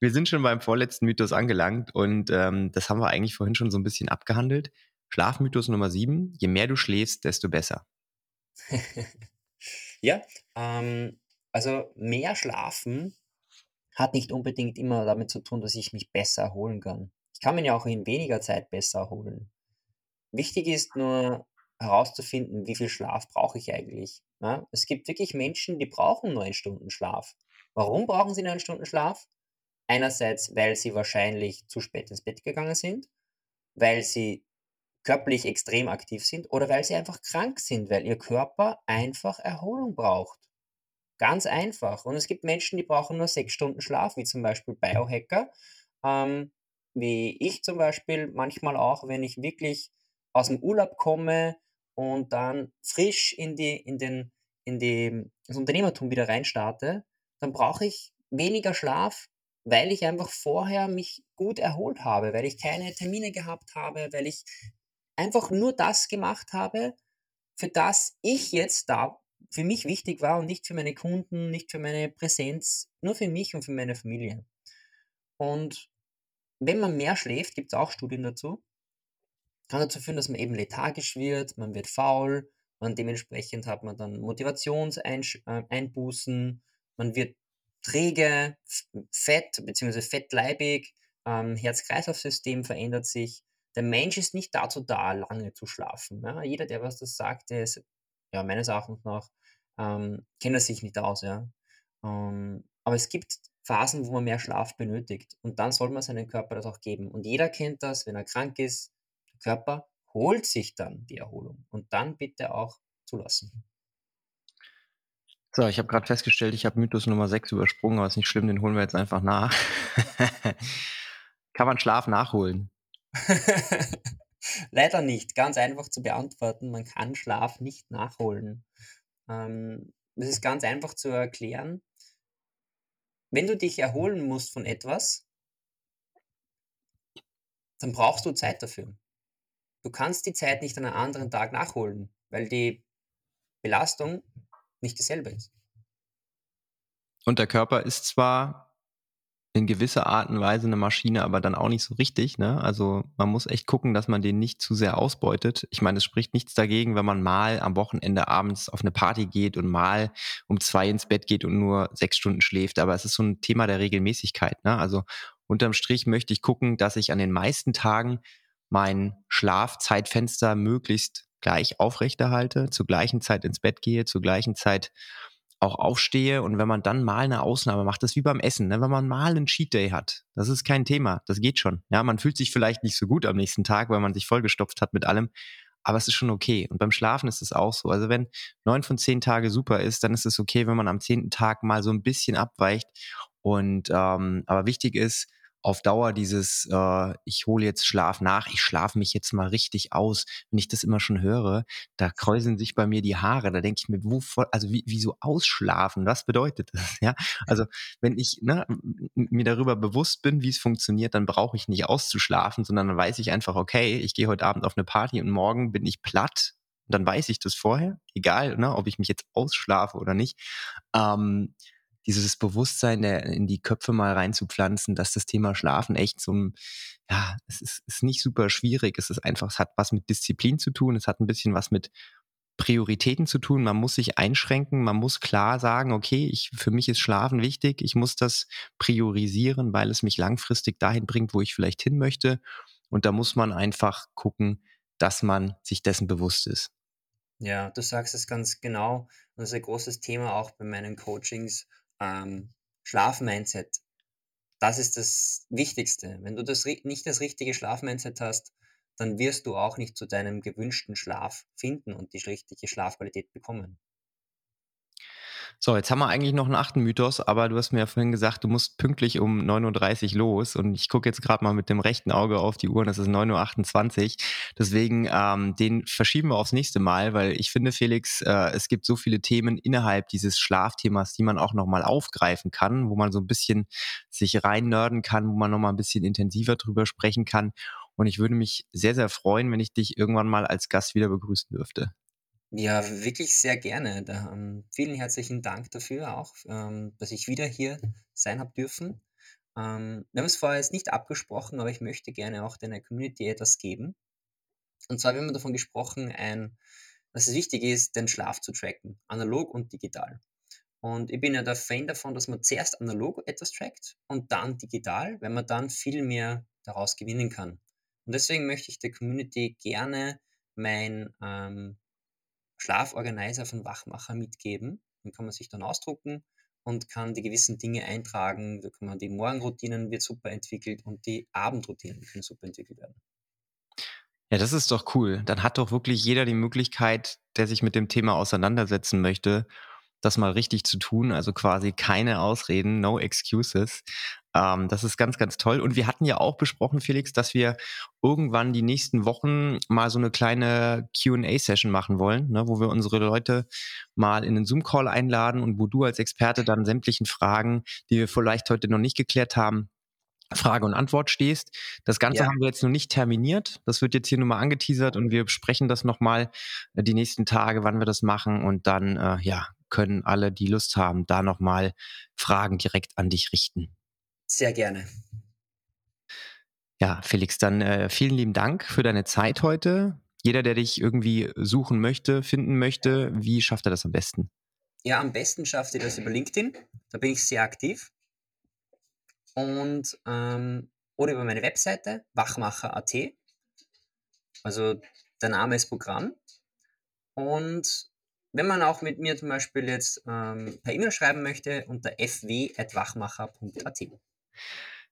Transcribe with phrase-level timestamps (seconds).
[0.00, 3.70] wir sind schon beim vorletzten Mythos angelangt und ähm, das haben wir eigentlich vorhin schon
[3.70, 4.70] so ein bisschen abgehandelt.
[5.10, 7.86] Schlafmythos Nummer sieben, je mehr du schläfst, desto besser.
[10.00, 10.22] ja,
[10.54, 11.18] ähm,
[11.52, 13.14] also mehr schlafen
[13.98, 17.10] hat nicht unbedingt immer damit zu tun, dass ich mich besser erholen kann.
[17.34, 19.50] Ich kann mich ja auch in weniger Zeit besser erholen.
[20.32, 21.46] Wichtig ist nur,
[21.80, 24.20] herauszufinden, wie viel Schlaf brauche ich eigentlich.
[24.40, 24.66] Ja?
[24.72, 27.36] Es gibt wirklich Menschen, die brauchen neun Stunden Schlaf.
[27.74, 29.28] Warum brauchen sie neun Stunden Schlaf?
[29.86, 33.08] Einerseits, weil sie wahrscheinlich zu spät ins Bett gegangen sind,
[33.74, 34.44] weil sie
[35.04, 39.94] körperlich extrem aktiv sind oder weil sie einfach krank sind, weil ihr Körper einfach Erholung
[39.94, 40.38] braucht.
[41.18, 42.04] Ganz einfach.
[42.04, 45.50] Und es gibt Menschen, die brauchen nur sechs Stunden Schlaf, wie zum Beispiel Biohacker,
[46.04, 46.52] ähm,
[46.94, 49.90] wie ich zum Beispiel manchmal auch, wenn ich wirklich
[50.32, 51.56] aus dem Urlaub komme,
[51.98, 54.30] und dann frisch in, die, in, den,
[54.64, 57.04] in die, das Unternehmertum wieder reinstarte,
[57.40, 59.26] dann brauche ich weniger Schlaf,
[59.64, 64.28] weil ich einfach vorher mich gut erholt habe, weil ich keine Termine gehabt habe, weil
[64.28, 64.44] ich
[65.16, 66.94] einfach nur das gemacht habe,
[67.56, 69.18] für das ich jetzt da
[69.50, 73.28] für mich wichtig war und nicht für meine Kunden, nicht für meine Präsenz, nur für
[73.28, 74.44] mich und für meine Familie.
[75.36, 75.88] Und
[76.60, 78.62] wenn man mehr schläft, gibt es auch Studien dazu,
[79.68, 83.96] kann dazu führen, dass man eben lethargisch wird, man wird faul, man dementsprechend hat man
[83.96, 86.54] dann Motivationseinbußen, äh,
[86.96, 87.36] man wird
[87.82, 88.56] träge,
[89.10, 90.00] fett bzw.
[90.00, 90.94] fettleibig,
[91.26, 93.42] ähm, Herz-Kreislauf-System verändert sich.
[93.76, 96.22] Der Mensch ist nicht dazu da, lange zu schlafen.
[96.22, 96.42] Ja?
[96.42, 97.84] Jeder, der was das sagt, der ist
[98.32, 99.28] ja, meines Erachtens nach
[99.78, 101.22] ähm, kennt er sich nicht aus.
[101.22, 101.48] Ja?
[102.04, 106.26] Ähm, aber es gibt Phasen, wo man mehr Schlaf benötigt und dann soll man seinem
[106.26, 107.10] Körper das auch geben.
[107.10, 108.92] Und jeder kennt das, wenn er krank ist,
[109.32, 113.64] der Körper holt sich dann die Erholung und dann bitte auch zulassen.
[115.54, 118.46] So, ich habe gerade festgestellt, ich habe Mythos Nummer 6 übersprungen, aber ist nicht schlimm,
[118.46, 119.54] den holen wir jetzt einfach nach.
[121.52, 122.70] Kann man Schlaf nachholen?
[124.70, 125.34] Leider nicht.
[125.34, 126.70] Ganz einfach zu beantworten.
[126.70, 128.64] Man kann Schlaf nicht nachholen.
[129.28, 131.82] Ähm, das ist ganz einfach zu erklären.
[133.30, 135.26] Wenn du dich erholen musst von etwas,
[137.78, 138.96] dann brauchst du Zeit dafür.
[139.84, 142.84] Du kannst die Zeit nicht an einem anderen Tag nachholen, weil die
[143.62, 144.22] Belastung
[144.80, 145.52] nicht dieselbe ist.
[147.24, 148.67] Und der Körper ist zwar
[149.54, 152.38] in gewisser Art und Weise eine Maschine, aber dann auch nicht so richtig.
[152.38, 152.60] Ne?
[152.62, 155.66] Also man muss echt gucken, dass man den nicht zu sehr ausbeutet.
[155.70, 159.26] Ich meine, es spricht nichts dagegen, wenn man mal am Wochenende abends auf eine Party
[159.26, 160.12] geht und mal
[160.46, 162.78] um zwei ins Bett geht und nur sechs Stunden schläft.
[162.78, 164.64] Aber es ist so ein Thema der Regelmäßigkeit.
[164.64, 164.76] Ne?
[164.76, 165.02] Also
[165.46, 168.20] unterm Strich möchte ich gucken, dass ich an den meisten Tagen
[168.68, 174.92] mein Schlafzeitfenster möglichst gleich aufrechterhalte, zur gleichen Zeit ins Bett gehe, zur gleichen Zeit
[175.60, 178.68] auch aufstehe und wenn man dann mal eine Ausnahme macht, das ist wie beim Essen,
[178.68, 178.80] ne?
[178.80, 181.82] wenn man mal einen Cheat Day hat, das ist kein Thema, das geht schon.
[181.90, 184.80] Ja, man fühlt sich vielleicht nicht so gut am nächsten Tag, weil man sich vollgestopft
[184.80, 185.30] hat mit allem,
[185.82, 186.68] aber es ist schon okay.
[186.70, 187.88] Und beim Schlafen ist es auch so.
[187.88, 188.26] Also wenn
[188.64, 191.62] neun von zehn Tage super ist, dann ist es okay, wenn man am zehnten Tag
[191.62, 192.86] mal so ein bisschen abweicht.
[193.42, 195.28] Und ähm, aber wichtig ist,
[195.68, 199.92] auf Dauer dieses, äh, ich hole jetzt Schlaf nach, ich schlafe mich jetzt mal richtig
[199.92, 200.24] aus.
[200.50, 201.64] Wenn ich das immer schon höre,
[201.98, 203.52] da kräuseln sich bei mir die Haare.
[203.52, 206.96] Da denke ich mir, wo also wie, wie so ausschlafen, was bedeutet das?
[207.02, 207.14] Ja,
[207.46, 207.66] also
[208.00, 208.66] wenn ich ne,
[209.14, 213.18] mir darüber bewusst bin, wie es funktioniert, dann brauche ich nicht auszuschlafen, sondern dann weiß
[213.18, 216.54] ich einfach, okay, ich gehe heute Abend auf eine Party und morgen bin ich platt.
[216.86, 220.40] Dann weiß ich das vorher, egal, ne, ob ich mich jetzt ausschlafe oder nicht.
[220.94, 221.54] Ähm,
[222.08, 226.54] dieses Bewusstsein der, in die Köpfe mal reinzupflanzen, dass das Thema Schlafen echt so ein,
[227.10, 228.96] ja, es ist, ist nicht super schwierig.
[228.98, 231.70] Es ist einfach, es hat was mit Disziplin zu tun, es hat ein bisschen was
[231.70, 231.90] mit
[232.56, 233.62] Prioritäten zu tun.
[233.62, 237.82] Man muss sich einschränken, man muss klar sagen, okay, ich, für mich ist Schlafen wichtig,
[237.82, 238.48] ich muss das
[238.78, 242.40] priorisieren, weil es mich langfristig dahin bringt, wo ich vielleicht hin möchte.
[242.88, 244.64] Und da muss man einfach gucken,
[244.96, 246.70] dass man sich dessen bewusst ist.
[247.38, 249.08] Ja, du sagst es ganz genau.
[249.36, 251.68] Das ist ein großes Thema auch bei meinen Coachings
[252.00, 253.80] ähm, Schlafmindset.
[254.60, 256.18] Das ist das Wichtigste.
[256.22, 258.52] Wenn du das nicht das richtige Schlafmindset hast,
[258.96, 263.78] dann wirst du auch nicht zu deinem gewünschten Schlaf finden und die richtige Schlafqualität bekommen.
[265.60, 268.12] So, jetzt haben wir eigentlich noch einen achten Mythos, aber du hast mir ja vorhin
[268.12, 271.68] gesagt, du musst pünktlich um 9.30 Uhr los und ich gucke jetzt gerade mal mit
[271.68, 274.16] dem rechten Auge auf die Uhr und es ist 9.28 Uhr.
[274.56, 278.86] Deswegen, ähm, den verschieben wir aufs nächste Mal, weil ich finde, Felix, äh, es gibt
[278.86, 283.18] so viele Themen innerhalb dieses Schlafthemas, die man auch nochmal aufgreifen kann, wo man so
[283.18, 283.66] ein bisschen
[284.10, 287.50] sich rein nörden kann, wo man nochmal ein bisschen intensiver drüber sprechen kann.
[287.96, 291.08] Und ich würde mich sehr, sehr freuen, wenn ich dich irgendwann mal als Gast wieder
[291.08, 291.90] begrüßen dürfte.
[292.50, 294.02] Ja, wirklich sehr gerne.
[294.04, 297.78] Da, ähm, vielen herzlichen Dank dafür auch, ähm, dass ich wieder hier
[298.14, 299.02] sein habe dürfen.
[299.56, 303.28] Ähm, wir haben es vorher jetzt nicht abgesprochen, aber ich möchte gerne auch deiner Community
[303.28, 303.94] etwas geben.
[304.88, 306.56] Und zwar haben wir davon gesprochen, ein,
[307.12, 310.20] dass es wichtig ist, den Schlaf zu tracken, analog und digital.
[310.80, 314.58] Und ich bin ja der Fan davon, dass man zuerst analog etwas trackt und dann
[314.58, 317.60] digital, weil man dann viel mehr daraus gewinnen kann.
[318.06, 320.20] Und deswegen möchte ich der Community gerne
[320.54, 321.78] mein ähm,
[322.58, 324.82] Schlaforganizer von Wachmacher mitgeben.
[325.04, 326.24] Den kann man sich dann ausdrucken
[326.64, 328.60] und kann die gewissen Dinge eintragen.
[328.60, 332.94] Da kann man die Morgenroutinen wird super entwickelt und die Abendroutinen können super entwickelt werden.
[334.30, 335.22] Ja, das ist doch cool.
[335.24, 339.46] Dann hat doch wirklich jeder die Möglichkeit, der sich mit dem Thema auseinandersetzen möchte,
[340.00, 341.12] das mal richtig zu tun.
[341.12, 343.82] Also quasi keine Ausreden, no excuses.
[344.34, 345.60] Ähm, das ist ganz, ganz toll.
[345.60, 347.56] Und wir hatten ja auch besprochen, Felix, dass wir
[348.02, 352.98] irgendwann die nächsten Wochen mal so eine kleine QA-Session machen wollen, ne, wo wir unsere
[352.98, 353.46] Leute
[353.94, 358.08] mal in einen Zoom-Call einladen und wo du als Experte dann sämtlichen Fragen, die wir
[358.08, 359.70] vielleicht heute noch nicht geklärt haben,
[360.34, 361.56] Frage und Antwort stehst.
[361.84, 362.26] Das Ganze Ja.
[362.26, 363.60] haben wir jetzt noch nicht terminiert.
[363.66, 366.30] Das wird jetzt hier nur mal angeteasert und wir besprechen das nochmal
[366.74, 368.44] äh, die nächsten Tage, wann wir das machen.
[368.44, 371.72] Und dann, äh, ja, können alle, die Lust haben, da nochmal
[372.14, 373.74] Fragen direkt an dich richten.
[374.26, 374.86] Sehr gerne.
[376.80, 380.00] Ja, Felix, dann äh, vielen lieben Dank für deine Zeit heute.
[380.22, 384.30] Jeder, der dich irgendwie suchen möchte, finden möchte, wie schafft er das am besten?
[384.84, 386.56] Ja, am besten schafft ihr das über LinkedIn.
[386.90, 387.90] Da bin ich sehr aktiv.
[389.34, 392.94] Und ähm, oder über meine Webseite wachmacher.at.
[394.42, 394.80] Also
[395.22, 396.14] der Name ist Programm.
[397.14, 397.90] Und
[398.32, 403.80] wenn man auch mit mir zum Beispiel jetzt ähm, per E-Mail schreiben möchte, unter fw.wachmacher.at.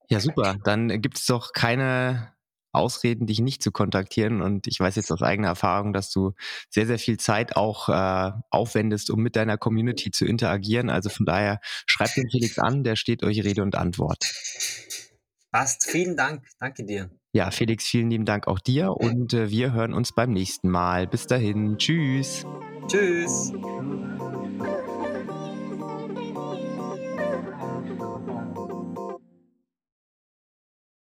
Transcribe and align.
Ja, 0.08 0.20
super. 0.20 0.56
Dann 0.64 1.00
gibt 1.00 1.18
es 1.18 1.26
doch 1.26 1.52
keine 1.52 2.35
Ausreden, 2.76 3.26
dich 3.26 3.40
nicht 3.40 3.62
zu 3.62 3.72
kontaktieren. 3.72 4.42
Und 4.42 4.66
ich 4.66 4.78
weiß 4.78 4.96
jetzt 4.96 5.10
aus 5.10 5.22
eigener 5.22 5.48
Erfahrung, 5.48 5.92
dass 5.92 6.10
du 6.10 6.32
sehr, 6.70 6.86
sehr 6.86 6.98
viel 6.98 7.18
Zeit 7.18 7.56
auch 7.56 7.88
äh, 7.88 8.32
aufwendest, 8.50 9.10
um 9.10 9.20
mit 9.20 9.36
deiner 9.36 9.58
Community 9.58 10.10
zu 10.10 10.24
interagieren. 10.24 10.90
Also 10.90 11.08
von 11.08 11.26
daher 11.26 11.60
schreibt 11.86 12.16
den 12.16 12.30
Felix 12.30 12.58
an, 12.58 12.84
der 12.84 12.96
steht 12.96 13.24
euch 13.24 13.42
Rede 13.44 13.62
und 13.62 13.74
Antwort. 13.74 14.30
Passt. 15.50 15.84
Vielen 15.90 16.16
Dank. 16.16 16.44
Danke 16.58 16.84
dir. 16.84 17.10
Ja, 17.32 17.50
Felix, 17.50 17.84
vielen 17.84 18.10
lieben 18.10 18.24
Dank 18.24 18.46
auch 18.46 18.60
dir 18.60 18.92
und 18.92 19.34
äh, 19.34 19.50
wir 19.50 19.72
hören 19.72 19.92
uns 19.92 20.12
beim 20.12 20.32
nächsten 20.32 20.70
Mal. 20.70 21.06
Bis 21.06 21.26
dahin. 21.26 21.76
Tschüss. 21.78 22.46
Tschüss. 22.88 23.52